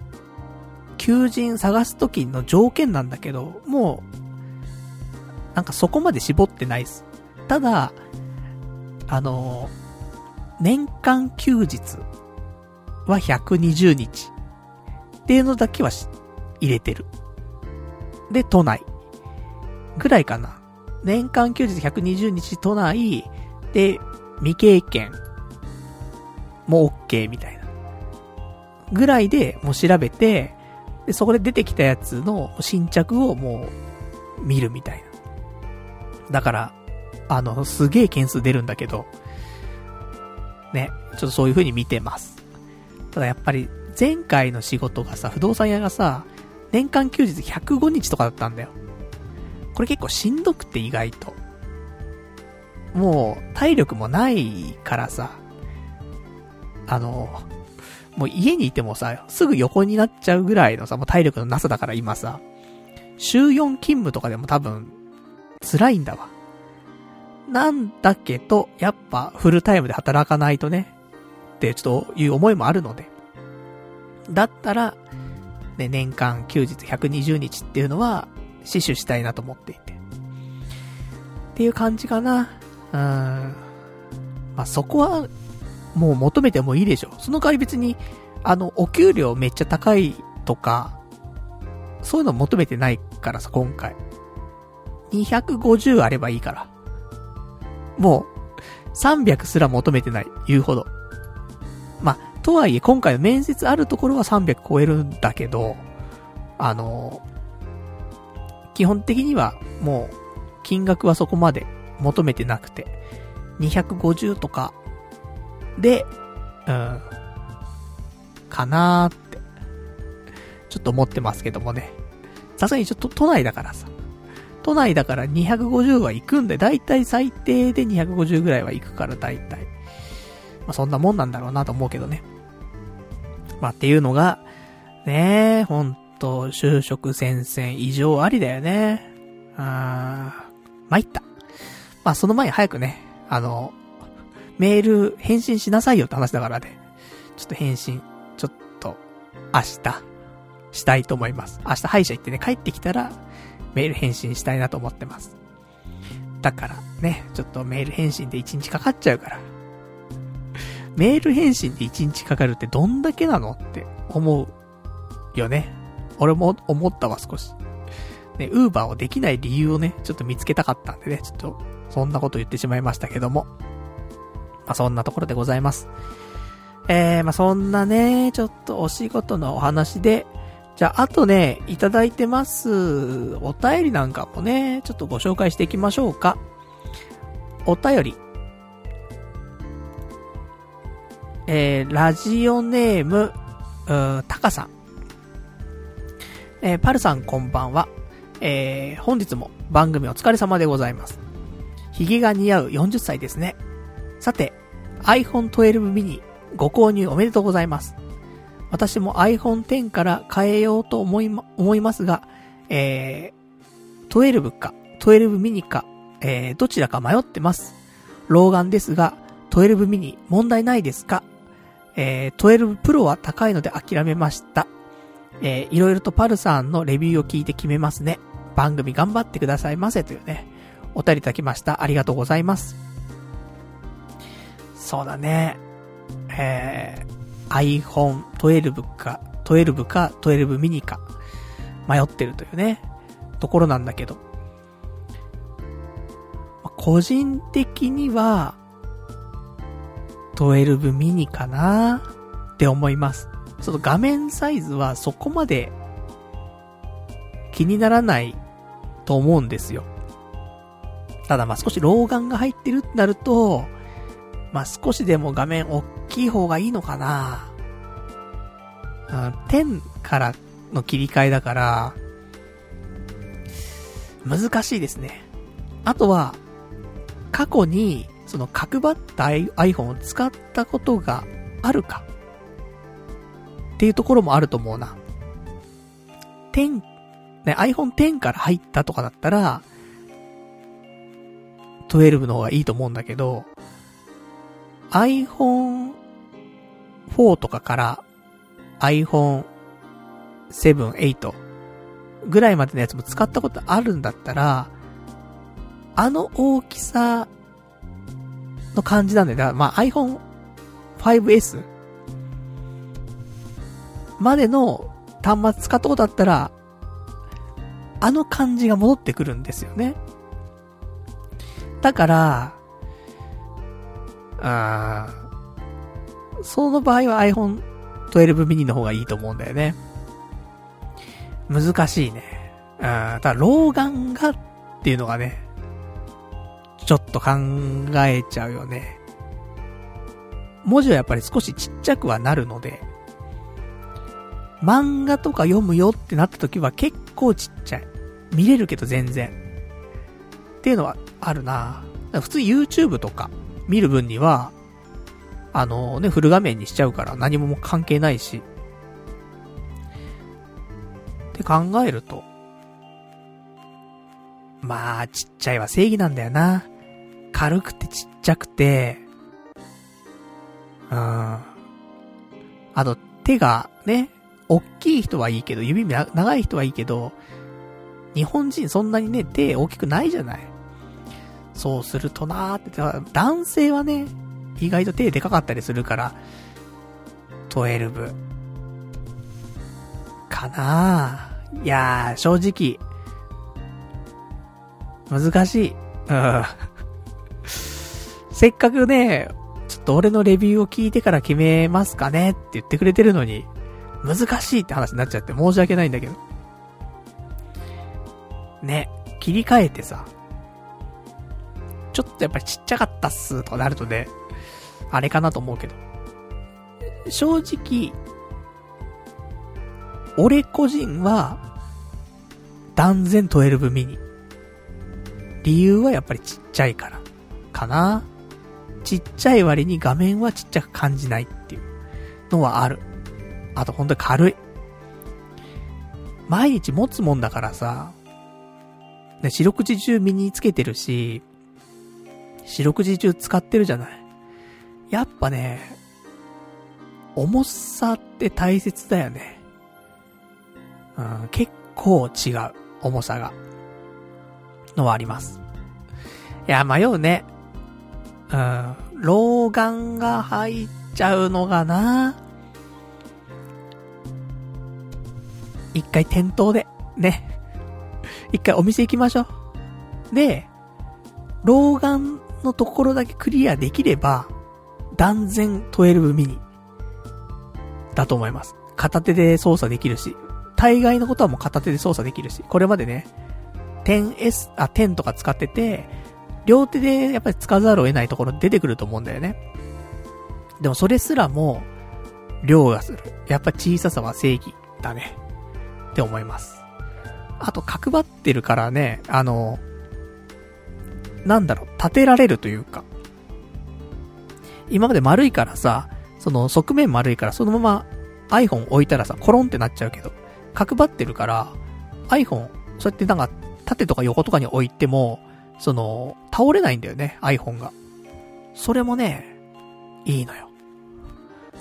[0.96, 4.02] 求人探すときの条件なんだけど、も
[5.52, 7.04] う、なんかそこまで絞ってないです。
[7.48, 7.92] ただ、
[9.08, 9.68] あの、
[10.60, 11.98] 年間休日
[13.06, 14.30] は120日
[15.18, 15.90] っていうのだけは
[16.60, 17.04] 入れてる。
[18.30, 18.82] で、都内。
[19.98, 20.58] ぐらいかな。
[21.04, 23.24] 年間休日120日都内
[23.72, 23.98] で
[24.38, 25.12] 未経験
[26.66, 27.68] も OK みたいな。
[28.92, 30.54] ぐらいでもう調べて、
[31.06, 33.66] で、そこで出てきたやつの新着をも
[34.38, 35.08] う見るみたいな。
[36.30, 36.74] だから、
[37.28, 39.06] あの、すげえ件数出るんだけど、
[40.72, 42.36] ね、ちょっとそういう風に見てます。
[43.10, 43.68] ただやっぱり、
[43.98, 46.24] 前回の仕事がさ、不動産屋がさ、
[46.72, 48.68] 年間休日105日とかだったんだよ。
[49.74, 51.34] これ結構しんどくて意外と。
[52.94, 55.30] もう、体力もないからさ、
[56.86, 57.42] あの、
[58.16, 62.40] もう家にいてもさ、すぐ横になっちゃうぐらいのさ、もう体力のなさだから今さ、
[63.16, 64.90] 週4勤務とかでも多分、
[65.62, 66.28] 辛いんだわ。
[67.48, 70.92] なんだけど、やっぱフルタイムで働かないとね、
[71.56, 73.08] ってちょっという思いもあるので。
[74.30, 74.94] だったら、
[75.78, 78.28] ね、年間休日120日っていうのは、
[78.64, 79.92] 死守したいなと思っていて。
[79.92, 79.94] っ
[81.54, 82.50] ていう感じかな。
[82.92, 83.54] うん。
[84.56, 85.28] まあ、そこは、
[85.94, 87.10] もう求めてもいいでしょ。
[87.18, 87.96] その代わり別に、
[88.44, 90.14] あの、お給料めっちゃ高い
[90.44, 90.98] とか、
[92.02, 93.96] そういうの求めてないからさ、今回。
[95.12, 96.68] 250あればいいから。
[97.98, 98.38] もう、
[98.96, 100.86] 300すら求めてない、言うほど。
[102.02, 102.18] まあ、
[102.48, 105.76] とはいえ今回の面接あるところは300超えるんだけど、
[106.56, 107.20] あの、
[108.72, 109.52] 基本的には
[109.82, 110.16] もう、
[110.62, 111.66] 金額はそこまで
[112.00, 112.86] 求めてなくて、
[113.60, 114.72] 250とか
[115.78, 116.06] で、
[116.66, 117.02] うん、
[118.48, 119.38] かなーって、
[120.70, 121.90] ちょっと思ってますけどもね。
[122.56, 123.88] さすがにちょっと都内だからさ。
[124.62, 129.64] 都内だから250は行くんで、だいたい最低で250ぐらいは行くからだいたい。
[130.60, 132.22] まあそんなもんなんだろうなと思うけどね。
[133.60, 134.38] まあっていうのが、
[135.06, 139.12] ねえ、ほんと、就職戦線異常ありだよね。
[139.56, 141.22] あー、参った。
[142.04, 142.98] まあその前に早くね、
[143.28, 143.72] あの、
[144.58, 146.78] メール返信しなさいよって話だからね。
[147.36, 148.02] ちょっと返信、
[148.36, 148.96] ちょっと、
[149.54, 150.02] 明日、
[150.72, 151.60] したいと思います。
[151.66, 153.12] 明日歯医者行ってね、帰ってきたら、
[153.74, 155.36] メール返信したいなと思ってます。
[156.42, 159.38] だからね、ちょっとメール返信で1日かかっちゃうから。
[160.98, 165.72] メール返信で1日かかるってどんだけなのって思うよね。
[166.18, 167.54] 俺も思ったわ、少し。
[168.38, 171.58] ね、ウーバーをできない理由をね、ちょっと見つけたかったんでね、ちょっと、
[171.88, 173.46] そんなこと言ってしまいましたけども。
[174.66, 175.88] まあ、そんなところでございます。
[176.88, 180.26] えー、まあ、そんなね、ちょっとお仕事のお話で、
[180.76, 186.36] じゃあ、あとね、いただいてます、お便りなんかもね、ちょっとご紹介していきましょうか。
[187.66, 188.27] お便り。
[191.50, 193.32] えー、ラジオネーム、
[193.86, 194.68] うタカさん。
[196.60, 197.88] えー、パルさんこんばんは。
[198.42, 201.18] えー、本日も番組お疲れ様でございます。
[201.92, 203.56] 髭が似合う40歳ですね。
[204.20, 204.52] さて、
[205.04, 206.20] iPhone 12 mini
[206.56, 207.94] ご購入おめでとうございます。
[208.70, 212.28] 私も iPhone X から変えようと思いま、思いますが、
[212.68, 215.86] えー、12か、12 mini か、
[216.20, 217.74] えー、どちらか迷ってます。
[218.28, 219.14] 老眼ですが、
[219.48, 221.22] 12 mini 問題ないですか？
[222.00, 224.68] えー、12 Pro は高いので諦めました。
[225.42, 228.20] えー、いろいろとパルさんのレビューを聞いて決めますね。
[228.54, 230.46] 番組頑張ってくださいませというね、
[230.94, 231.82] お便りいただきました。
[231.82, 232.76] ありがとうございます。
[234.76, 235.56] そうだね。
[236.30, 241.00] えー、iPhone 12か、12か、12 mini か、
[241.88, 242.80] 迷ってるというね、
[243.40, 244.16] ところなんだけど。
[246.76, 248.54] 個人的には、
[250.38, 252.00] 12 mini かな？
[252.54, 253.28] って思います。
[253.60, 255.72] ちょっと画面サイズはそこまで
[257.52, 258.36] 気にならない
[259.04, 259.82] と思うんですよ。
[261.26, 263.64] ただまあ少し老眼が入ってるってなると、
[264.52, 267.50] まあ、少しでも画面大きい方がいいのかな？
[269.08, 269.16] うん、
[269.48, 270.34] 10から
[270.72, 271.94] の切り替えだから、
[274.24, 275.22] 難しいですね。
[275.84, 276.34] あとは、
[277.32, 281.24] 過去に、その角張った iPhone を使ったことが
[281.62, 282.04] あるか
[283.74, 284.96] っていうところもあると思うな。
[286.52, 286.82] 10、
[287.44, 289.62] ね、iPhone X から入ったとかだったら、
[291.88, 293.44] 12の方がいいと思うんだけど、
[294.90, 295.92] iPhone
[297.16, 298.04] 4とかから
[298.80, 299.44] iPhone
[300.50, 301.32] 7、8
[302.28, 304.68] ぐらいまでのやつも使ったことあるんだったら、
[305.96, 307.26] あの大きさ
[308.78, 309.38] の感じなんだよ。
[309.38, 310.18] だからまあ iPhone
[310.98, 311.62] 5S
[314.20, 314.92] までの
[315.22, 316.50] 端末使ったことあったら、
[318.00, 319.94] あの感じが戻ってくるんですよね。
[321.82, 322.54] だから、
[324.40, 325.08] あ
[326.42, 327.60] その場合は iPhone
[328.10, 329.74] 12 mini の方がいいと思うんだよね。
[331.48, 332.22] 難しいね。
[332.80, 334.36] あただ、老眼がっ
[334.82, 335.47] ていうのがね、
[336.88, 337.32] ちょっと考
[337.96, 338.98] えちゃうよね。
[340.64, 342.80] 文字はやっぱり少しちっちゃくはなるので、
[344.62, 347.86] 漫画とか読むよってなった時は結構ちっちゃい。
[348.32, 349.28] 見れるけど全然。
[350.60, 351.84] っていうのはあるな
[352.14, 353.28] 普通 YouTube とか
[353.68, 354.50] 見る分には、
[355.52, 358.40] あのね、フル画面にしちゃうから何も関係ないし。
[361.28, 362.24] って考えると、
[364.62, 366.64] まあ、ちっちゃいは正義なんだよな。
[367.32, 368.98] 軽くてちっちゃくて、
[370.90, 370.96] うん。
[370.96, 374.10] あと、手がね、
[374.48, 377.12] 大きい人はいいけど、指長い人はいいけど、
[378.14, 380.40] 日本人そんなにね、手大きくないじゃない。
[381.54, 384.06] そうするとなーって、男性はね、
[384.60, 386.14] 意外と手でかかったりするから、
[387.50, 388.12] 12。
[390.28, 391.64] かなぁ。
[391.64, 392.78] いやー、正直、
[395.10, 395.74] 難しい。
[396.08, 396.44] うん。
[397.48, 399.28] せっかくね、
[399.68, 403.44] ちょっと俺のレビューを聞いてから決めますかねって言ってくれてるのに、
[404.04, 406.12] 難しいって話になっちゃって申し訳ないんだけど。
[408.62, 408.88] ね、
[409.20, 410.04] 切り替えてさ、
[411.92, 414.08] ちょっとやっぱりちっちゃかったっすとかなるとね、
[414.90, 415.74] あれかなと思うけど。
[417.08, 417.92] 正直、
[420.16, 421.58] 俺個人は、
[422.74, 423.98] 断然12ミニ。
[425.42, 426.97] 理由はやっぱりちっちゃいから。
[427.58, 428.02] かな？
[428.84, 431.62] ちっちゃい割に画面はちっちゃく感じないっていう
[432.30, 432.78] のはある。
[433.54, 434.36] あとほんとに軽い。
[436.28, 437.90] 毎日持つもんだからさ、
[439.22, 441.22] ね、四六時中身につけてるし、
[442.44, 443.88] 四六時中使ってるじゃない。
[444.90, 445.60] やっぱね、
[447.16, 449.40] 重さって大切だよね。
[450.96, 452.52] うん、結構違う、
[452.82, 453.32] 重さが。
[454.76, 455.40] のはあります。
[456.46, 457.24] いや、迷うね。
[458.30, 462.14] うん、老眼が入っちゃうのがな？
[465.74, 467.40] 一回店頭で、ね。
[468.32, 469.26] 一回お店行きましょ
[470.12, 470.14] う。
[470.14, 470.46] で、
[471.44, 474.26] 老眼のところだけクリアできれば、
[474.96, 476.38] 断然12ミニ。
[477.94, 478.54] だと思います。
[478.76, 480.16] 片手で操作できるし、
[480.56, 483.06] 大概のことはもう片手で操作できるし、これまでね、
[483.84, 485.88] 10S、あ、10とか使ってて、
[486.48, 489.36] 両手でやっぱり使わざるを得ないところ出てくると思うんだよね。
[490.62, 491.62] でもそれすらも、
[492.42, 492.98] 量がする。
[493.28, 495.14] やっぱ小ささは正義だね。
[495.92, 496.56] って思います。
[497.38, 499.58] あと角張ってるからね、あの、
[501.26, 502.82] なんだろう、立てられるというか。
[504.70, 507.86] 今まで丸いからさ、その側面丸いからそのまま
[508.30, 510.12] iPhone 置いたらさ、コロンってなっちゃうけど、
[510.54, 511.52] 角張ってるから、
[512.08, 512.48] iPhone、
[512.78, 513.28] そうやってなんか、
[513.66, 515.20] 縦とか横とかに置いても、
[515.58, 517.72] その、倒れないんだよね、iPhone が。
[518.54, 519.24] それもね、
[520.04, 520.48] いいのよ。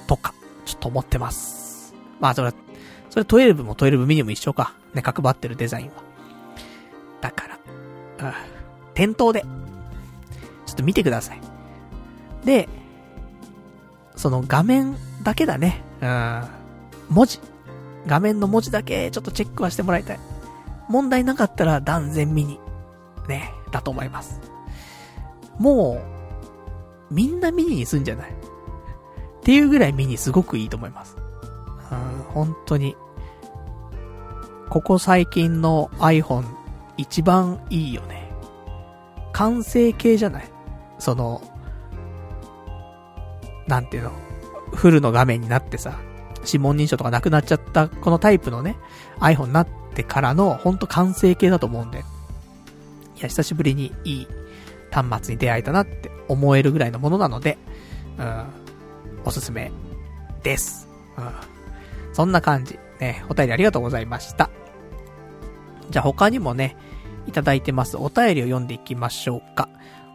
[0.07, 0.33] とか、
[0.65, 1.93] ちょっと思ってます。
[2.19, 2.53] まあ、それは、
[3.09, 4.73] それ12も12ミニも一緒か。
[4.93, 5.93] ね、角張ってるデザインは。
[7.21, 7.59] だから、
[8.29, 8.33] うん。
[8.93, 9.41] 店頭で、
[10.65, 11.41] ちょっと見てください。
[12.45, 12.69] で、
[14.15, 15.83] その画面だけだね。
[16.01, 16.43] うん。
[17.09, 17.39] 文字。
[18.07, 20.19] 画面の文字だけちょっとチェックはしてもらいたい。
[20.87, 22.59] 問題なかったら断然ミニ。
[23.27, 24.39] ね、だと思います。
[25.59, 26.01] も
[27.11, 28.31] う、みんなミニにすんじゃない？
[28.31, 28.33] っ
[29.41, 31.15] ていうぐらいミニすごくいいと思います。
[31.91, 32.95] うん、本当に。
[34.69, 36.43] ここ最近の iPhone
[36.97, 38.29] 一番いいよね。
[39.31, 40.49] 完成形じゃない？
[40.99, 41.41] その、
[43.67, 44.11] なんていうの、
[44.73, 45.97] フルの画面になってさ、
[46.45, 48.77] 指紋認証とかなくなっちゃったこのタイプのね、
[49.19, 52.03] iPhone になってからのほんと完成形だと思うんで。
[53.17, 54.27] いや、久しぶりにいい
[54.91, 57.57] 端末に出会えたなって思えるぐらいのものなので、
[58.17, 58.45] うん、
[59.25, 59.71] おすすめ
[60.43, 60.87] です。
[61.17, 61.31] うん。
[62.13, 62.79] そんな感じ。
[62.99, 64.49] ね、お便りありがとうございました。
[65.89, 66.75] じゃあ他にもね、
[67.27, 67.97] いただいてます。
[67.97, 69.69] お便りを読んでいきましょうか。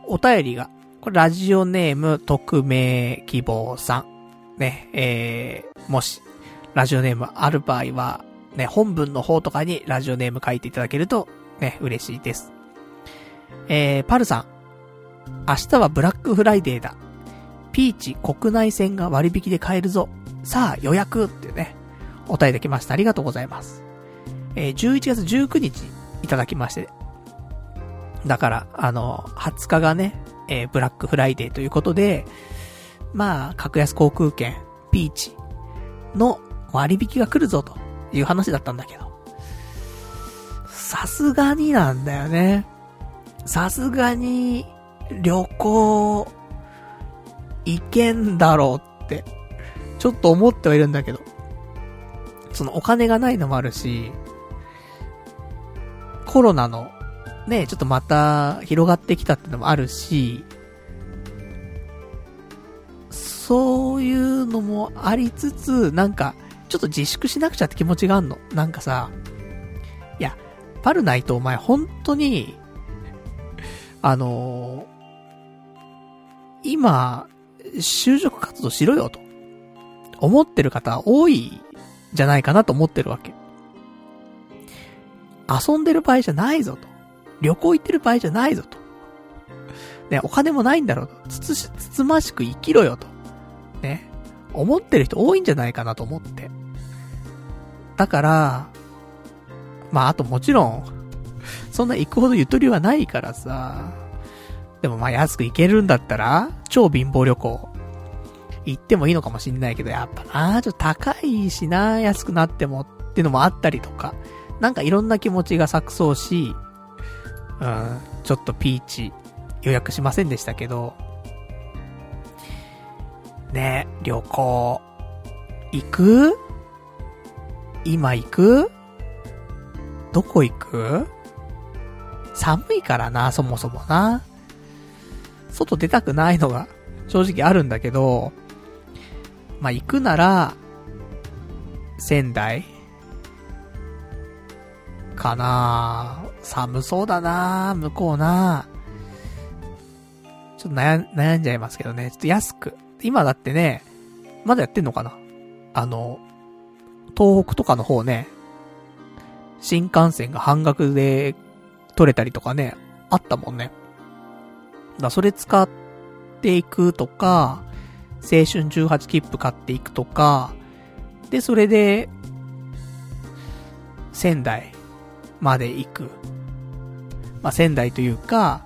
[0.07, 0.71] お便りが、
[1.01, 4.59] これラジオネーム匿名希望さん。
[4.59, 6.23] ね、えー、もし、
[6.75, 8.25] ラジオネームある場合は、
[8.57, 11.29] ね、本文の方とかにラジオネーム書いていただけると、
[11.61, 12.53] ね、嬉しいです。
[13.69, 14.45] えー、パルさん。
[15.49, 16.95] 明日はブラックフライデーだ。
[17.73, 20.09] ピーチ国内線が割引で買えるぞ。
[20.43, 21.75] さあ予約ってね、
[22.29, 22.95] お答えできました。
[22.95, 23.83] ありがとうございます。
[24.55, 25.85] えー、11月19日
[26.23, 26.89] いただきまして。
[28.27, 32.25] だから、あの、20日がね、えー、ブラックフライデーということで、
[33.15, 34.57] まあ、格安航空券、
[34.91, 35.37] ピーチ
[36.15, 36.41] の
[36.73, 37.77] 割引が来るぞと
[38.13, 39.11] いう話だったんだけど。
[40.69, 42.67] さすがになんだよね。
[43.45, 44.67] さすがに、
[45.23, 46.27] 旅行、
[47.65, 49.25] 行けんだろうって、
[49.99, 51.21] ちょっと思ってはいるんだけど。
[52.53, 54.13] そのお金がないのもあるし、
[56.27, 56.91] コロナの、
[57.47, 60.45] ね、ちょっとまた広がってきたってのもあるし、
[63.11, 66.35] そういうのもありつつ、なんか、
[66.69, 68.39] ちょっと自粛しなくちゃって気持ちがあんの。
[68.55, 69.11] なんかさ、
[70.19, 70.37] いや、
[70.83, 72.59] パルナイトお前本当に、
[74.03, 77.29] あのー、今、
[77.77, 79.21] 就職活動しろよと、
[80.19, 81.61] 思ってる方多い
[82.13, 83.33] じゃないかなと思ってるわけ。
[85.49, 86.89] 遊んでる場合じゃないぞと。
[87.41, 88.79] 旅行行ってる場合じゃないぞと。
[90.11, 91.15] ね、お金もないんだろうと。
[91.29, 93.07] つつし、つつましく生きろよと。
[93.83, 94.09] ね。
[94.53, 96.51] 思ってる人多いんじゃないかなと思って。
[97.97, 98.67] だから、
[99.91, 101.02] まあ、あともちろん、
[101.71, 103.93] そんな行くほどゆとりはないからさ。
[104.81, 107.69] でもまあ安く行けるんだったら、超貧乏旅行、
[108.65, 114.15] 行ってもいいのかもしんないけど、やっぱなちょっと高いしな安くなってもっていうのもあったりとか、
[114.61, 116.55] なんかいろんな気持ちが錯綜し、
[117.61, 119.13] うん、ちょっとピーチ
[119.63, 120.95] 予約しませんでしたけど、
[123.53, 124.81] ね旅行、
[125.73, 126.33] 行く？
[127.85, 128.71] 今行く？
[130.13, 131.07] どこ行く？
[132.35, 134.23] 寒いからな、そもそもな。
[135.51, 136.67] 外出たくないのが
[137.09, 138.33] 正直あるんだけど、
[139.61, 140.55] まあ、行くなら、
[141.99, 142.65] 仙台
[145.15, 148.67] かな寒そうだな向こうな
[150.59, 152.11] ちょっと悩悩んじゃいますけどね。
[152.13, 152.77] ちょっと安く。
[153.03, 153.83] 今だってね、
[154.45, 155.13] まだやってんのかな
[155.75, 156.21] あの、
[157.17, 158.29] 東北とかの方ね、
[159.61, 161.35] 新幹線が半額で
[161.95, 162.77] 取れたりとかね、
[163.11, 163.71] あったもんね。
[164.99, 165.69] だそれ使っ
[166.41, 167.63] ていくとか、
[168.23, 170.53] 青春18切符買っていくとか、
[171.31, 172.09] で、それで、
[174.13, 174.73] 仙台
[175.41, 176.11] まで行く。
[177.43, 178.65] まあ、仙台というか、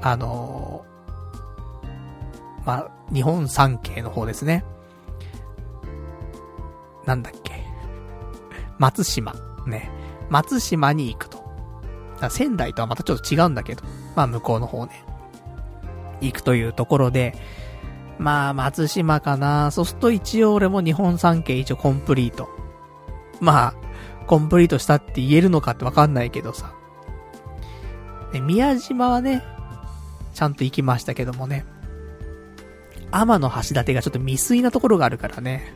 [0.00, 4.64] あのー、まあ、日本三景の方ですね。
[7.04, 7.64] なんだっけ。
[8.78, 9.34] 松島。
[9.66, 9.90] ね。
[10.30, 11.41] 松島に行くと。
[12.30, 13.82] 仙台とはまたちょっと違うんだけど。
[14.14, 15.04] まあ、向こうの方ね。
[16.20, 17.34] 行くというところで、
[18.18, 19.70] まあ、松島かな。
[19.70, 22.48] そうすると一応俺も日本三景一応コンプリート。
[23.40, 23.74] まあ、
[24.26, 26.72] コンプリートしたって言えるのかってわかんないけどさ。
[28.32, 29.42] で、宮島はね、
[30.34, 31.64] ちゃんと行きましたけどもね。
[33.10, 35.74] 天の橋立がちょっと未遂なところがあるからね。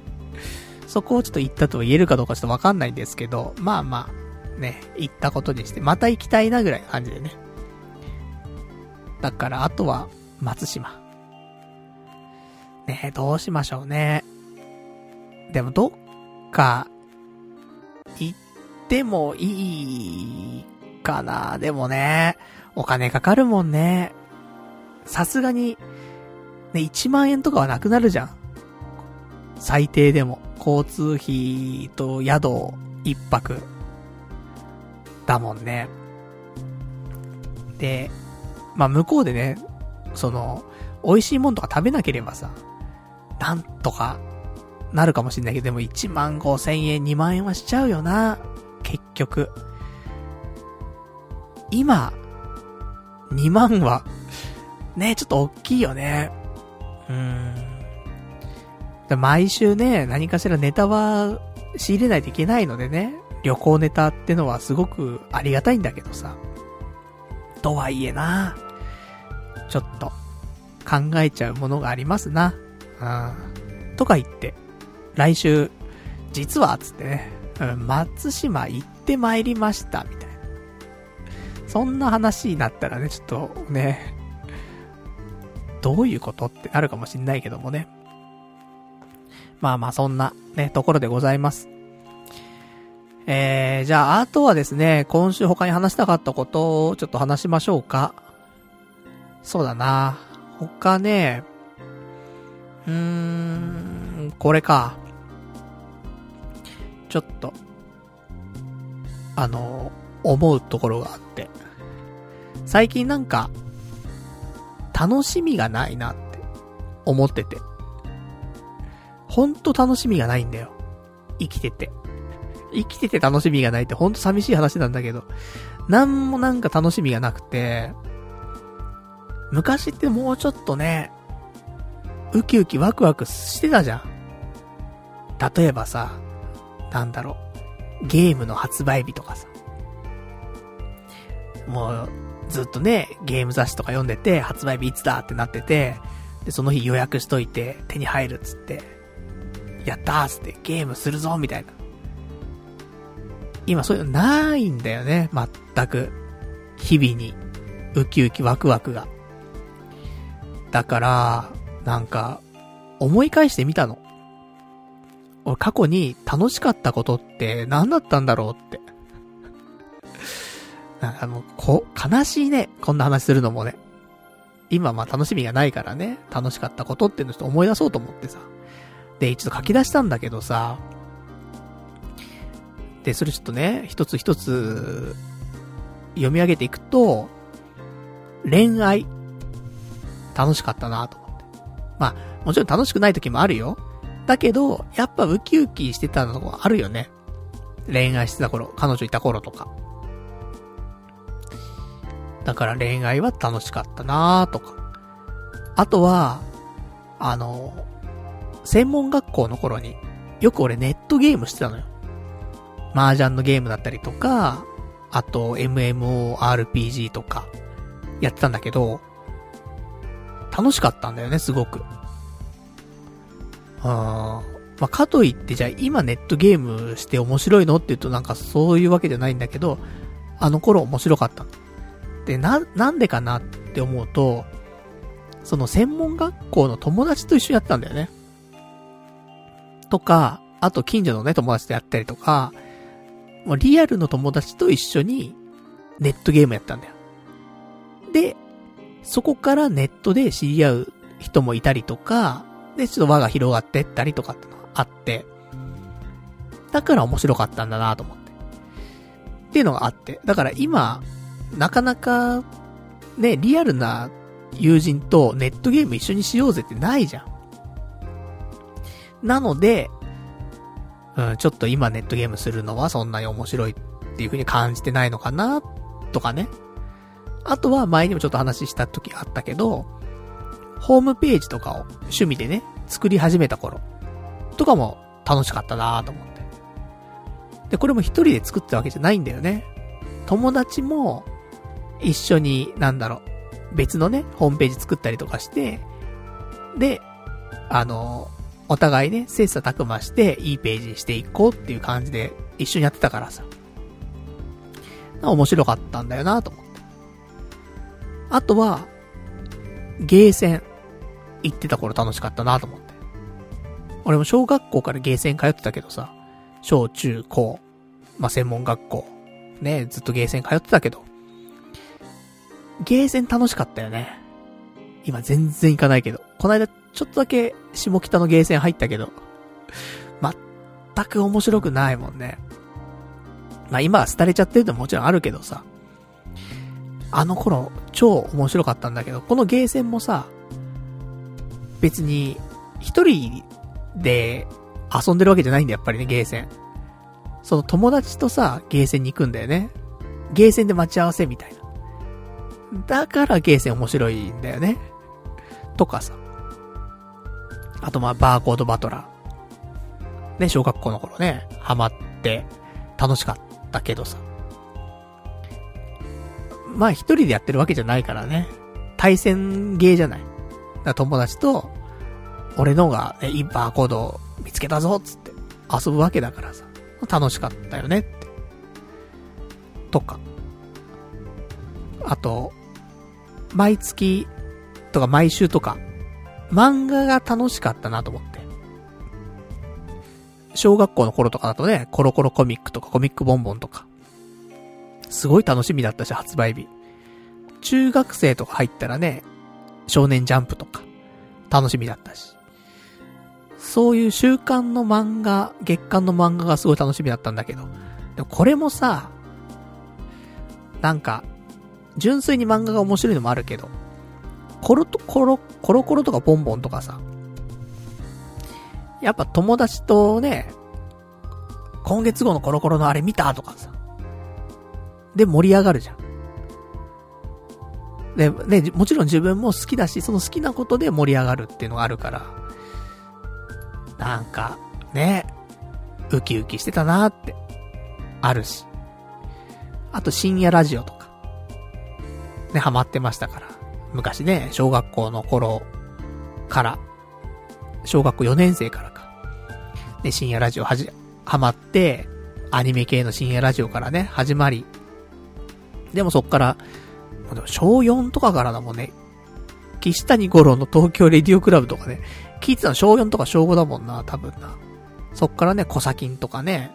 [0.86, 4.25] そこをちょっと行ったと言えるかどうかちょっとわかんないんですけど、まあまあ、
[4.58, 7.32] ね、行ったことにして、また行きたいなぐらいの感じでね。
[9.20, 10.08] だから、あとは、
[10.40, 11.00] 松島。
[12.86, 14.24] ねどうしましょうね。
[15.52, 15.90] でも、どっ
[16.52, 16.88] か、
[18.18, 18.38] 行っ
[18.88, 20.64] てもいい
[21.02, 21.58] かな。
[21.58, 22.36] でもね、
[22.74, 24.12] お金かかるもんね。
[25.04, 25.78] さすがに、
[26.72, 28.30] ね、1万円とかはなくなるじゃん。
[29.58, 30.46] 最低でも。
[30.66, 32.74] 交通費と宿
[33.04, 33.75] 一泊。
[35.26, 35.88] だもんね。
[37.78, 38.10] で、
[38.74, 39.56] まあ、向こうでね、
[40.14, 40.64] その、
[41.04, 42.50] 美味しいもんとか食べなければさ、
[43.38, 44.18] なんとか、
[44.92, 48.38] なるかもしんないけど、でも1万5千円、2万円はしちゃうよな。
[48.82, 49.50] 結局。
[51.70, 52.12] 今、
[53.32, 54.04] 2万は、
[54.96, 56.30] ね、ちょっと大きいよね。
[57.08, 57.14] うー
[59.14, 59.20] ん。
[59.20, 61.38] 毎週ね、何かしらネタは
[61.76, 66.36] 仕入れないといけないのでね、旅行ネタってのはすごくありがたいんだけどさ。
[67.62, 68.56] とはいえな、
[69.68, 70.12] ちょっと
[70.88, 72.54] 考えちゃうものがありますな。
[73.00, 73.04] う
[73.92, 73.96] ん。
[73.96, 74.54] とか言って、
[75.14, 75.70] 来週、
[76.32, 77.30] 実は、つってね、
[77.60, 80.36] うん、松島行って参りました、みたいな。
[81.66, 84.14] そんな話になったらね、ちょっとね、
[85.82, 87.88] どういうことってなるかもしんないけどもね。
[89.60, 91.68] まあまあそんなね、ところでございます。
[93.26, 98.14] えー、じゃあ、あとはですね、今週他に話したかったことをちょっと話しましょうか。
[99.42, 100.18] そうだな。
[100.58, 101.42] 他ね、
[102.86, 104.96] うーん、これか。
[107.08, 107.52] ちょっと、
[109.34, 109.90] あの、
[110.22, 111.50] 思うところがあって。
[112.64, 113.50] 最近なんか、
[114.98, 116.38] 楽しみがないなって
[117.04, 117.56] 思ってて。
[119.28, 120.70] ほんと楽しみがないんだよ。
[121.40, 121.90] 生きてて。
[122.72, 125.24] 生きてて楽しみがないってほんと寂しい話なんだけど、
[125.88, 127.92] なんもなんか楽しみがなくて、
[129.52, 131.12] 昔ってもうちょっとね、
[132.32, 134.02] ウキウキワクワクしてたじゃん。
[135.56, 136.18] 例えばさ、
[136.92, 137.36] なんだろ
[138.02, 139.46] う、ゲームの発売日とかさ。
[141.66, 142.08] もう、
[142.48, 145.96] ずっとね、ゲーム雑誌とか読んでて、発売日いつだってなってて、
[146.44, 148.82] で、その日予約しといて、手に入るっつって、
[149.84, 151.72] やったーっつってゲームするぞみたいな。
[153.66, 156.12] 今そういうのないんだよね、全く。
[156.76, 157.34] 日々に、
[157.94, 159.06] ウキウキワクワクが。
[160.70, 161.50] だから、
[161.84, 162.40] なんか、
[162.98, 163.98] 思い返してみたの。
[165.44, 168.80] 俺過去に楽しかったことって何だったんだろうって。
[171.00, 172.68] なんかもう、こ、悲しいね。
[172.80, 173.76] こんな話するのもね。
[174.70, 178.38] 今まあ楽しみがないからね、楽しかったことっていうのをちょっと思い出そうと思ってさ。
[179.20, 180.78] で、一度書き出したんだけどさ、
[183.06, 185.14] で、それちょっとね、一つ一つ
[186.16, 187.28] 読み上げていくと、
[188.42, 189.06] 恋愛、
[190.34, 191.44] 楽しかったなと思って。
[192.00, 192.14] まあ、
[192.44, 193.78] もちろん楽しくない時もあるよ。
[194.26, 197.08] だけど、やっぱウキウキしてたのあるよね。
[197.86, 199.68] 恋愛してた頃、彼女いた頃とか。
[202.42, 204.74] だから恋愛は楽しかったなとか。
[205.76, 206.40] あとは、
[207.20, 207.86] あの、
[208.64, 209.94] 専門学校の頃に、
[210.40, 211.84] よく俺ネットゲームしてたのよ。
[212.96, 214.64] 麻雀のゲームだったりとか、
[215.10, 217.46] あと MMORPG とか、
[218.22, 219.00] やってたんだけど、
[220.56, 221.82] 楽しかったんだよね、すごく。
[223.82, 224.42] あ
[224.80, 229.78] まあ、かといってじゃあ今ネットゲームして面白いのって言うとなんかそういうわけじゃないんだけど、
[230.38, 231.46] あの頃面白かった
[232.24, 234.44] で、な、なんでかなって思うと、
[235.44, 238.10] その専門学校の友達と一緒にやったんだよね。
[239.90, 242.52] とか、あと近所のね、友達とやったりとか、
[243.46, 245.34] もうリアルの友達と一緒に
[246.00, 246.92] ネットゲームやったんだよ。
[248.12, 248.36] で、
[249.02, 252.44] そこからネットで知り合う人もいたりとか、
[252.76, 255.24] で、ちょっと輪が広がってったりとかってのがあって、
[256.72, 258.32] だから面白かったんだなと思って。
[259.48, 260.20] っていうのがあって。
[260.24, 261.00] だから今、
[261.56, 262.42] なかなか、
[263.16, 264.10] ね、リアルな
[264.52, 267.26] 友人とネットゲーム一緒にしようぜってないじゃん。
[269.26, 269.88] なので、
[271.16, 273.74] うん、ちょっと今ネットゲームするのはそんなに面白いっ
[274.16, 275.62] ていう風に感じてないのかな、
[276.12, 276.48] とかね。
[277.44, 279.86] あとは前にもちょっと話した時あったけど、
[280.80, 283.80] ホームページとかを趣味でね、作り始めた頃
[284.56, 286.36] とかも楽しかったなと思って。
[287.70, 289.64] で、これも一人で作ったわけじゃないんだよね。
[290.26, 291.24] 友達も
[292.00, 293.22] 一緒に、なんだろ
[293.72, 295.80] う、別のね、ホームページ作ったりとかして、
[296.78, 297.00] で、
[297.68, 298.28] あの、
[298.68, 303.44] お互いね、切磋琢磨して、いいページにしていこうっていう感じで、一緒にやってたからさ。
[305.22, 306.80] 面白かったんだよなと思って。
[308.30, 308.86] あとは、
[310.00, 310.62] ゲーセン、
[311.42, 312.86] 行ってた頃楽しかったなと思って。
[314.04, 316.12] 俺も小学校からゲーセン通ってたけどさ、
[316.62, 317.60] 小中高、
[318.18, 319.06] まあ、専門学校、
[319.60, 321.04] ね、ずっとゲーセン通ってたけど、
[322.84, 324.18] ゲーセン楽しかったよね。
[325.04, 326.20] 今全然行かないけど。
[326.38, 329.12] この間ちょっとだけ下北のゲーセン入ったけど、
[330.22, 332.38] 全く面白くないもんね。
[333.70, 335.62] まあ今は廃れちゃってるのももちろんあるけどさ。
[337.12, 340.26] あの頃、超面白かったんだけど、このゲーセンもさ、
[341.80, 342.36] 別に、
[342.80, 343.44] 一人
[343.96, 344.46] で
[344.92, 346.48] 遊んでるわけじゃないんだやっぱりね、ゲーセン。
[347.42, 349.70] その友達とさ、ゲーセンに行くんだよね。
[350.32, 351.54] ゲーセンで待ち合わせみたい
[352.72, 352.80] な。
[352.86, 354.78] だからゲーセン面白いんだよね。
[355.76, 356.14] とかさ。
[357.80, 360.40] あとまあ、バーコードバトラー。
[360.40, 361.92] ね、小学校の頃ね、ハマっ
[362.22, 362.44] て
[362.98, 364.18] 楽しかったけどさ。
[366.74, 368.46] まあ一人でやってるわけじゃないからね。
[368.96, 370.20] 対戦ゲーじゃない。
[370.94, 371.70] 友達と、
[372.56, 375.32] 俺のが、ね、いいバーコードを見つけたぞっつって
[375.72, 376.64] 遊ぶわけだからさ。
[377.08, 378.26] 楽しかったよねって。
[379.90, 380.18] とか。
[382.04, 382.52] あと、
[383.54, 384.26] 毎月
[384.92, 385.76] とか毎週とか、
[386.50, 388.40] 漫画が楽しかったなと思って。
[390.54, 393.86] 小学校の頃とかだとね、コロコロコミックとかコミックボンボンとか、
[395.10, 396.68] すごい楽しみだったし、発売日。
[397.60, 399.22] 中学生とか入ったらね、
[399.86, 400.82] 少年ジャンプとか、
[401.50, 402.34] 楽しみだったし。
[403.58, 407.62] そういう週刊の漫画、月刊の漫画がすごい楽しみだったんだけど。
[408.14, 409.10] でもこれもさ、
[410.80, 411.24] なんか、
[411.96, 413.68] 純粋に漫画が面白いのもあるけど、
[414.62, 416.98] コロと、コロ、コロコロとかボンボンとかさ、
[419.00, 420.50] やっぱ友達とね、
[421.84, 423.70] 今月号のコロコロのあれ見たとかさ、
[425.14, 425.96] で盛り上がるじゃん。
[428.16, 428.30] で、
[428.60, 432.26] ね、もちろん自分も好きだし、その好きなことで盛り上がるっていうのがあるから、
[433.98, 434.58] なんか、
[434.94, 435.26] ね、
[436.10, 437.34] ウキウキしてたなーって、
[438.22, 438.64] あるし。
[439.92, 441.08] あと深夜ラジオとか、
[442.52, 443.55] ね、ハマってましたから。
[443.96, 445.62] 昔ね、小学校の頃
[446.48, 446.78] から、
[447.84, 449.10] 小学校4年生からか。
[450.02, 450.90] で、深夜ラジオはじ、
[451.24, 452.08] ハマって、
[452.52, 454.64] アニメ系の深夜ラジオからね、始まり。
[455.92, 456.56] でもそっから、
[457.46, 458.92] 小4とかからだもんね。
[459.80, 462.00] 岸谷五郎の東京レディオクラブとかね、
[462.40, 464.56] 聞いてたの小4とか小5だもんな、多分な。
[465.14, 466.70] そっからね、コサキンとかね、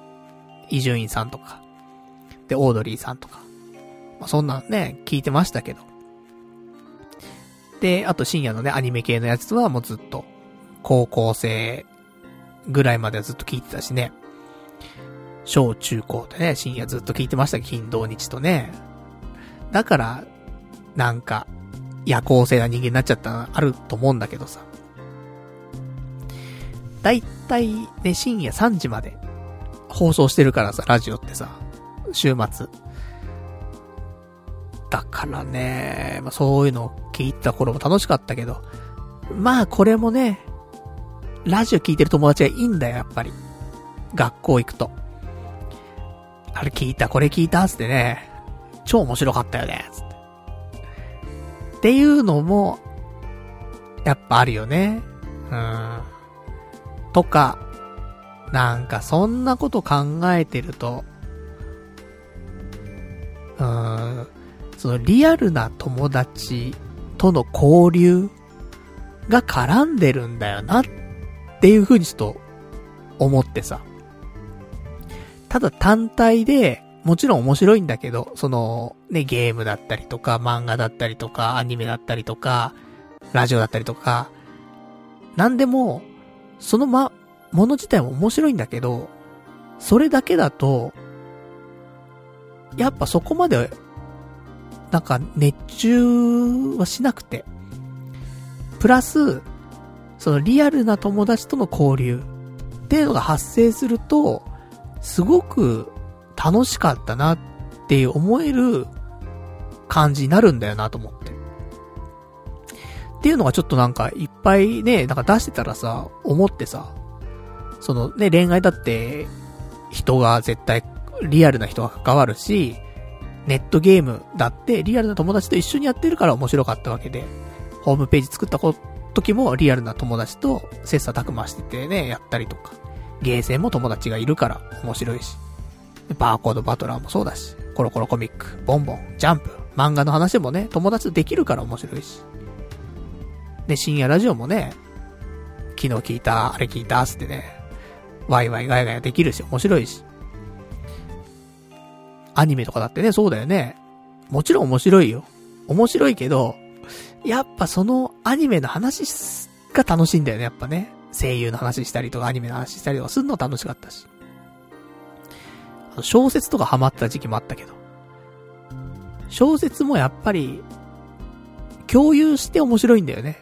[0.69, 1.61] 伊集院さんとか、
[2.47, 3.39] で、オードリーさんとか。
[4.19, 5.90] まあ、そんなんね、聞いてましたけど。
[7.81, 10.23] で、あと深夜のね、アニメ系のやつはもうずっと、
[10.83, 11.85] 高校生
[12.67, 14.13] ぐらいまではずっと聞いてたしね。
[15.43, 18.71] 小中高でね、深夜ずっと聞いてました金土日とね。
[19.71, 20.23] だから、
[20.95, 21.47] なんか、
[22.05, 24.61] 夜行性な人間になっちゃったのあると思うんだけどさ。
[27.01, 27.69] だいたい
[28.03, 29.17] ね、深夜3時まで
[29.89, 31.49] 放送してるからさ、ラジオってさ、
[32.11, 32.67] 週末。
[34.91, 38.61] だからね、まあ、そういうのを聞いた頃も楽しかったけど、
[39.33, 40.41] まあこれもね、
[41.45, 43.31] ラジオ聞いてる友達がいいんだよ、やっぱり。
[44.13, 44.91] 学校行くと。
[46.53, 48.29] あれ聞いた、これ聞いた、つってね、
[48.83, 50.11] 超面白かったよね、つって。
[51.77, 52.77] っていうのも、
[54.03, 55.01] やっぱあるよね。
[55.49, 56.01] うん。
[57.13, 57.57] とか、
[58.51, 61.05] なんかそんなこと考えてると、
[63.57, 64.27] うーん、
[64.81, 66.73] そのリアルな友達
[67.19, 68.31] との交流
[69.29, 70.83] が絡んでるんだよなっ
[71.61, 72.41] ていう風にちょっと
[73.19, 73.81] 思ってさ。
[75.49, 82.73] ただ単体で、もちろん面白いんだけど、その、ね、ゲームだったりとか、漫画だったりとか、アニメだったりとか、
[83.33, 84.31] ラジオだったりとか、
[85.35, 86.01] なんでも、
[86.57, 87.11] そのま、
[87.51, 89.09] もの自体も面白いんだけど、
[89.77, 90.91] それだけだと、
[92.77, 93.69] やっぱそこまで、
[94.91, 97.45] なんか熱中はしなくて。
[98.79, 99.41] プラス、
[100.17, 102.21] そのリアルな友達との交流
[102.85, 104.43] っていうのが発生すると、
[105.01, 105.91] すごく
[106.35, 107.39] 楽しかったなっ
[107.87, 108.87] て思える
[109.87, 111.31] 感じになるんだよなと思って。
[113.19, 116.91] っていうのがちょっとなんかいっぱいね、なんか出してたらさ、思ってさ、
[117.79, 119.27] そのね、恋愛だって、
[119.91, 120.83] 人が絶対、
[121.21, 122.77] リアルな人が関わるし、
[123.47, 127.25] ネットゲームだってリアルな友達と一緒にやってるから面白かったわけで、
[127.83, 128.59] ホームページ作った
[129.13, 132.73] 時もリアルな友達と切磋琢磨しててね、やったりとか、
[133.21, 135.35] ゲーセンも友達がいるから面白いし、
[136.17, 142.21] バーコードバトラーもそうだし、コロコロコミック、ボンボン、ジャンプ、漫画の話もね、友達とできるから面白いし。
[143.67, 144.73] で、深夜ラジオもね、
[145.79, 147.43] 昨日聞いた、あれ聞いた、つってね、
[148.27, 150.03] ワイワイガヤガヤできるし、面白いし。
[152.35, 153.75] アニメとかだってね、そうだよね。
[154.29, 155.23] もちろん面白いよ。
[155.67, 156.55] 面白いけど、
[157.25, 159.03] やっぱそのアニメの話
[159.73, 160.91] が楽しいんだよね、やっぱね。
[161.13, 164.07] 声優の話したりとか、アニメの話したりとかするの楽しかったし。
[166.01, 167.73] 小説とかハマった時期もあったけど。
[169.29, 170.61] 小説もやっぱり、
[171.87, 173.37] 共有して面白いんだよね。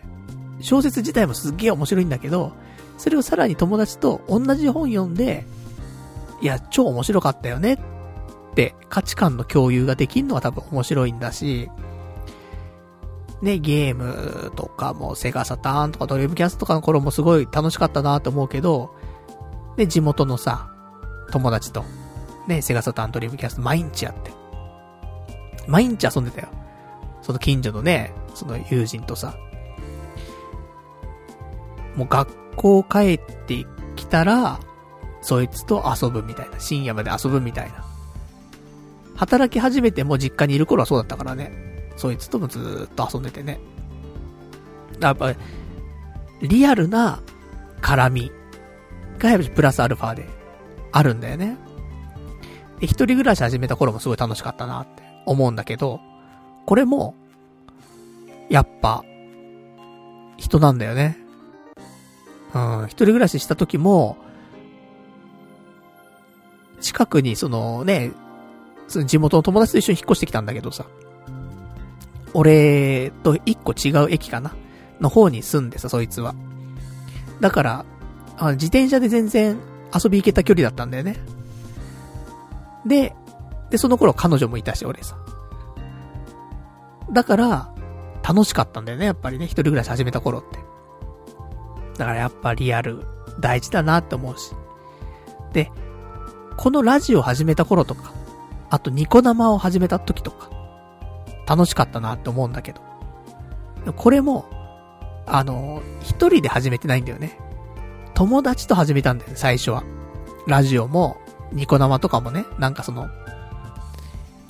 [0.61, 2.53] 小説自体もすっげえ面白いんだけど、
[2.97, 5.45] それをさらに友達と同じ本読んで、
[6.41, 7.79] いや、超面白かったよね
[8.49, 11.69] って価値観の共有ができるのは多分面白いんだし、
[13.41, 18.93] ね、ゲームとかもセガサターンとかドリームキャストとかの頃もすごい楽しかったなと思うけど、
[19.77, 20.69] ね、地元のさ、
[21.31, 21.85] 友達と、
[22.47, 24.31] ね、セガサターンドリームキャスト毎日やって。
[25.67, 26.49] 毎日遊んでたよ。
[27.21, 29.37] その近所のね、その友人とさ。
[31.95, 33.65] もう学校帰って
[33.95, 34.59] きたら、
[35.21, 36.59] そいつと遊ぶみたいな。
[36.59, 37.88] 深夜まで遊ぶみたいな。
[39.19, 41.51] 働き始めても実家にいる頃はそうだったからね。
[41.97, 43.59] そいつともずーっと遊んでてね。
[45.01, 45.33] やっぱ、
[46.41, 47.19] リアルな
[47.81, 48.31] 絡み
[49.17, 50.25] がやっぱプラスアルファで
[50.93, 51.57] あるんだよね。
[52.79, 55.99] で、一人暮らし始めた頃もすごい楽しかったなって思うんだけど、
[56.65, 57.13] これも、
[58.49, 59.03] やっぱ、
[60.37, 61.17] 人なんだよね。
[62.55, 64.15] うん、一人暮らしした時も、
[66.79, 68.13] 近くにそのね、
[68.89, 70.85] その地元の友達と一緒に引っ越してきたんだけどさ、
[72.33, 74.53] 俺と一個違う駅かな
[74.99, 76.35] の方に住んでさ、そいつは。
[77.39, 77.85] だから、
[78.37, 79.57] あ自転車で全然
[79.93, 81.17] 遊び行けた距離だったんだよね。
[82.85, 83.15] で、
[83.69, 85.17] で、その頃彼女もいたし、俺さ。
[87.11, 87.73] だから、
[88.27, 90.59] 楽しかったんだよね、やっぱりね、一人暮らし始めた頃って。
[91.97, 93.03] だからやっぱリアル
[93.39, 94.53] 大事だなって思うし。
[95.53, 95.71] で、
[96.57, 98.13] このラジオ始めた頃とか、
[98.69, 100.49] あとニコ生を始めた時とか、
[101.47, 102.81] 楽しかったなって思うんだけど。
[103.95, 104.45] これも、
[105.25, 107.37] あの、一人で始めてないんだよね。
[108.13, 109.83] 友達と始めたんだよね、最初は。
[110.47, 111.17] ラジオも、
[111.51, 113.09] ニコ生とかもね、なんかその、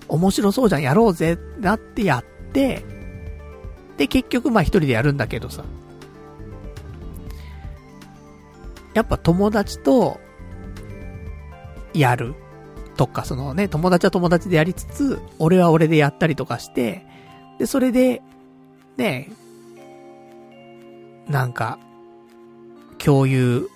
[0.08, 2.84] 面白そうじゃん、やろうぜ、なってやって、
[3.98, 5.64] で、結局まあ一人でやるんだけどさ。
[8.94, 10.20] やっぱ友達と、
[11.94, 12.36] やる。
[13.00, 17.06] とか、そのね、友達は友達でやりつつ、俺は俺でやったりとかして、
[17.58, 18.22] で、それで、
[18.98, 19.30] ね、
[21.30, 21.80] なんか、
[22.98, 23.70] 共有、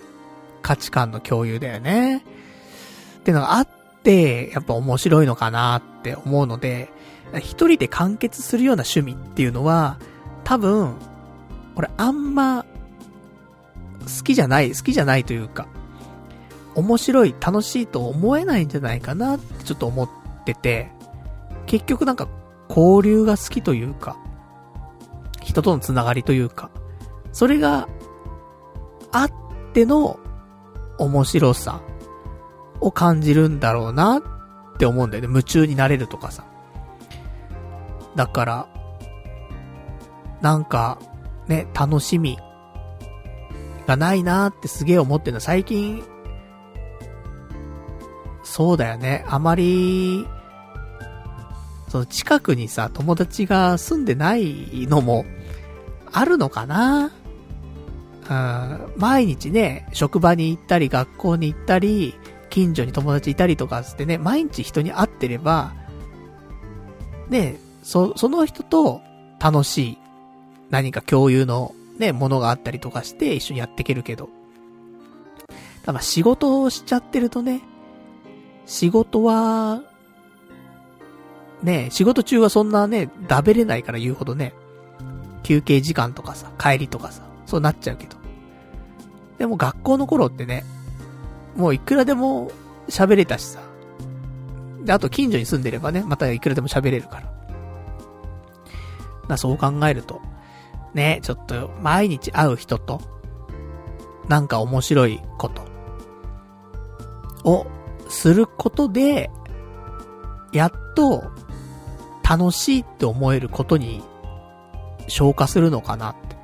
[0.60, 2.18] 価値観の共有だよね。
[2.18, 3.68] ってのがあっ
[4.02, 6.90] て、やっぱ面白いのかなって思うので、
[7.38, 9.98] 一人で完結するような趣味っていうのは、
[10.44, 10.96] 多分、
[11.76, 12.66] 俺あんま、
[14.00, 15.66] 好きじゃない、好きじゃないというか、
[16.74, 20.08] 面白い、楽しいと思えないんじゃないかなってちょっと思っ
[20.44, 20.90] てて、
[21.66, 22.28] 結局なんか
[22.68, 24.16] 交流が好きというか、
[25.42, 26.70] 人とのつながりというか、
[27.32, 27.88] それが
[29.12, 29.30] あっ
[29.72, 30.18] ての
[30.98, 31.80] 面白さ
[32.80, 34.22] を感じるんだろうなっ
[34.78, 35.28] て思うんだよね。
[35.28, 36.44] 夢中になれるとかさ。
[38.16, 38.68] だから、
[40.40, 40.98] なんか、
[41.48, 42.38] ね、楽しみ
[43.86, 45.40] がないなってすげえ思ってるの。
[45.40, 46.04] 最近、
[48.44, 49.24] そうだよね。
[49.26, 50.28] あまり、
[51.88, 55.24] その近くにさ、友達が住んでないのも、
[56.12, 57.10] あるのかな？
[58.30, 62.14] うん、毎日ね、職場に行ったり、学校に行ったり、
[62.50, 65.74] 近所に友達いたりとかつってね、毎日人に会ってれば、
[67.28, 69.00] ね、そ、その人と
[69.40, 69.98] 楽しい、
[70.70, 74.28] 何か共有のね、ものがあったりとかして一緒にやっていけるけど。
[75.84, 77.60] ただ仕事をしちゃってるとね、
[78.66, 79.82] 仕事は、
[81.62, 84.54] ね、仕事中はそんなね、だべれないから言うほどね、
[85.42, 88.16] 休憩時間とかさ、帰りとかさ、そうなっちゃうけど。
[89.38, 90.64] でも学校の頃ってね、
[91.56, 92.50] もういくらでも
[92.88, 93.60] 喋れたしさ。
[94.84, 97.32] で、あと近所に住んでればね、またいくらでも喋れるから。
[99.28, 100.20] な、そう考えると、
[100.92, 103.00] ね、ちょっと毎日会う人と、
[104.28, 105.62] なんか面白いこと、
[107.44, 107.66] を
[108.14, 109.30] することで、
[110.52, 111.24] やっと
[112.28, 114.02] 楽しいって思えることに
[115.08, 116.36] 消化するのかなって、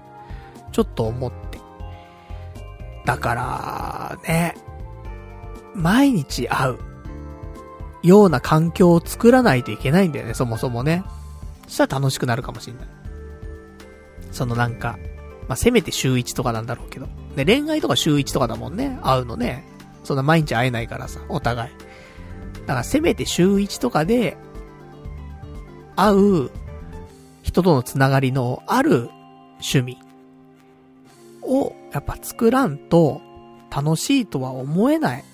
[0.72, 1.58] ちょっと思って。
[3.06, 4.56] だから、ね、
[5.74, 6.78] 毎日会う
[8.02, 11.04] ような環境を作らないといけないんだよね、そもそもね。
[11.66, 12.88] そしたら楽しくなるかもしんない。
[14.32, 14.98] そのなんか、
[15.48, 17.08] まあ、せめて週1とかなんだろうけど。
[17.36, 19.69] で、恋愛とか週1とかだもんね、会うのね。
[20.04, 21.70] そんな毎日会えないからさ、お互い。
[22.62, 24.36] だからせめて週1とかで、
[25.96, 26.50] 会う
[27.42, 29.10] 人とのつながりのある
[29.54, 29.98] 趣味
[31.42, 33.20] をやっぱ作らんと
[33.70, 35.24] 楽しいとは思えない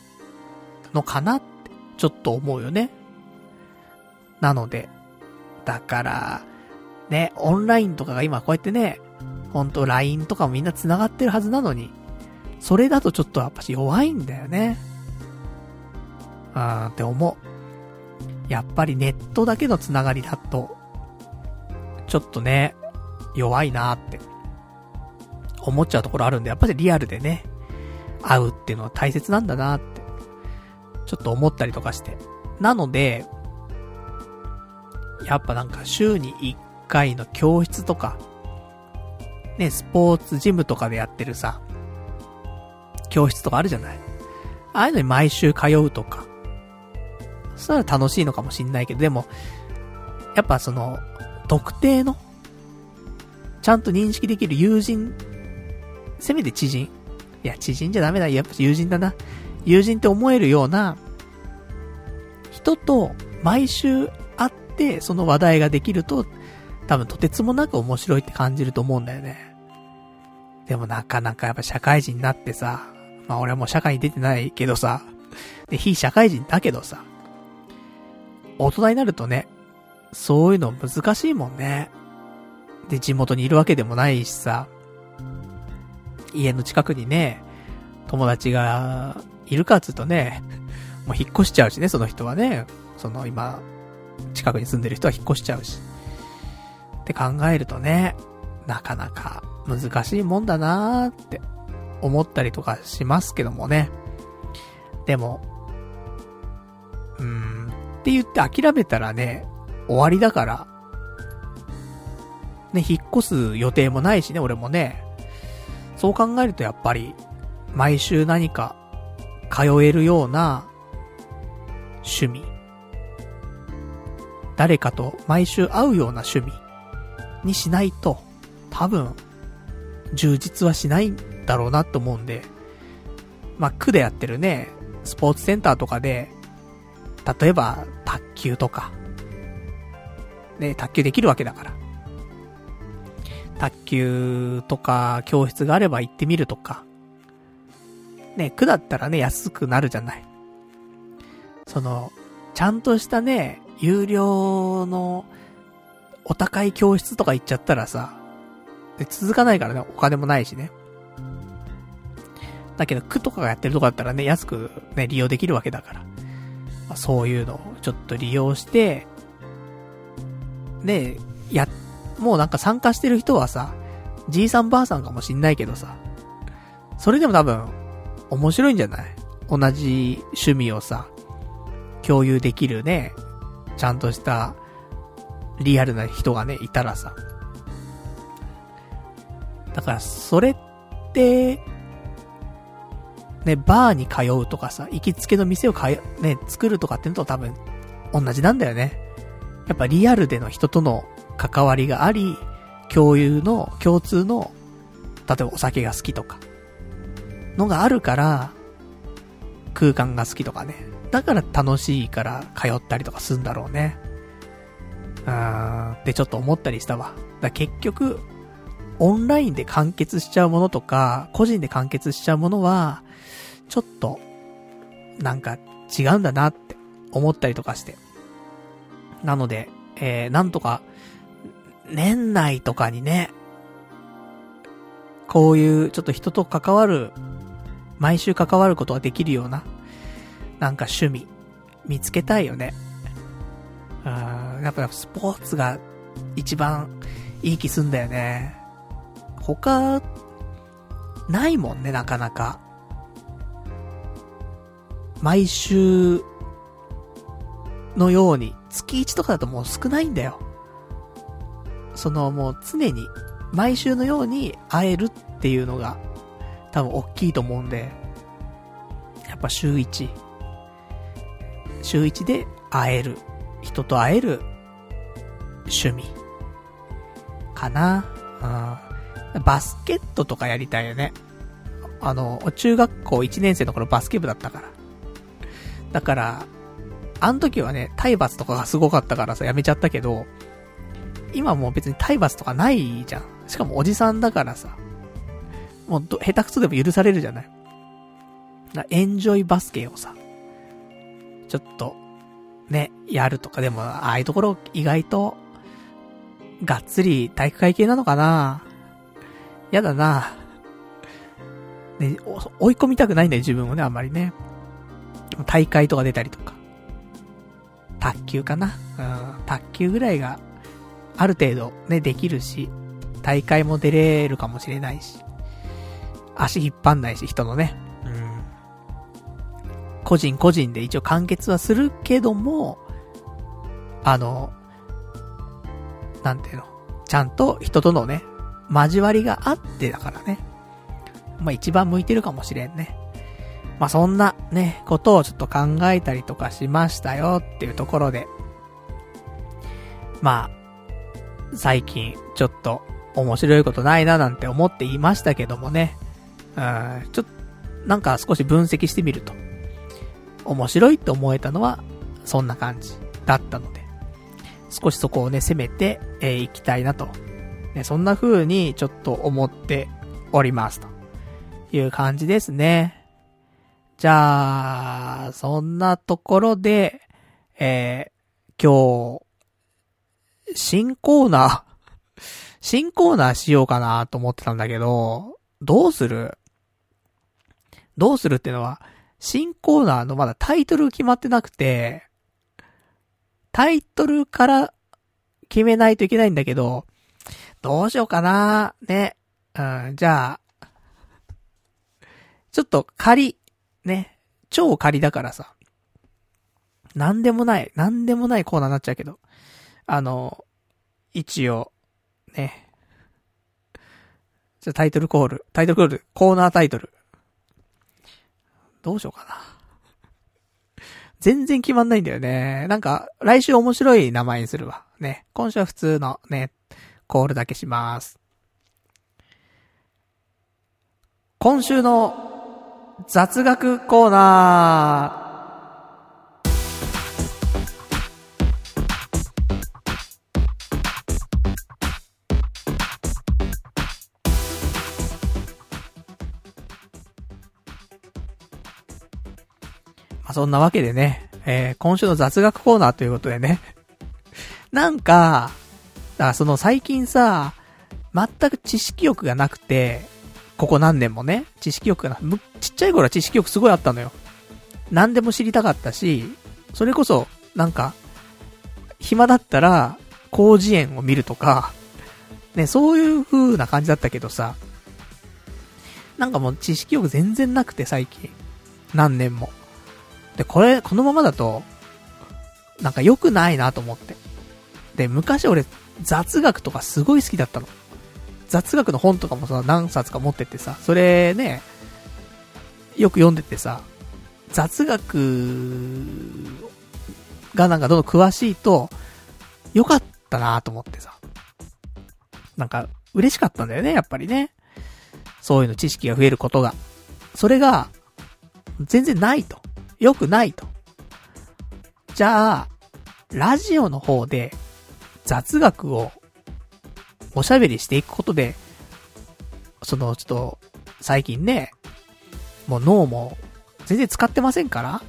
[0.92, 1.46] のかなって
[1.96, 2.90] ちょっと思うよね。
[4.40, 4.88] なので、
[5.64, 6.42] だから、
[7.08, 9.00] ね、オンラインとかが今こうやってね、
[9.52, 11.90] ほんと LINE とかもみんな繋がってるはずなのに、
[12.60, 14.78] それだとちょっとやっぱし弱いんだよね。
[16.54, 17.46] あーって思う。
[18.48, 20.76] やっぱりネットだけのつながりだと、
[22.06, 22.74] ちょっとね、
[23.34, 24.20] 弱いなーって、
[25.60, 27.44] 思っちゃうところあるんで、やっぱりリアルでね、
[28.22, 30.00] 会うっていうのは大切なんだなーって、
[31.06, 32.16] ちょっと思ったりとかして。
[32.60, 33.26] なので、
[35.24, 36.56] やっぱなんか週に1
[36.88, 38.16] 回の教室とか、
[39.58, 41.60] ね、スポーツジムとかでやってるさ、
[43.10, 43.98] 教室とかあるじゃない？
[44.72, 46.24] ああいうのに毎週通うとか、
[47.56, 49.26] そしたら楽しいのかもしんないけど、でも、
[50.34, 50.98] やっぱその、
[51.48, 52.16] 特定の、
[53.62, 55.14] ちゃんと認識できる友人、
[56.18, 56.90] せめて知人。
[57.42, 58.28] いや、知人じゃダメだ。
[58.28, 59.14] やっぱ友人だな。
[59.64, 60.96] 友人って思えるような、
[62.50, 63.12] 人と
[63.42, 66.26] 毎週会って、その話題ができると、
[66.86, 69.54] 多分とてつもなく面白いって感じると思うんだよね。
[70.68, 72.86] でもなかなかやっぱ社会人になってさ、
[73.28, 75.02] まあ俺はもう社会に出てないけどさ、
[75.68, 77.02] で、非社会人だけどさ、
[78.58, 79.48] 大人になるとね、
[80.12, 81.90] そういうの難しいもんね。
[82.88, 84.66] で、地元にいるわけでもないしさ、
[86.32, 87.42] 家の近くにね、
[88.08, 89.16] 友達が
[89.46, 90.42] いるかっつうとね、
[91.06, 92.66] もう引っ越しちゃうしね、その人はね。
[92.96, 93.60] その今、
[94.34, 95.78] 近くに住んでる人は引っ越しちゃうし。
[97.02, 98.16] って考えるとね、
[98.66, 101.40] なかなか難しいもんだなーって
[102.06, 103.90] 思ったりとかしますけどもね。
[105.06, 105.42] でも、
[107.18, 107.68] うーん、
[108.00, 109.46] って言って諦めたらね、
[109.86, 110.66] 終わりだから、
[112.72, 115.02] ね、引っ越す予定もないしね、俺もね。
[115.96, 117.14] そう考えるとやっぱり、
[117.74, 118.76] 毎週何か
[119.50, 120.66] 通えるような
[121.98, 122.42] 趣味。
[124.56, 126.52] 誰かと毎週会うような趣味
[127.44, 128.18] にしないと、
[128.70, 129.14] 多分、
[130.14, 131.16] 充実はしないん
[131.46, 132.42] だろうなと思うんで、
[133.58, 134.68] まあ、区でやってるね、
[135.04, 136.30] スポーツセンターとかで、
[137.40, 138.92] 例えば、卓球とか、
[140.58, 141.72] ね、卓球できるわけだから。
[143.58, 146.84] 卓球とか教室があれば行ってみるとか。
[148.36, 150.24] ね、区だったらね、安くなるじゃない。
[151.66, 152.12] その、
[152.54, 155.24] ちゃんとしたね、有料の
[156.24, 158.18] お高い教室とか行っちゃったらさ、
[158.98, 160.70] で続かないからね、お金もないしね。
[162.76, 166.00] だけど、区とかがやってるとこだったらね、安くね、利用できるわけだから。
[166.00, 166.06] ま
[166.90, 169.06] あ、そういうのをちょっと利用して、
[170.82, 171.16] ね、
[171.50, 171.66] や、
[172.18, 173.74] もうなんか参加してる人はさ、
[174.28, 175.96] じいさんばあさんかもしんないけどさ、
[176.98, 177.64] それでも多分、
[178.30, 179.06] 面白いんじゃない？
[179.48, 181.06] 同じ趣味をさ、
[182.02, 183.12] 共有できるね、
[183.76, 184.54] ちゃんとした
[185.60, 187.14] リアルな人がね、いたらさ。
[189.74, 190.56] だから、それっ
[191.12, 191.60] て、
[193.46, 197.54] ね、バーに通うとかさ、行きつけの店をかえ、ね、作るとかってのと多分、
[198.12, 199.00] 同じなんだよね。
[199.68, 201.04] やっぱリアルでの人との
[201.36, 202.36] 関わりがあり、
[202.92, 204.50] 共有の、共通の、
[205.28, 206.38] 例えばお酒が好きとか、
[207.56, 208.50] のがあるから、
[209.74, 210.74] 空間が好きとかね。
[211.12, 213.96] だから楽しいから通ったりとかするんだろうね。
[215.24, 217.12] うーん、ってちょっと思ったりしたわ。
[217.40, 218.18] だ結局、
[218.98, 223.02] オンラインで完結しちゃうものとか、個人で完結しちゃうものは、
[223.68, 224.18] ちょっと、
[225.18, 225.58] なんか
[225.96, 226.76] 違うんだなって
[227.12, 227.96] 思ったりとかして。
[229.24, 230.82] なので、えー、なんとか、
[231.90, 233.30] 年内とかにね、
[235.28, 237.12] こういうちょっと人と関わる、
[237.98, 239.62] 毎週関わることができるような、
[240.58, 241.26] なんか趣味、
[241.86, 242.74] 見つけたいよね。
[244.04, 245.78] うん、やっぱスポーツが
[246.36, 246.88] 一番
[247.42, 248.56] いい気すんだよね。
[249.40, 250.00] 他、
[251.28, 252.60] ないもんね、なかなか。
[255.22, 256.22] 毎週
[257.96, 260.38] のように、月1とかだともう少ないんだよ。
[261.94, 263.06] そのもう常に、
[263.52, 265.96] 毎週のように会えるっていうのが、
[266.72, 267.90] 多分大きいと思うんで、
[269.28, 270.08] やっぱ週1。
[271.82, 273.16] 週1で会える。
[273.62, 274.40] 人と会える
[275.62, 276.04] 趣味。
[277.54, 278.04] かな。
[279.34, 279.42] うん。
[279.42, 281.12] バスケットとかやりたいよね。
[282.00, 284.75] あの、中学校1年生の頃バスケ部だったから。
[285.96, 286.46] だから、
[287.20, 290.26] あの時はね、体罰とかがすごかったからさ、やめちゃったけど、
[291.32, 293.22] 今もう別に体罰とかないじゃん。
[293.46, 294.76] しかもおじさんだからさ、
[295.88, 297.50] もう、下手くそでも許されるじゃない。
[298.74, 300.14] なエンジョイバスケをさ、
[301.48, 301.96] ちょっと、
[302.68, 305.34] ね、やるとか、でも、ああいうところ意外と、
[306.62, 308.62] がっつり体育会系なのかな
[309.70, 310.34] やだな
[312.00, 312.18] ね、
[312.60, 314.34] 追い込みたくないんだよ、自分をね、あんまりね。
[315.46, 316.54] 大会とか出たりとか。
[318.00, 320.38] 卓球かなうん、卓球ぐらいが、
[321.16, 322.68] ある程度ね、できるし、
[323.22, 325.18] 大会も出れるかもしれないし、
[326.36, 327.74] 足引っ張んないし、人のね。
[328.04, 328.42] うん。
[330.04, 332.78] 個人個人で一応完結はするけども、
[334.04, 334.52] あの、
[336.22, 336.64] なんていうの、
[337.06, 338.22] ちゃんと人とのね、
[338.70, 340.38] 交わりがあってだからね。
[341.40, 342.96] まあ一番向いてるかもしれんね。
[343.78, 348.26] まあ、そんなね、ことをちょっと考えたりとかしましたよっていうところで。
[350.22, 350.50] まあ、
[351.54, 352.82] 最近ちょっと
[353.14, 355.96] 面白いことないななんて思っていましたけどもね。
[356.56, 357.30] うん、ちょっと、
[357.86, 359.32] なんか少し分析してみると。
[360.44, 361.82] 面白いって思えたのは、
[362.24, 362.94] そんな感じ
[363.26, 363.84] だったので。
[364.70, 367.08] 少しそこをね、攻めて、えー、きたいなと。
[367.74, 369.88] ね、そんな風にちょっと思って
[370.32, 370.88] おりますと。
[371.72, 373.05] いう感じですね。
[373.98, 377.00] じゃあ、そんなところで、
[377.58, 379.20] えー、今
[380.54, 382.20] 日、新コーナー、
[382.60, 386.36] 新コーナーしようかなと思ってたんだけど、どうする？
[387.96, 388.82] どうするっていうのは、
[389.18, 392.06] 新コーナーのまだタイトル決まってなくて、
[393.52, 394.74] タイトルから
[395.48, 396.86] 決めないといけないんだけど、
[397.62, 398.74] どうしようかな？
[398.86, 399.16] ね。
[399.54, 400.68] うん、じゃあ、
[402.52, 403.38] ちょっと仮、
[403.86, 404.18] ね、
[404.50, 405.54] 超仮だからさ、
[406.94, 409.20] なんでもない、なんでもないコーナーになっちゃうけど、
[409.86, 410.44] あの、
[411.12, 411.72] 一応、
[412.34, 412.68] ね、
[414.60, 416.92] じゃタイトルコール、タイトルコール、コーナータイトル。
[418.82, 419.36] どうしようかな。
[421.20, 422.66] 全然決まんないんだよね。
[422.68, 424.84] なんか、来週面白い名前にするわ。
[424.98, 425.26] ね。
[425.32, 426.50] 今週は普通のね、
[427.06, 428.18] コールだけします。
[431.38, 432.35] 今週の
[433.04, 435.26] 雑学コーナー。
[450.36, 453.58] そんなわけでね、えー、今週の雑学コーナーということでね。
[454.70, 455.50] なんか、
[456.18, 457.54] あその最近さ、
[458.14, 460.06] 全く知識欲がなくて、
[460.56, 464.12] ここ何年もね、知識欲がな、ちっちゃい頃は知識欲すごいあったのよ。
[464.90, 466.24] 何でも知りたかったし、
[466.72, 467.94] それこそ、なんか、
[468.98, 469.96] 暇だったら、
[470.32, 471.72] 広辞苑を見るとか、
[472.54, 474.54] ね、そういう風な感じだったけどさ、
[476.18, 478.30] なんかもう知識欲全然なくて最近。
[478.94, 479.50] 何年も。
[480.36, 481.62] で、これ、このままだと、
[482.80, 484.16] なんか良くないなと思って。
[484.96, 485.64] で、昔俺、
[486.02, 487.68] 雑学とかすごい好きだったの。
[488.48, 491.62] 雑学の本とかもさ、何冊か持ってってさ、それね、
[492.96, 493.80] よく読んでてさ、
[494.52, 495.76] 雑学
[497.54, 498.88] がなんかどんどん詳しいと、
[499.74, 501.14] よかったなと思ってさ。
[502.56, 504.52] なんか、嬉しかったんだよね、やっぱりね。
[505.40, 506.74] そういうの知識が増えることが。
[507.34, 507.88] それが、
[508.80, 509.60] 全然ないと。
[509.98, 510.66] よくないと。
[512.14, 512.68] じゃあ、
[513.32, 514.54] ラジオの方で、
[515.24, 516.12] 雑学を、
[517.36, 518.54] おしゃべりしていくことで、
[519.82, 520.58] その、ちょっと、
[521.02, 521.70] 最近ね、
[522.66, 523.36] もう脳も、
[523.84, 525.02] 全然使ってませんから、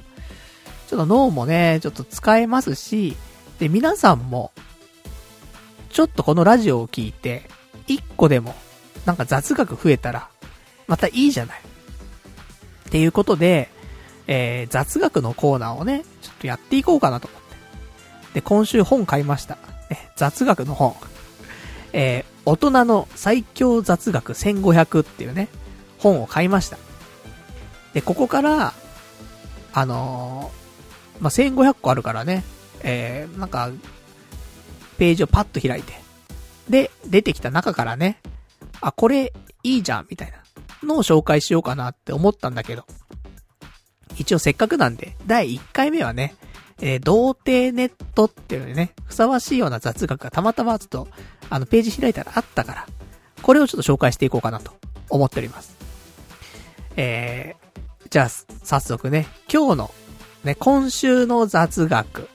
[0.88, 3.16] ちょっと脳もね、ちょっと使えますし、
[3.58, 4.52] で、皆さんも、
[5.88, 7.48] ちょっとこのラジオを聞いて、
[7.86, 8.54] 一個でも、
[9.06, 10.28] なんか雑学増えたら、
[10.86, 11.60] またいいじゃない。
[12.88, 13.70] っていうことで、
[14.26, 18.34] えー、雑学のコーナーをね、ちょっとやっていこうかなと思って。
[18.34, 19.56] で、今週本買いました。
[19.90, 20.94] え、雑学の本。
[21.92, 25.48] えー、大人の最強雑学1500っていうね、
[25.98, 26.78] 本を買いました。
[27.94, 28.72] で、ここから、
[29.72, 32.44] あのー、まあ、1500個あるからね、
[32.82, 33.70] えー、なんか、
[34.98, 35.94] ページをパッと開いて、
[36.68, 38.20] で、出てきた中からね、
[38.80, 39.32] あ、これ、
[39.62, 40.38] いいじゃん、みたいな
[40.86, 42.84] のを紹介しようかなって思ったんだけど、
[44.16, 46.34] 一応せっかくなんで、第1回目はね、
[46.80, 51.08] えー、童貞ネットっていうのにね、ふさわしいような雑学がたまたまちょっと、
[51.50, 52.86] あの、ページ開いたらあったから、
[53.42, 54.72] これをちょっと紹介していこうかなと
[55.10, 55.76] 思っております。
[56.96, 59.94] えー、じゃあ、早速ね、今日の、
[60.44, 62.28] ね、今週の雑学。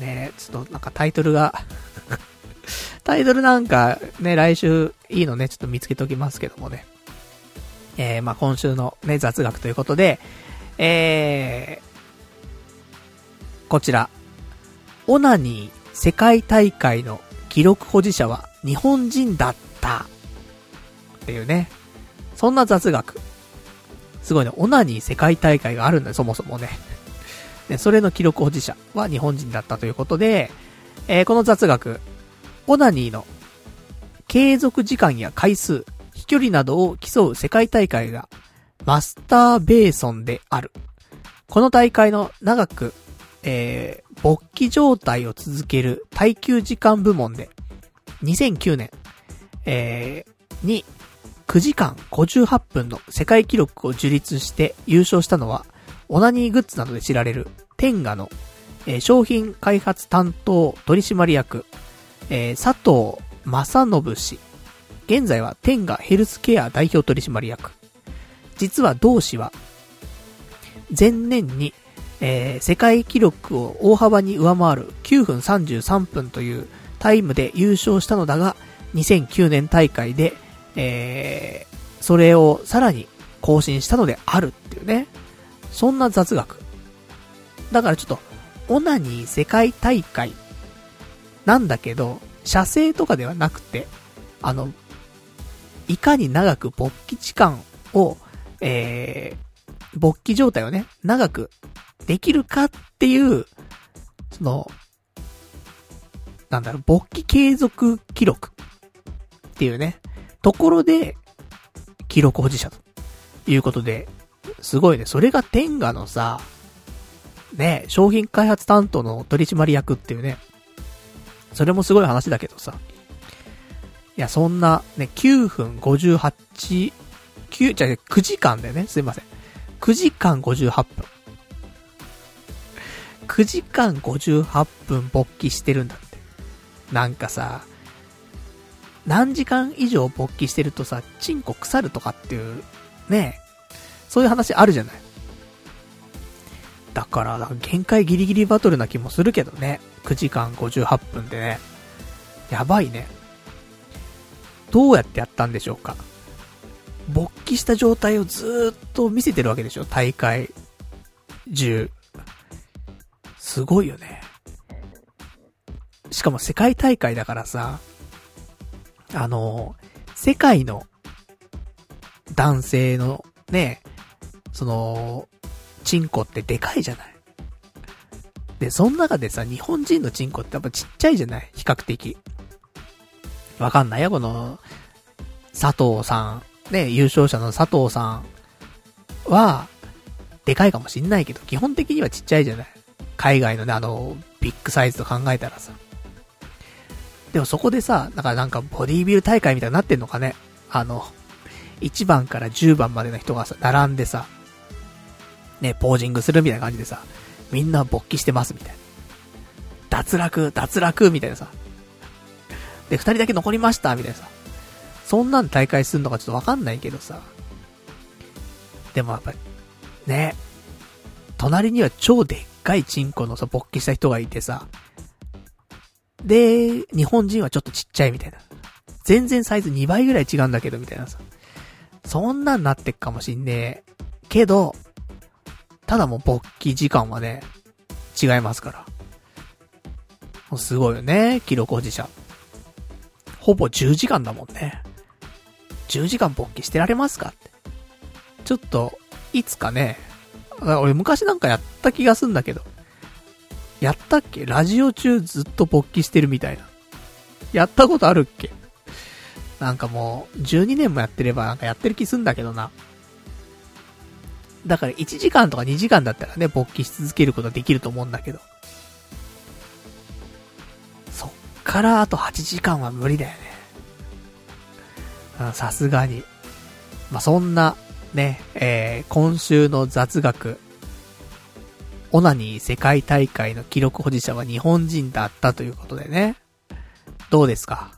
[0.00, 1.54] ね、ちょっとなんかタイトルが
[3.04, 6.86] タイトルなんかね、来週いいのね、ちょっと見つけておきますけどもね。
[7.98, 10.18] えー、まあ今週のね、雑学ということで、
[10.78, 11.91] えー、
[13.72, 14.10] こちら、
[15.06, 20.00] オナニー世界大会の記録保持者は日本人だった。
[20.00, 20.04] っ
[21.24, 21.70] ていうね。
[22.36, 23.18] そんな雑学。
[24.22, 26.68] すごいね、オナニー世界大会があるんだよ、そもそもね。
[27.70, 30.50] ね、それの記録保持者は日本人だったということで、
[31.08, 31.98] えー、この雑学、
[32.66, 33.26] オナニーの
[34.28, 38.28] 継続時間や回数、飛距離などを競う世界大会が
[38.84, 40.72] マスターベーソンである。
[41.48, 42.92] この大会の長く、
[43.42, 47.50] えー、勃起状態を続ける耐久時間部門で、
[48.22, 48.90] 2009年、
[49.64, 50.84] えー、に
[51.46, 55.66] 9時間58分の世界記録を樹立して優勝したのは、
[56.08, 58.30] オナニーグッズなどで知られるテンガの、
[58.86, 61.64] えー、商品開発担当取締役、
[62.30, 64.38] えー、佐藤正信氏。
[65.06, 67.72] 現在は天下ヘルスケア代表取締役。
[68.56, 69.52] 実は同氏は、
[70.98, 71.74] 前年に、
[72.24, 76.68] えー、世界記録を大幅に上回る9分33分という
[77.00, 78.54] タイムで優勝したのだが、
[78.94, 80.32] 2009年大会で、
[80.76, 83.08] えー、それをさらに
[83.40, 85.08] 更新したのであるっていうね。
[85.72, 86.60] そんな雑学。
[87.72, 88.18] だからちょっと、
[88.68, 90.32] オナニー世界大会
[91.44, 93.88] なんだけど、射精とかではなくて、
[94.42, 94.72] あの、
[95.88, 97.60] いかに長く勃起時間
[97.94, 98.16] を、
[98.60, 101.50] えー、勃起状態をね、長く
[102.06, 103.46] できるかっていう、
[104.30, 104.70] その、
[106.50, 108.50] なんだろう、勃起継続記録
[109.48, 109.98] っていうね、
[110.42, 111.16] ところで、
[112.08, 112.76] 記録保持者と
[113.46, 114.08] いうことで、
[114.60, 116.40] すごいね、それが天下のさ、
[117.56, 120.36] ね、商品開発担当の取締役っていうね、
[121.52, 122.74] それもすごい話だけどさ。
[124.16, 126.92] いや、そんな、ね、9分58、
[127.50, 128.86] 9、じゃ9時間だよね。
[128.86, 129.24] すいません。
[129.80, 131.04] 9時間58分。
[133.26, 136.18] 9時間58分勃起してるんだって。
[136.92, 137.62] なんかさ、
[139.06, 142.62] 何時間以上勃起してるとさ、チンコ腐るとかっていう、
[143.08, 143.40] ね
[144.08, 144.94] そういう話あるじゃない。
[146.94, 149.80] だから、限界ギリギリバトルな気もするけどね。
[150.04, 151.58] 9時間58分でね。
[152.50, 153.06] やばいね。
[154.70, 155.96] どうやってやったんでしょうか。
[157.08, 160.50] 勃起した状態をずーっと見せてるわけでしょ、大会
[161.50, 161.90] 10。
[163.44, 164.22] すごいよね。
[166.12, 167.80] しかも世界大会だからさ、
[169.12, 169.74] あの、
[170.14, 170.84] 世界の
[172.34, 173.82] 男性のね、
[174.52, 175.28] その、
[175.82, 177.14] チンコってでかいじゃない？
[178.60, 181.50] で、その中でさ、日本人のチンコってやっぱちっちゃいじゃない？
[181.52, 182.16] 比較的。
[183.58, 184.60] わかんないよ、この、
[185.52, 186.40] 佐藤さ
[186.70, 188.22] ん、ね、優勝者の佐藤さ
[189.26, 189.66] んは、
[190.44, 192.66] でかいかもしんないけど、基本的にはちっちゃいじゃない？
[193.16, 195.72] 海外のね、あの、ビッグサイズと考えたらさ。
[197.32, 200.34] でもそこでさ、だかなんかボディービル大会みたいになってんのかね。
[200.70, 201.04] あの、
[201.80, 204.26] 1番から10番までの人がさ、並んでさ、
[205.60, 207.02] ね、ポージングするみたいな感じでさ、
[207.50, 208.74] みんな勃起してますみたいな。
[209.90, 211.48] 脱落、脱落みたいなさ。
[212.90, 214.28] で、二人だけ残りましたみたいなさ。
[215.06, 217.20] そんなん大会するのかちょっとわかんないけどさ。
[218.94, 219.38] でもやっぱり、
[220.06, 220.34] ね、
[221.38, 224.66] 隣には超でっかいチンコのさ、勃起した人がいてさ。
[226.24, 228.38] で、日本人はちょっとちっちゃいみたいな。
[229.04, 231.18] 全然サイズ2倍ぐらい違うんだけど、みたいなさ。
[232.04, 233.92] そんなんなってっかもしんねえ。
[234.28, 234.74] けど、
[235.86, 237.42] ただもう勃起時間はね、
[238.20, 238.86] 違いますか
[240.50, 240.58] ら。
[240.58, 242.08] すごいよね、記録保持者。
[243.40, 244.82] ほぼ10時間だもんね。
[245.88, 247.50] 10時間勃起してられますかって。
[248.44, 248.98] ちょっと、
[249.32, 249.98] いつかね、
[250.62, 252.62] 俺昔なんかやった気がすんだけど。
[253.80, 254.46] やったっけ？
[254.46, 256.68] ラジオ中ずっと勃起してるみたいな。
[257.52, 258.50] やったことあるっけ？
[259.58, 262.70] なんかもう、12年もやってればなんかやってる気すんだけどな。
[264.66, 268.38] だから1時間とか2時間だったらね、勃起し続けることはできると思うんだけど。
[271.10, 271.30] そっ
[271.64, 273.38] からあと8時間は無理だよね。
[275.54, 276.22] さすがに。
[277.10, 277.74] まあ、そんな、
[278.14, 280.58] ね、えー、今週の雑学。
[282.10, 286.36] オナニー世界大会の記録保持者は日本人だったということでね。
[287.30, 287.92] どうですか？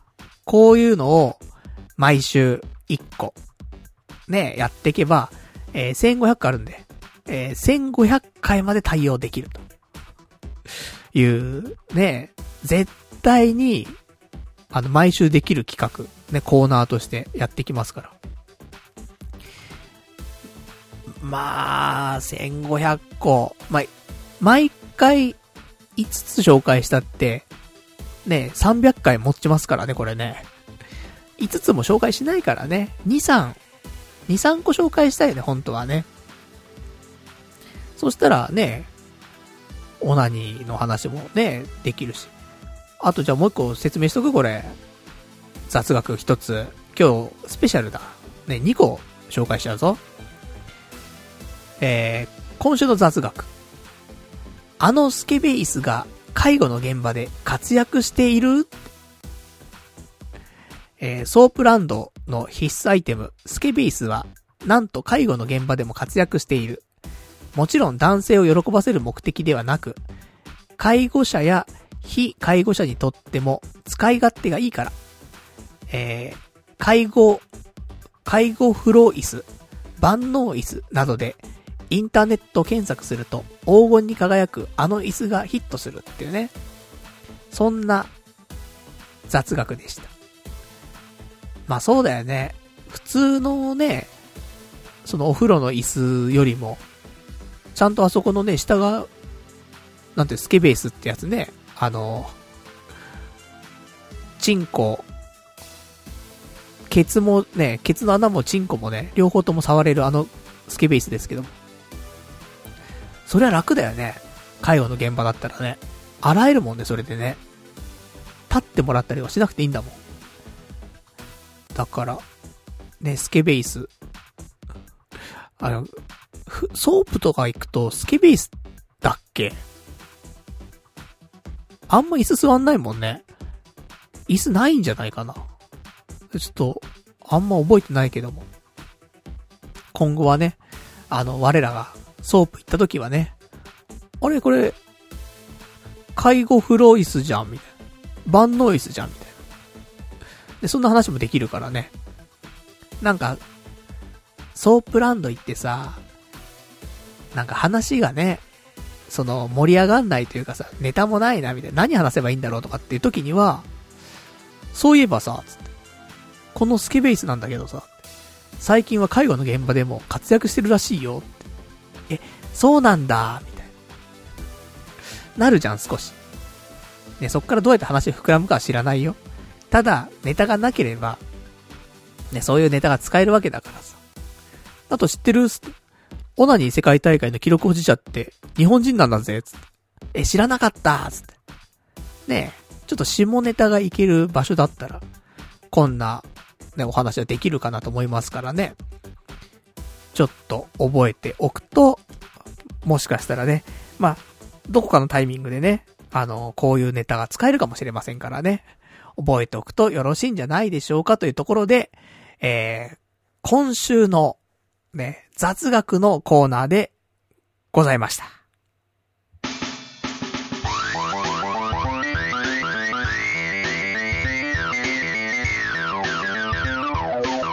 [0.44, 1.36] こういうのを、
[1.96, 3.34] 毎週1個、
[4.28, 5.30] ね、やっていけば、
[5.72, 6.84] えー、1500あるんで、
[7.26, 9.60] えー、1500回まで対応できると。
[11.16, 12.32] いう、ね、
[12.64, 12.90] 絶
[13.22, 13.88] 対に、
[14.70, 18.12] あの、毎週できる企画、ね、コーナーとしてやってきますから。
[21.24, 23.82] まあ、1500個、まあ、
[24.40, 25.34] 毎回
[25.96, 27.44] 5つ紹介したって、
[28.26, 30.44] ね、300回持ちますからね、これね。
[31.38, 32.94] 5つも紹介しないからね。
[33.08, 33.54] 2、3、
[34.28, 36.04] 2、3個紹介したいね、本当はね。
[37.96, 38.84] そしたらね、
[40.00, 42.28] オナニーの話もね、できるし。
[43.00, 44.64] あとじゃあもう一個説明しとくこれ。
[45.70, 46.66] 雑学一つ。
[46.98, 48.00] 今日、スペシャルだ。
[48.46, 49.96] ね、2個紹介しちゃうぞ。
[51.80, 52.28] えー、
[52.58, 53.44] 今週の雑学。
[54.78, 58.66] あのスケベ椅子が介護の現場で活躍している？
[60.98, 64.26] えー、ソープランドの必須アイテム、スケベ椅子は、
[64.64, 66.82] なんと介護の現場でも活躍している。
[67.54, 69.96] もちろん男性を喜ばせる目的ではなく、
[70.76, 71.66] 介護者や
[72.00, 74.92] 非介護者にとっても使い勝手がいいから。
[75.92, 77.40] えー、介護、
[78.24, 79.44] 介護フロー椅子、
[80.00, 81.36] 万能椅子などで
[81.94, 86.50] インターネット検索すると黄金に輝くあの椅子がヒットするっていうね。
[87.52, 88.06] そんな
[89.28, 90.02] 雑学でした。
[91.68, 92.56] まあそうだよね。
[92.88, 94.08] 普通のね、
[95.04, 96.78] そのお風呂の椅子よりも、
[97.76, 99.06] ちゃんとあそこのね、下が、
[100.16, 102.28] なんてスケベースってやつね、あの、
[104.40, 105.04] チンコ、
[106.88, 110.26] ケツもね、ケツの穴もチンコもね、両方とも触れるあの
[110.68, 111.48] スケベースですけども。
[113.26, 114.14] それは楽だよね。
[114.62, 115.78] 介護の現場だったらね。
[116.20, 117.36] 洗えるもんね、それでね。
[118.48, 119.94] 立ってもらったりはしなくていいんだもん。
[121.74, 122.18] だから、
[123.00, 123.88] ね、スケベ椅子。
[125.58, 125.86] あの、
[126.74, 128.50] ソープとか行くと、スケベ椅子
[129.00, 129.52] だっけ？
[131.88, 133.24] あんま椅子座んないもんね。
[134.28, 135.34] 椅子ないんじゃないかな。
[135.34, 136.80] ちょっと、
[137.26, 138.44] あんま覚えてないけども。
[139.92, 140.56] 今後はね、
[141.10, 141.88] あの、我らが、
[142.24, 143.34] ソープ行った時はね、
[144.22, 144.72] あれこれ、
[146.14, 148.32] 介護風呂椅子じゃん、みたいな。
[148.32, 149.32] 万能椅子じゃん、みたいな。
[150.62, 151.90] で、そんな話もできるからね。
[153.02, 153.36] なんか、
[154.54, 155.92] ソープランド行ってさ、
[157.34, 158.40] なんか話がね、
[159.10, 161.82] その盛り上がんないというかさ、ネタもないな、みたいな。
[161.82, 163.62] 何話せばいいんだろうとかっていう時には、
[164.72, 165.64] そういえばさ、つって。
[166.54, 167.82] このスケベ椅子なんだけどさ、
[168.58, 171.22] 最近は介護の現場でも活躍してるらしいよ。
[172.10, 172.20] え、
[172.52, 173.66] そうなんだ、みたい
[175.36, 175.46] な。
[175.46, 176.12] なるじゃん、少し。
[177.20, 179.16] ね、そっからどうやって話膨らむかは知らないよ。
[179.70, 181.18] ただ、ネタがなければ、
[182.32, 183.96] ね、そういうネタが使えるわけだからさ。
[184.90, 185.48] あと知ってる
[186.36, 189.66] オナニー世界大会の記録保持者って、日本人なんだぜ、つって。
[190.14, 191.34] え、知らなかったつって。
[192.26, 195.00] ねえ、ちょっと下ネタがいける場所だったら、
[195.70, 196.22] こんな、
[196.76, 198.74] ね、お話はできるかなと思いますからね。
[200.14, 202.00] ちょっと覚えておくと、
[202.84, 203.64] もしかしたらね、
[203.98, 204.16] まあ、
[204.70, 208.64] どこかのタイミングでね、あの、こういうネタが使えるかもしれませんからね。
[209.16, 211.90] 覚えておくとよろしいんじゃないでしょうかというところで、
[212.40, 212.96] えー、
[213.42, 214.36] 今週の、
[214.92, 216.92] ね、雑学のコーナーで
[217.72, 218.24] ございました。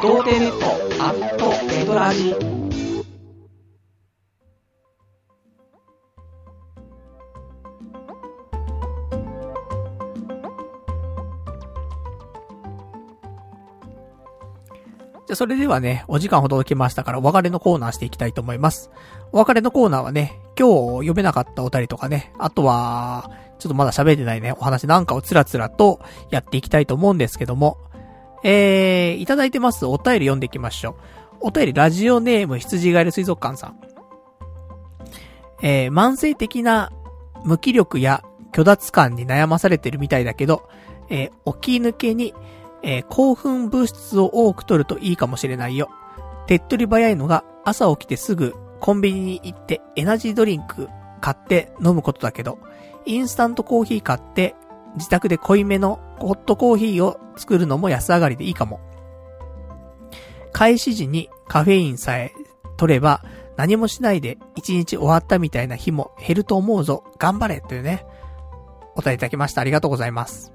[0.02, 2.36] 童貞ネットアットエドラジ
[15.26, 18.92] じゃ、それではね、お時間ほどきましたから、お別れのコーナーしていきたいと思います。
[19.32, 26.00] お別れのコーナーはね、今日読めなかったお便りとかね、あとは、ちょっとまだ喋ってないね、お話なんかをつらつらと
[26.30, 27.80] やっていきたいと思うんですけども、
[28.44, 30.92] えー、いただいてますお便り読んでいきましょ
[31.42, 31.48] う。
[31.48, 33.80] お便り、ラジオネーム、羊ガエル水族館さん。
[35.62, 36.92] えー、慢性的な
[37.46, 40.68] 無気力や虚脱感に悩まされてるみたいだけど、
[41.10, 42.34] えー、起き抜けに
[42.84, 45.90] えー、興奮物質を多く取るといいかもしれないよ。
[46.48, 50.90] 手っ取り早いのが朝起きてすぐコンビニに行ってエナジードリンク
[51.22, 52.60] 買って飲むことだけど、
[53.06, 54.56] インスタントコーヒー買って
[54.96, 58.80] 自宅で濃いめのホットコーヒーを作るのも安上がりでいいかも。
[60.54, 62.34] 開始時にカフェインさえ
[62.78, 63.24] 取れば
[63.58, 67.04] 何もしないで一日終わったみたいな日も減ると思うぞ。
[67.18, 68.06] 頑張れというね。
[68.96, 69.62] お便りいただきました。
[69.62, 70.52] ありがとうございます。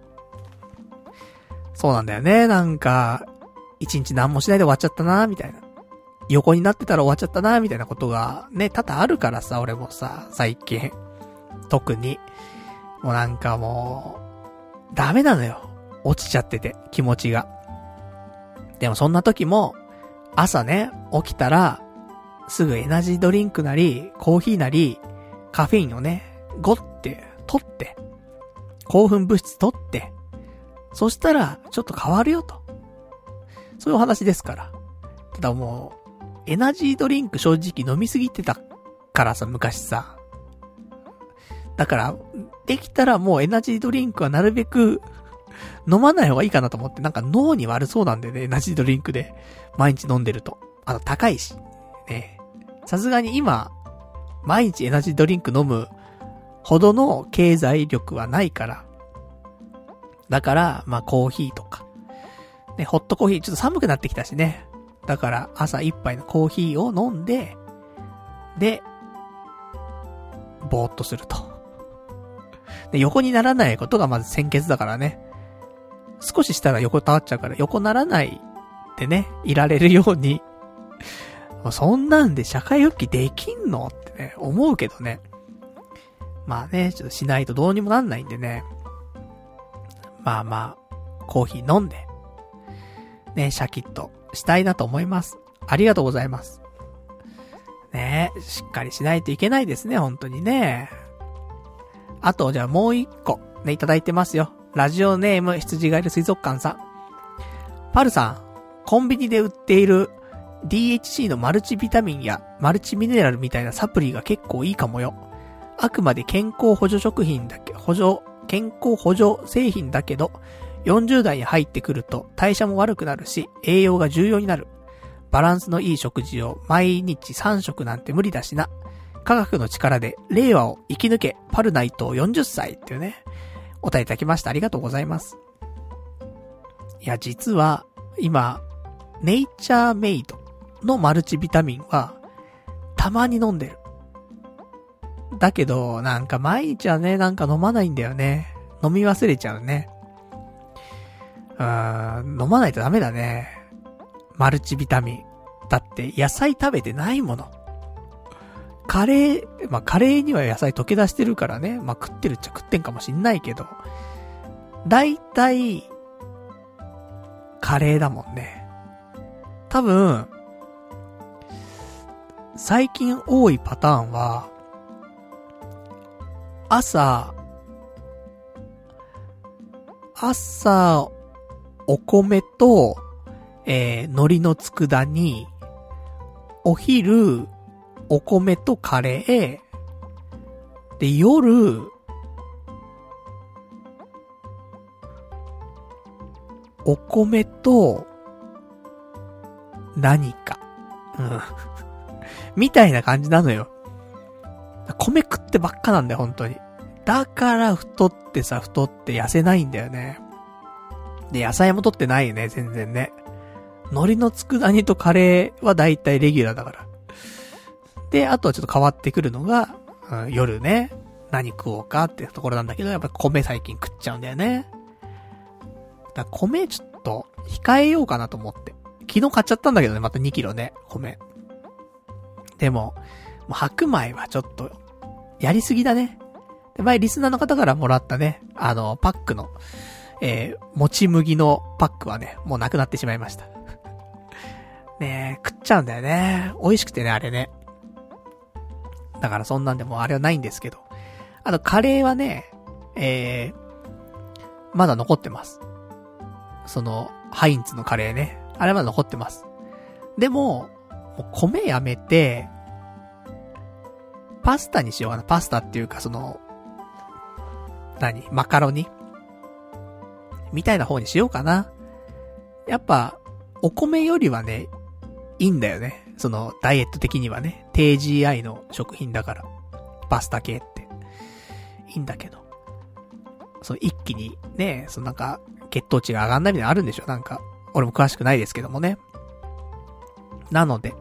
[1.74, 2.46] そうなんだよね。
[2.46, 3.26] なんか、
[3.80, 5.60] 一日何もしないで終わっちゃったな、みたいな。
[6.28, 10.90] 横になってたら終わっちゃったな、みたいなことが、ね、多々あるからさ、俺もさ、最近。
[11.68, 12.18] 特に。
[13.02, 14.25] もうなんかもう、
[14.96, 15.70] ダメなのよ。
[16.02, 17.46] 落ちちゃってて、気持ちが。
[18.80, 19.74] でもそんな時も、
[20.34, 21.80] 朝ね、起きたら、
[22.48, 24.98] すぐエナジードリンクなり、コーヒーなり、
[25.52, 26.22] カフェインをね、
[26.60, 27.96] ごって、取って、
[28.84, 30.12] 興奮物質取って、
[30.92, 32.62] そしたら、ちょっと変わるよと。
[33.78, 34.72] そういうお話ですから。
[35.34, 35.92] ただも
[36.46, 38.58] う、エナジードリンク正直飲みすぎてた
[39.12, 40.15] からさ、昔さ。
[41.76, 42.16] だから、
[42.66, 45.00] できたらもうエナジードリンクはなるべく
[45.90, 49.34] 飲まない方がいいかなと思って、なんか脳に悪そうなんでね、エナジードリンクで
[49.76, 50.58] 毎日飲んでると。
[50.84, 51.54] あの、高いし。
[52.08, 52.38] ね。
[52.86, 53.70] さすがに今、
[54.44, 55.88] 毎日エナジードリンク飲む
[56.62, 58.84] ほどの経済力はないから、
[60.28, 61.84] だから、まあコーヒーとか。
[62.78, 64.66] ね、ホットコーヒー、ちょっと寒くなってきたしね。
[65.06, 67.56] だから朝一杯のコーヒーを飲んで、
[68.58, 68.82] で、
[70.68, 71.55] ぼーっとすると。
[72.92, 75.20] で、横にならないことがまず先決だからね。
[76.20, 78.40] 少ししたら横たわっちゃうから、横ならない
[78.96, 80.42] でね、いられるように。
[81.70, 85.20] そんなんで社会復帰できんのってね、思うけどね。
[86.46, 88.62] まあね、ちょっとしないとどうにもなんないんでね。
[90.22, 92.06] まあまあ、コーヒー飲んで、
[93.34, 95.38] ね、シャキッとしたいなと思います。
[95.66, 96.60] ありがとうございます。
[97.92, 100.90] ねしっかりしないといけないですね、本当にね。
[102.20, 104.52] あと、じゃあもう一個、ね、いただいてますよ。
[104.74, 106.78] ラジオネーム、羊がいる水族館さん。
[107.92, 108.46] パルさん、
[108.84, 110.10] コンビニで売っている
[110.66, 115.14] DHC のマルチビタミンやマルチミネラルみたいなサプリが結構いいかもよ。
[115.78, 120.32] あくまで健康補助食品だけ、補助健康補助製品だけど、
[120.84, 124.66] 40代に入ってくると代謝も悪くなるし、栄養が重要になる。
[125.30, 128.68] バランスのいい食事を毎日3食なんて無理だしな。
[129.26, 133.24] 科学の力で令和を生き抜け、パルナイト40歳っていうね、
[133.82, 134.50] お答えいただきました。
[134.50, 135.36] ありがとうございます。
[137.00, 137.84] いや、実は、
[138.20, 138.62] 今、
[139.22, 140.38] ネイチャーメイド
[140.84, 142.14] のマルチビタミンは、
[142.94, 143.78] たまに飲んでる。
[145.40, 148.54] だけど、なんか毎日はね、なんか飲まないんだよね。
[148.80, 149.90] 飲み忘れちゃうね。
[151.58, 153.48] うーん、飲まないとダメだね。
[154.36, 155.24] マルチビタミン。
[155.68, 157.55] だって野菜食べてないもの。
[158.86, 161.80] カレー、まあ、カレーには野菜溶け出してるからね。
[161.80, 163.66] まあ、食ってるっちゃ食ってんかもしんないけど。
[164.86, 165.88] だいたい、
[167.60, 168.66] カレーだもんね。
[169.68, 170.28] 多分、
[172.56, 174.48] 最近多いパターンは、
[176.68, 177.34] 朝、
[180.14, 181.10] 朝、
[181.86, 182.96] お米と、
[183.64, 185.46] えー、海苔の佃煮、
[186.64, 187.48] お昼、
[188.08, 189.58] お米とカレー、
[190.98, 191.82] で、夜、
[196.84, 198.06] お米と、
[199.96, 200.58] 何か。
[201.18, 201.40] うん。
[202.56, 203.68] みたいな感じなのよ。
[204.98, 206.56] 米食ってばっかなんだよ、本当に。
[207.04, 210.20] だから太ってさ、太って痩せないんだよね。
[211.32, 213.12] で、野菜も取ってないよね、全然ね。
[213.90, 216.85] 海苔の佃煮とカレーはだいたいレギュラーだから。
[218.16, 219.76] で、あとはちょっと変わってくるのが、
[220.10, 220.90] うん、夜ね、
[221.30, 224.66] 何食おうかってところなんだけど、やっぱ米最近食っちゃうんだよね。
[226.14, 228.74] だ米ちょっと控えようかなと思って。
[229.00, 231.18] 昨日買っちゃったんだけどね、また2キロね、米。
[232.56, 232.94] でも、
[233.48, 234.70] もう白米はちょっと、
[235.38, 236.18] やりすぎだね。
[236.74, 239.50] で、前リスナーの方からもらったね、あの、パックの、
[240.22, 243.44] えー、もち麦のパックはね、もうなくなってしまいました。
[245.00, 246.54] ねえ、食っちゃうんだよね。
[246.62, 247.50] 美味しくてね、あれね。
[249.20, 250.78] だからそんなんでもあれはないんですけど。
[251.44, 252.50] あと、カレーはね、
[252.96, 253.54] えー、
[254.74, 255.60] まだ残ってます。
[256.66, 258.38] その、ハインツのカレーね。
[258.58, 259.44] あれまだ残ってます。
[260.18, 260.68] でも、
[261.16, 262.48] も米やめて、
[264.42, 265.22] パスタにしようかな。
[265.22, 266.40] パスタっていうか、その、
[268.00, 268.24] 何？
[268.30, 268.86] マカロニ？
[270.52, 271.70] みたいな方にしようかな。
[272.66, 273.18] やっぱ、
[273.62, 274.68] お米よりはね、
[275.38, 276.05] いいんだよね。
[276.16, 277.66] その、ダイエット的にはね。
[277.72, 279.44] 低 GI の食品だから。
[280.08, 280.88] パスタ系って。
[281.88, 282.38] いいんだけど。
[283.62, 285.40] そう、一気に、ね、そのなんか、
[285.70, 287.06] 血糖値が上がんないみたいなのあるんでしょ？
[287.06, 287.40] なんか、
[287.74, 288.98] 俺も詳しくないですけどもね。
[290.50, 290.94] なので、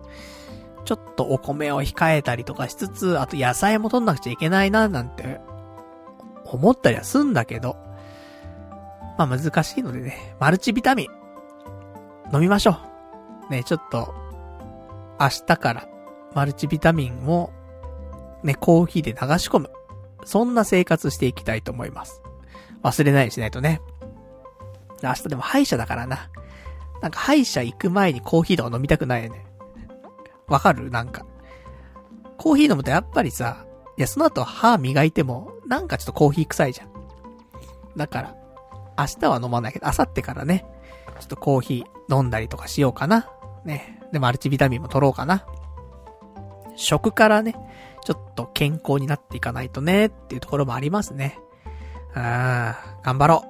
[0.83, 5.39] ちょっとお米を控えたりとかしつつ、あと野菜も取んなくちゃいけないな、なんて、
[6.43, 7.77] 思ったりはすんだけど、
[9.17, 11.07] まあ難しいのでね、マルチビタミン、
[12.33, 12.77] 飲みましょ
[13.49, 13.51] う。
[13.51, 14.13] ね、ちょっと、
[15.19, 15.87] 明日から
[16.33, 17.51] マルチビタミンを、
[18.43, 19.71] ね、コーヒーで流し込む。
[20.25, 22.21] そんな生活していきたいと思います。
[22.83, 23.81] 忘れないようにしないとね。
[25.03, 26.29] 明日でも歯医者だからな。
[27.01, 29.45] なんか歯医者行く前にコーヒーとか飲みたくないよね。
[30.47, 30.89] わかる？
[30.89, 31.25] なんか。
[32.37, 33.65] コーヒー飲むとやっぱりさ、
[33.97, 36.89] いや、その後歯磨いても、なんかちょっとコーヒー臭いじゃん。
[37.95, 38.35] だから、
[38.97, 40.65] 明日は飲まないけど、明後日からね、
[41.19, 43.29] ちょっとコーヒー飲んだりとかしようかな。
[43.63, 43.94] ね。
[44.11, 45.45] で、マルチビタミンも取ろうかな。
[46.75, 47.55] 食からね、
[48.03, 51.39] ちょっと健康になっていかないとね、っていうところもありますね。
[52.15, 53.45] うん、頑張ろ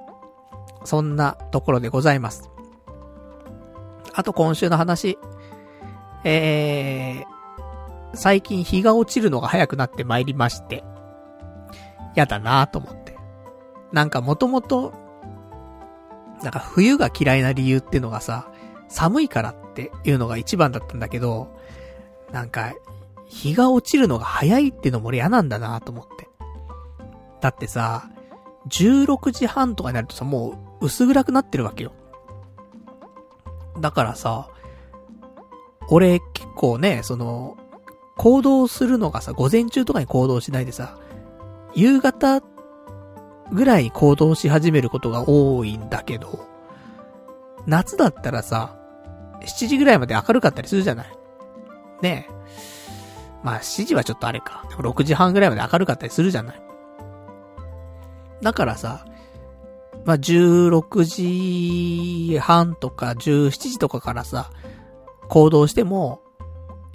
[0.82, 0.86] う。
[0.86, 2.50] そんなところでございます。
[4.14, 5.18] あと今週の話。
[6.24, 10.82] えー、最近日が落ちるのが早くなってまいりまして、
[12.14, 13.16] やだなぁと思って。
[13.92, 14.92] なんかもともと、
[16.42, 18.50] なんか冬が嫌いな理由っていうのがさ、
[18.88, 21.48] 寒いからっっていうのが一番だったんだけど、
[22.32, 22.72] なんか、
[23.26, 26.28] 日が落ちるのが早いっていうのも俺嫌なんだなと思って。
[27.42, 28.08] だってさ、
[28.68, 31.92] 16時半とかになるとさ、もう薄暗くなってるわけよ。
[33.80, 34.48] だからさ、
[35.90, 37.58] 俺結構ね、その、
[38.16, 40.98] 行動するのがさ、午前中とかに行動しないでさ、
[41.74, 42.40] 夕方
[43.52, 46.46] ぐらいに行動し始めることが多いんだけど、
[47.66, 48.76] 夏だったらさ、
[49.42, 51.12] 7時ぐらいまで明るかったりするじゃない
[52.02, 52.36] ねえ。
[53.42, 54.66] まあ7時はちょっとあれか。
[54.68, 56.62] でも6時半ぐらいまで明るかったりするじゃない
[58.42, 59.04] だからさ、
[60.04, 61.04] まあ16
[62.32, 64.50] 時半とか17時とかからさ、
[65.28, 66.22] 行動しても、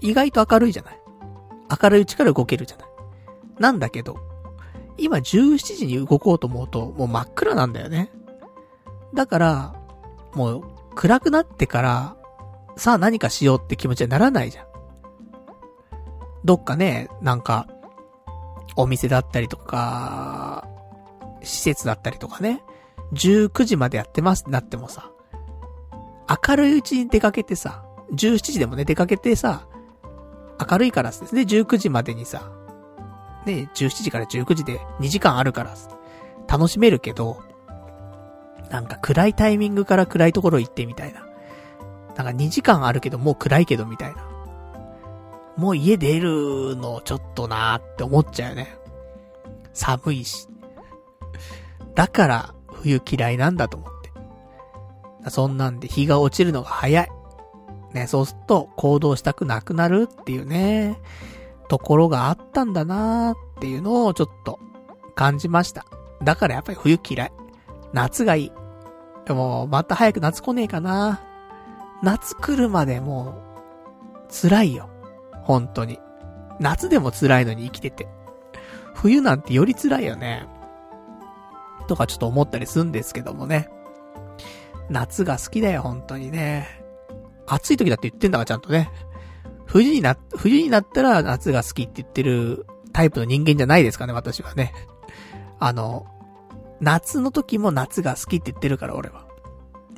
[0.01, 1.01] 意外と明るいじゃない
[1.81, 2.87] 明るいうちから動けるじゃない
[3.59, 4.17] なんだけど、
[4.97, 8.11] 今17時に動こうと思うと、もう真っ暗なんだよね。
[9.13, 9.75] だから、
[10.33, 10.63] もう
[10.95, 12.15] 暗くなってから、
[12.81, 14.65] さあ何かしようって気持ちにならないじゃん。
[16.43, 17.67] どっかね、なんか、
[18.75, 20.67] お店だったりとか、
[21.43, 22.63] 施設だったりとかね、
[23.13, 25.11] 19時までやってますってなってもさ、
[26.47, 29.67] 明るいうちに出かけてさ、17時でもね、出かけてさ、
[30.67, 32.51] 明るいからですね、19時までにさ、
[33.45, 35.75] ね、17時から19時で2時間あるから、
[36.47, 37.43] 楽しめるけど、
[38.71, 41.27] なんか暗いタイミングから暗いところ行ってみたいな。
[42.15, 44.23] なんか2時間あるけどもう暗いけどみたいな。
[45.57, 48.77] もう家出るのちょっとなーって思っちゃうよね。
[49.73, 50.47] 寒いし。
[51.95, 53.89] だから冬嫌いなんだと思っ
[55.23, 55.29] て。
[55.29, 57.11] そんなんで日が落ちるのが早い。
[57.93, 60.97] ね、そうすると行動したくなくなるっていうね、
[61.67, 64.59] ところがあったんだなーっていうのをちょっと
[65.15, 65.85] 感じました。
[66.23, 67.31] だからやっぱり冬嫌い。
[67.93, 68.51] 夏がいい。
[69.25, 71.21] でも、また早く夏来ねえかな。
[72.01, 73.35] 夏来るまでも
[74.29, 74.89] う、辛いよ。
[75.43, 75.99] 本当に。
[76.59, 78.07] 夏でも辛いのに生きてて。
[78.93, 80.47] 冬なんてより辛いよね。
[81.87, 83.69] とかちょっと思ったりするんですけどもね。
[84.89, 86.67] 夏が好きだよ、本当にね。
[87.47, 88.91] 暑い時だって言ってんだから、ちゃんとね。
[89.65, 94.73] 冬にな、冬になったら夏が好きって言ってるタイプの人間じゃないですかね、私はね。
[95.59, 96.05] あの、
[96.79, 99.25] 夏の時も夏が好きって言ってるから、俺は。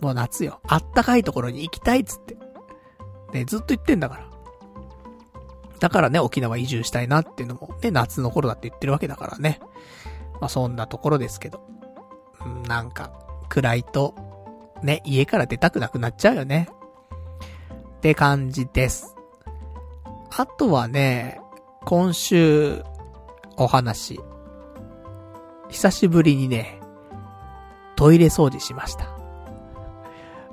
[0.04, 0.60] もう夏よ。
[0.68, 2.36] あったかいところに行きたいっつって。
[3.32, 4.26] ね、ずっと言ってんだから。
[5.80, 9.62] だからね、沖縄移住したいなっていうのも、ね、夏の頃だって言ってるわけだからね。
[10.42, 11.66] まあそんなところですけど。
[12.46, 13.14] うん、なんか、
[13.48, 14.14] 暗いと、
[14.84, 16.68] ね、家から出たくなくなっちゃうよね。
[17.98, 19.16] って感じです。
[20.36, 21.40] あとはね、
[21.86, 22.84] 今週、
[23.56, 24.20] お話。
[25.70, 26.82] 久しぶりにね、
[27.96, 29.13] トイレ掃除しました。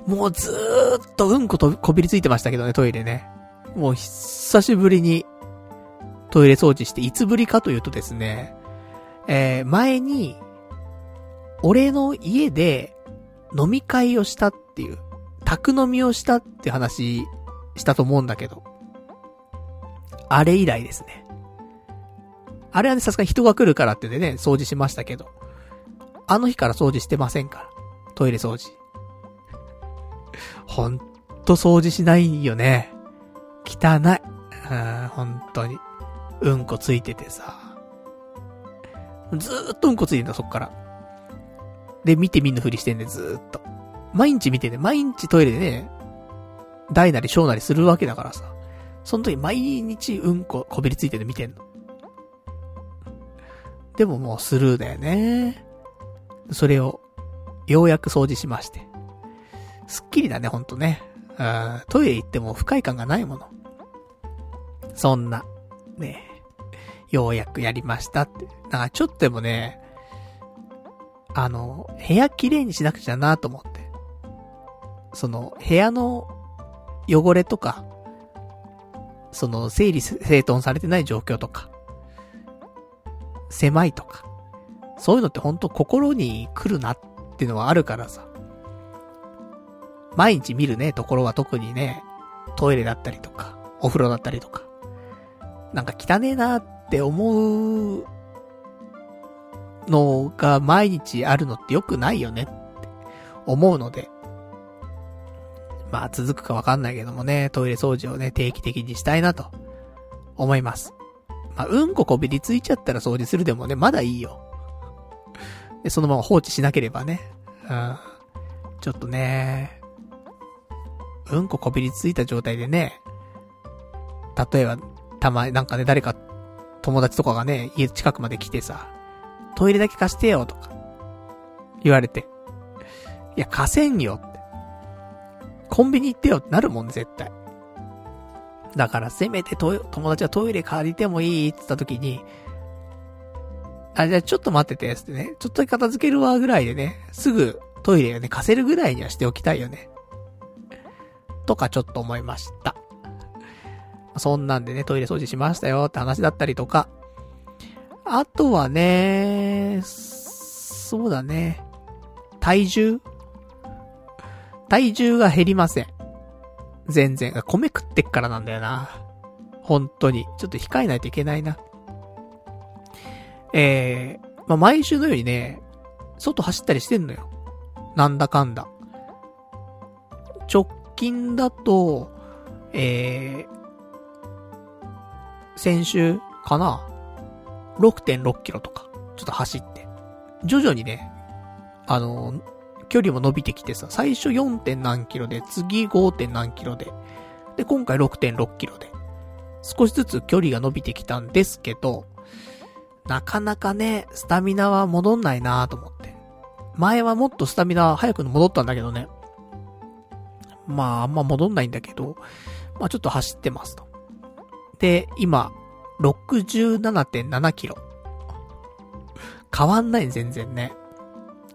[0.07, 3.27] もうずーっとうんことこびりついてましたけどね、トイレね。
[3.75, 5.25] もう久しぶりに
[6.31, 8.55] トイレ掃除して、いつぶりかというとですね、
[9.27, 10.35] えー、前に、
[11.61, 12.95] 俺の家で
[13.57, 14.97] 飲み会をしたっていう、
[15.45, 17.25] 宅飲みをしたって話
[17.75, 18.63] したと思うんだけど、
[20.29, 21.25] あれ以来ですね。
[22.71, 25.27] あれはね、さすがに人が来るからってね、掃除しましたけど、
[26.27, 27.69] あの日から掃除してませんから。
[28.15, 28.80] トイレ掃除。
[30.67, 30.99] ほん
[31.45, 32.91] と掃除しないよね。
[33.65, 34.21] 汚い。
[34.71, 34.75] う
[35.05, 35.77] ん、本当に。
[36.41, 37.55] うんこついててさ。
[39.37, 40.71] ずーっとうんこついてんだ、そっから。
[42.03, 43.61] で、見て見ぬふりしてんで、ずーっと。
[44.13, 45.89] 毎日見てね、毎日トイレでね、
[46.91, 48.43] 大なり小なりするわけだからさ。
[49.03, 51.61] その時毎日うんここびりついてるの見てんの。
[53.97, 55.65] でももうスルーだよね。
[56.51, 57.01] それを、
[57.67, 58.87] ようやく掃除しまして。
[59.91, 61.03] すっきりだね、ほんとね。
[61.37, 63.47] うん、トイレ行っても不快感がないもの。
[64.95, 65.43] そんな、
[65.97, 66.23] ね、
[67.09, 68.47] ようやくやりましたって。
[68.69, 69.81] だかちょっとでもね、
[71.33, 73.91] あの、部屋綺麗にしなくちゃなと思って。
[75.13, 76.29] その、部屋の
[77.09, 77.83] 汚れとか、
[79.33, 81.69] その、整理整頓されてない状況とか、
[83.49, 84.23] 狭いとか、
[84.97, 86.99] そういうのってほんと心に来るなっ
[87.37, 88.30] ていうのはあるからさ。
[90.15, 92.03] 毎日見るね、ところは特にね、
[92.55, 94.63] トイレだったりとか、お風呂だったりとか、
[95.73, 98.05] なんか汚ねえなって思う
[99.87, 102.51] のが毎日あるのって良くないよねって
[103.45, 104.09] 思うので、
[105.91, 109.51] まあ続くかわかんないけどもね、トイレ掃除をね、定期的にしたいなと
[110.35, 110.93] 思います。
[111.55, 114.41] まあ、うんここびりついちゃったら掃除するでもね、まだいいよ。
[115.83, 117.19] で、そのまま放置しなければね。
[117.69, 117.97] うん。
[118.79, 119.80] ちょっとね、
[121.29, 123.01] うんここびりついた状態でね、
[124.51, 124.77] 例えば、
[125.19, 126.15] たまになんかね、誰か、
[126.81, 128.87] 友達とかがね、家近くまで来てさ、
[129.55, 130.71] トイレだけ貸してよ、とか、
[131.83, 132.27] 言われて。
[133.35, 134.39] いや、貸せんよって。
[135.69, 137.31] コンビニ行ってよってなるもん、絶対。
[138.75, 142.23] だから、せめて友達はトイレ借りてもいいって言った時に、
[143.95, 149.90] あ、じゃあちょっと待ってて、つってね、ちょっと片付けるわぐらいでね、すぐトイレをね、貸せるぐらいにはしておきたいよね。
[151.51, 152.75] とかちょっと思いました。
[154.15, 156.87] そんなんでね、トイレ掃除しましたよって話だったりとか、
[158.05, 161.61] あとはね、そうだね。
[162.39, 163.01] 体重？
[164.69, 165.87] 体重が減りません。
[166.87, 167.33] 全然。
[167.45, 168.89] 米食ってっからなんだよな。
[169.61, 170.25] 本当に。
[170.37, 171.57] ちょっと控えないといけないな。
[173.53, 175.61] えー、まあ、毎週のようにね、
[176.17, 177.29] 外走ったりしてんのよ。
[177.97, 178.69] なんだかんだ。
[180.53, 180.65] 直
[181.01, 182.11] 近だと、
[182.73, 183.47] えー、
[185.55, 186.87] 先週かな
[187.79, 189.87] ？6.6キロとか、ちょっと走って。
[190.43, 191.11] 徐々にね、
[191.87, 192.39] あの、
[192.87, 194.59] 距離も伸びてきてさ、最初 4.
[194.59, 196.11] 点何キロで、次 5.
[196.11, 196.91] 点何キロで、
[197.57, 198.91] で、今回6.6キロで、
[199.63, 202.05] 少しずつ距離が伸びてきたんですけど、
[203.07, 206.15] なかなかね、スタミナは戻んないなと思って。
[206.75, 209.07] 前はもっとスタミナ早く戻ったんだけどね。
[210.67, 212.15] まあ、あんま戻んないんだけど、
[212.79, 213.87] まあちょっと走ってますと。
[214.79, 215.51] で、今、
[215.99, 217.77] 67.7キロ。
[219.55, 220.73] 変わんない全然ね。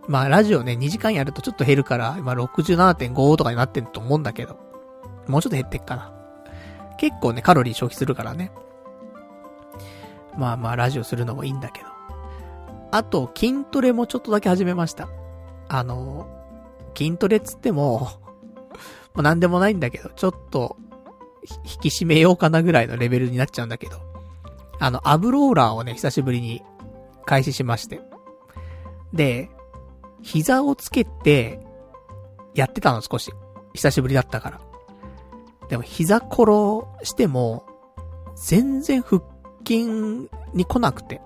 [0.06, 4.58] まあラジオね、2時間やるとちょっと減るから、今67.5とかになってると思うんだけど。
[5.26, 6.12] もうちょっと減ってっかな。
[6.98, 8.52] 結構ね、カロリー消費するからね。
[10.36, 11.88] まあまあ、ラジオするのもいいんだけど。
[12.92, 15.08] あと、筋トレもちょっとだけ始めました。
[15.68, 16.28] あの、
[16.96, 18.08] 筋トレっつっても、
[19.16, 20.76] もう何でもないんだけど、ちょっと、
[21.64, 23.98] 引き締めようかなぐらいのレベルになっちゃうんだけど。
[24.78, 26.62] あの、アブローラーをね、久しぶりに
[27.24, 28.02] 開始しまして。
[29.14, 29.50] で、
[30.22, 31.60] 膝をつけて、
[32.54, 33.32] やってたの少し。
[33.74, 34.60] 久しぶりだったから。
[35.68, 36.42] でも膝転
[37.04, 37.64] しても、
[38.36, 39.22] 全然腹
[39.66, 39.86] 筋
[40.52, 41.22] に来なくて。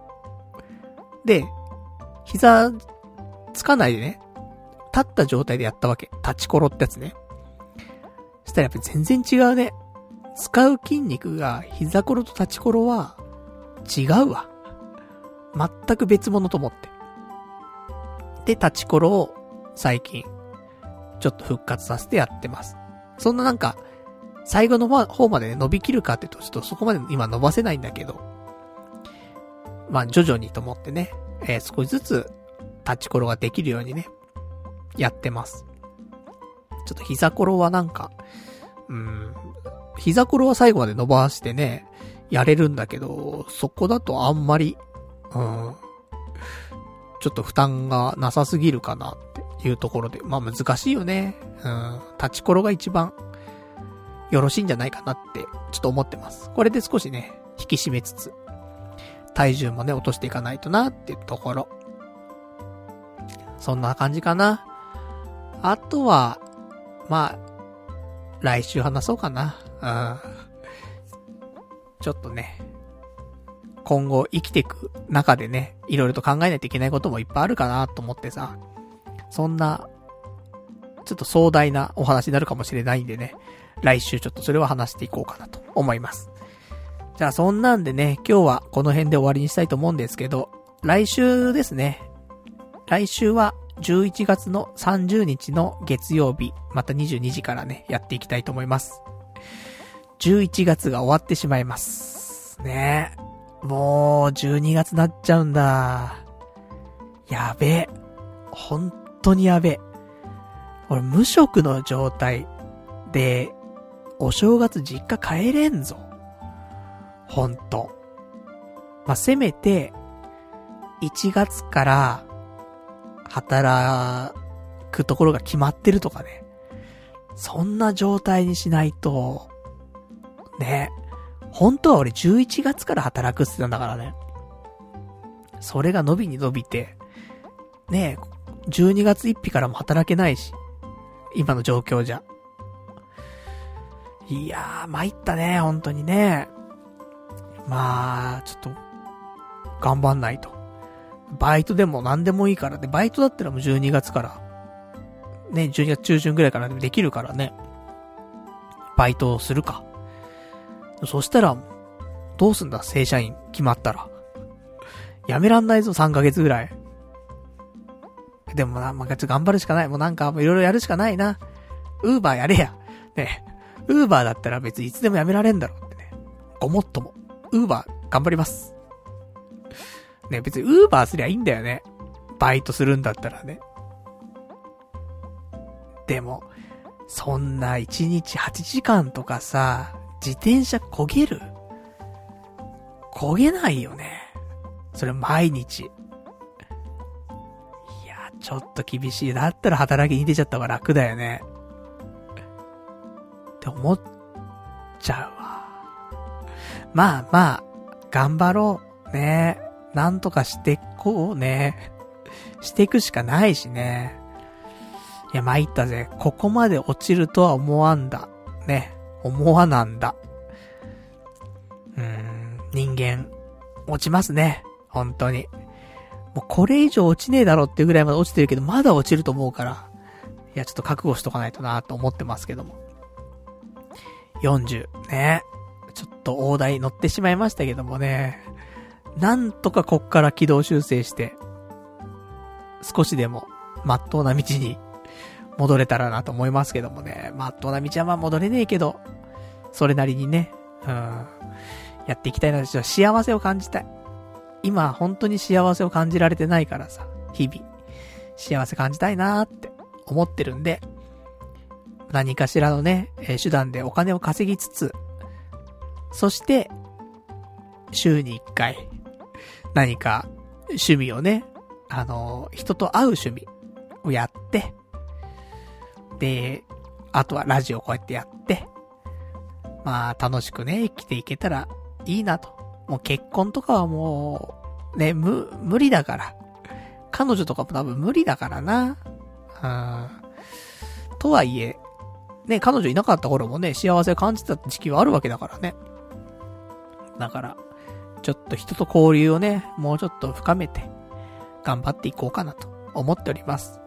[1.25, 1.45] で、
[2.25, 2.71] 膝
[3.53, 4.21] つかないでね、
[4.95, 6.11] 立った状態でやったわけ。
[6.23, 7.15] 立ち転ってやつね。
[8.51, 9.73] したらやっぱ全然違うね。
[10.37, 13.17] 使う筋肉が膝転と立ち転は
[13.97, 14.49] 違うわ。
[15.55, 16.89] 全く別物と思って。
[18.45, 19.35] で、立ち転を
[19.75, 20.25] 最近、
[21.21, 22.77] ちょっと復活させてやってます。
[23.19, 23.77] そんななんか、
[24.45, 28.21] 最後の方までね、伸びきるかって言うと、ちょっとそこまで今伸ばせないんだけど、
[29.91, 31.13] まあ徐々にと思ってね、
[31.43, 32.33] えー、少しずつ
[32.85, 34.07] 立ち転ができるようにね、
[34.97, 35.67] やってます。
[36.87, 38.11] ちょっと膝転はなんか、
[38.89, 39.35] うん、
[39.99, 41.87] 膝転は最後まで伸ばしてね、
[42.31, 44.77] やれるんだけど、そこだとあんまり、
[45.35, 45.75] うん、
[47.21, 49.17] ちょっと負担がなさすぎるかなっ
[49.61, 51.37] ていうところで、まあ難しいよね。
[51.63, 53.13] うん、立ち転が一番
[54.31, 55.41] よろしいんじゃないかなって、
[55.73, 56.51] ちょっと思ってます。
[56.55, 58.33] これで少しね、引き締めつつ、
[59.35, 61.69] 体重もね、落としていかないとなっていうところ。
[63.59, 64.65] そんな感じかな。
[65.63, 66.41] あとは、
[67.11, 67.39] まあ、
[68.41, 69.57] 来週話そうかな。
[69.83, 70.19] うん。
[72.01, 72.57] ちょっとね、
[73.85, 78.57] 今後生きていく中でね、いろいろと考えないといけないこともいっぱいあるかなと思ってさ、
[79.29, 79.89] そんな、
[81.05, 83.35] ちょっと壮大なお話になるかもしれないんでね、
[83.83, 86.31] 来週ちょっとそれは話していこうかなと思います。
[87.17, 90.49] じゃあそんなんでね、今日はこの辺で終わりにしたいと思うんですけど、
[90.85, 92.01] 来週ですね。
[92.87, 99.03] 来週は11月の30日の月曜日、また22時からね、やっていきたいと思います。
[100.21, 102.61] 11月が終わってしまいます。
[102.63, 106.17] ねえもう、12月なっちゃうんだ。
[107.29, 107.89] やべえ。
[108.51, 108.93] 本
[109.23, 109.81] 当にやべえ。
[110.89, 112.47] 俺、無職の状態
[113.13, 113.53] で、
[114.19, 115.97] お正月実家帰れんぞ。
[117.29, 117.91] ほんと。
[119.07, 119.93] まあ、せめて、
[121.03, 122.25] 1月から、
[123.31, 124.35] 働
[124.91, 126.45] くところが決まってるとかね。
[127.37, 129.49] そんな状態にしないと、
[130.59, 130.91] ね。
[131.53, 134.15] 本当は俺11月から働くって言ったんだからね。
[135.61, 136.97] それが伸びに伸びて、
[137.89, 138.19] ね
[138.69, 140.53] 12月1日からも働けないし。
[141.35, 142.23] 今の状況じゃ。
[144.29, 146.49] いやー、参ったね、本当にね。
[147.69, 148.71] まあ、ちょっと、
[149.81, 150.60] 頑張んないと。
[151.39, 152.89] バイトでも何でもいいからね。
[152.89, 154.41] バイトだったらもう12月から、
[155.53, 157.53] ね、12月中旬ぐらいからでできるからね。
[158.97, 159.85] バイトをするか。
[161.05, 161.57] そしたら、
[162.37, 164.09] どうすんだ、正社員決まったら。
[165.27, 166.71] やめらんないぞ、3ヶ月ぐらい。
[168.55, 169.89] でもな、まあ、頑張るしかない。
[169.89, 171.39] もうなんか、いろいろやるしかないな。
[172.03, 172.75] ウーバーやれや。
[173.17, 173.45] ね。
[173.87, 176.13] ウーバーだったら別にいつでもやめられんだろうってね。
[176.61, 177.15] ごもっとも。
[177.53, 178.75] ウーバー、頑張ります。
[180.31, 181.83] ね、別にウーバーすりゃいいんだよね。
[182.39, 183.61] バイトするんだったらね。
[186.07, 186.43] でも、
[187.09, 189.95] そんな1日8時間とかさ、
[190.25, 191.41] 自転車焦げる？
[193.13, 194.23] 焦げないよね。
[194.95, 195.81] それ毎日。
[195.81, 195.87] い
[198.07, 199.35] や、ちょっと厳しい。
[199.35, 201.43] だったら働きに出ちゃった方が楽だよね。
[203.57, 204.01] って思っ
[205.01, 205.51] ちゃうわ。
[206.95, 207.65] まあまあ、
[208.11, 209.11] 頑張ろう。
[209.13, 211.93] ねえなんとかしてこうね。
[212.61, 214.19] していくしかないしね。
[215.33, 216.09] いや、参ったぜ。
[216.19, 218.29] ここまで落ちるとは思わんだ。
[218.67, 218.93] ね。
[219.23, 220.15] 思わなんだ。
[221.97, 223.29] うーん、人間、
[223.87, 224.65] 落ちますね。
[224.89, 225.47] 本当に。
[226.35, 229.89] もうこれ以上落ちねえだろっていうぐらいまで落ちてるけど、まだ落ちると思うから。
[230.55, 232.77] いや、ちょっと覚悟しとかないとなと思ってますけども。
[234.43, 235.43] 40、ね。
[235.95, 238.43] ちょっと大台乗ってしまいましたけどもね。
[239.19, 241.35] なんとかこっから軌道修正して、
[242.83, 243.47] 少しでも、
[243.85, 244.79] まっとうな道に
[245.59, 247.33] 戻れたらなと思いますけどもね。
[247.35, 248.99] まっとうな道はまあ戻れねえけど、
[249.73, 250.53] それなりにね、
[250.85, 250.91] うん、
[252.07, 253.87] やっていきたいなと、幸せを感じたい。
[254.63, 257.67] 今、本当に幸せを感じられてないからさ、日々、
[258.37, 259.71] 幸せ感じたいなーって
[260.07, 260.81] 思ってるんで、
[262.11, 264.93] 何かしらのね、え、手段でお金を稼ぎつつ、
[266.13, 266.71] そして、
[267.93, 268.77] 週に一回、
[269.75, 270.29] 何か
[270.69, 271.45] 趣味をね、
[271.89, 273.47] あの、人と会う趣味
[274.05, 274.75] をやって、
[276.19, 276.65] で、
[277.13, 278.67] あとはラジオこうやってやって、
[279.85, 281.69] まあ楽しくね、生きていけたら
[282.05, 282.59] いいなと。
[282.89, 284.55] もう結婚とかはも
[284.95, 286.35] う、ね、無、無理だから。
[287.13, 288.97] 彼女とかも多分無理だからな。
[289.63, 290.09] うん。
[291.19, 291.77] とはいえ、
[292.47, 295.75] ね、彼女いなかった頃もね、幸せを感じた時期はあるわけだからね。
[297.19, 297.57] だから、
[298.23, 300.89] ちょっと人と交流をね、もうちょっと深めて、
[301.65, 303.81] 頑張っていこうかなと思っております。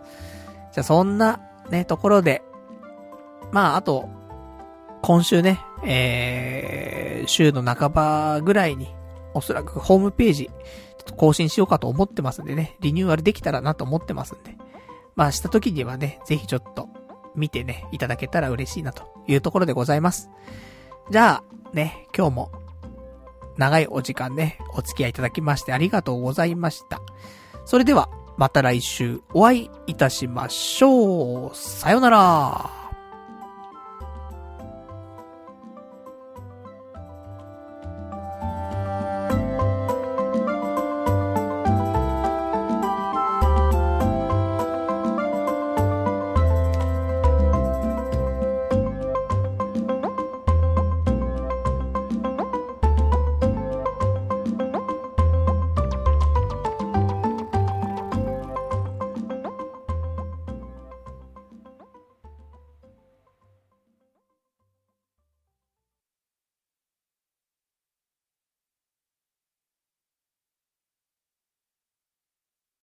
[0.71, 1.39] じゃあそんな
[1.69, 2.41] ね、ところで、
[3.51, 4.09] まあ、あと、
[5.01, 8.93] 今週ね、えー、週の半ばぐらいに、
[9.33, 14.55] おそらくホームページ、ちょっと更新しようかと思ってますんでね、リニューアルできたらなと思ってますんで、
[15.15, 16.87] まあした時にはね、ぜひちょっと
[17.35, 20.29] 見てね、いただけたら嬉しいなというところでございます。
[21.11, 22.51] じゃあ、ね、今日も、
[23.57, 27.01] 長いお時間ね、お付き合いいただきましてありがとうございました。
[27.65, 31.51] それでは、また来週お会いいたしましょう。
[31.55, 32.82] さよなら。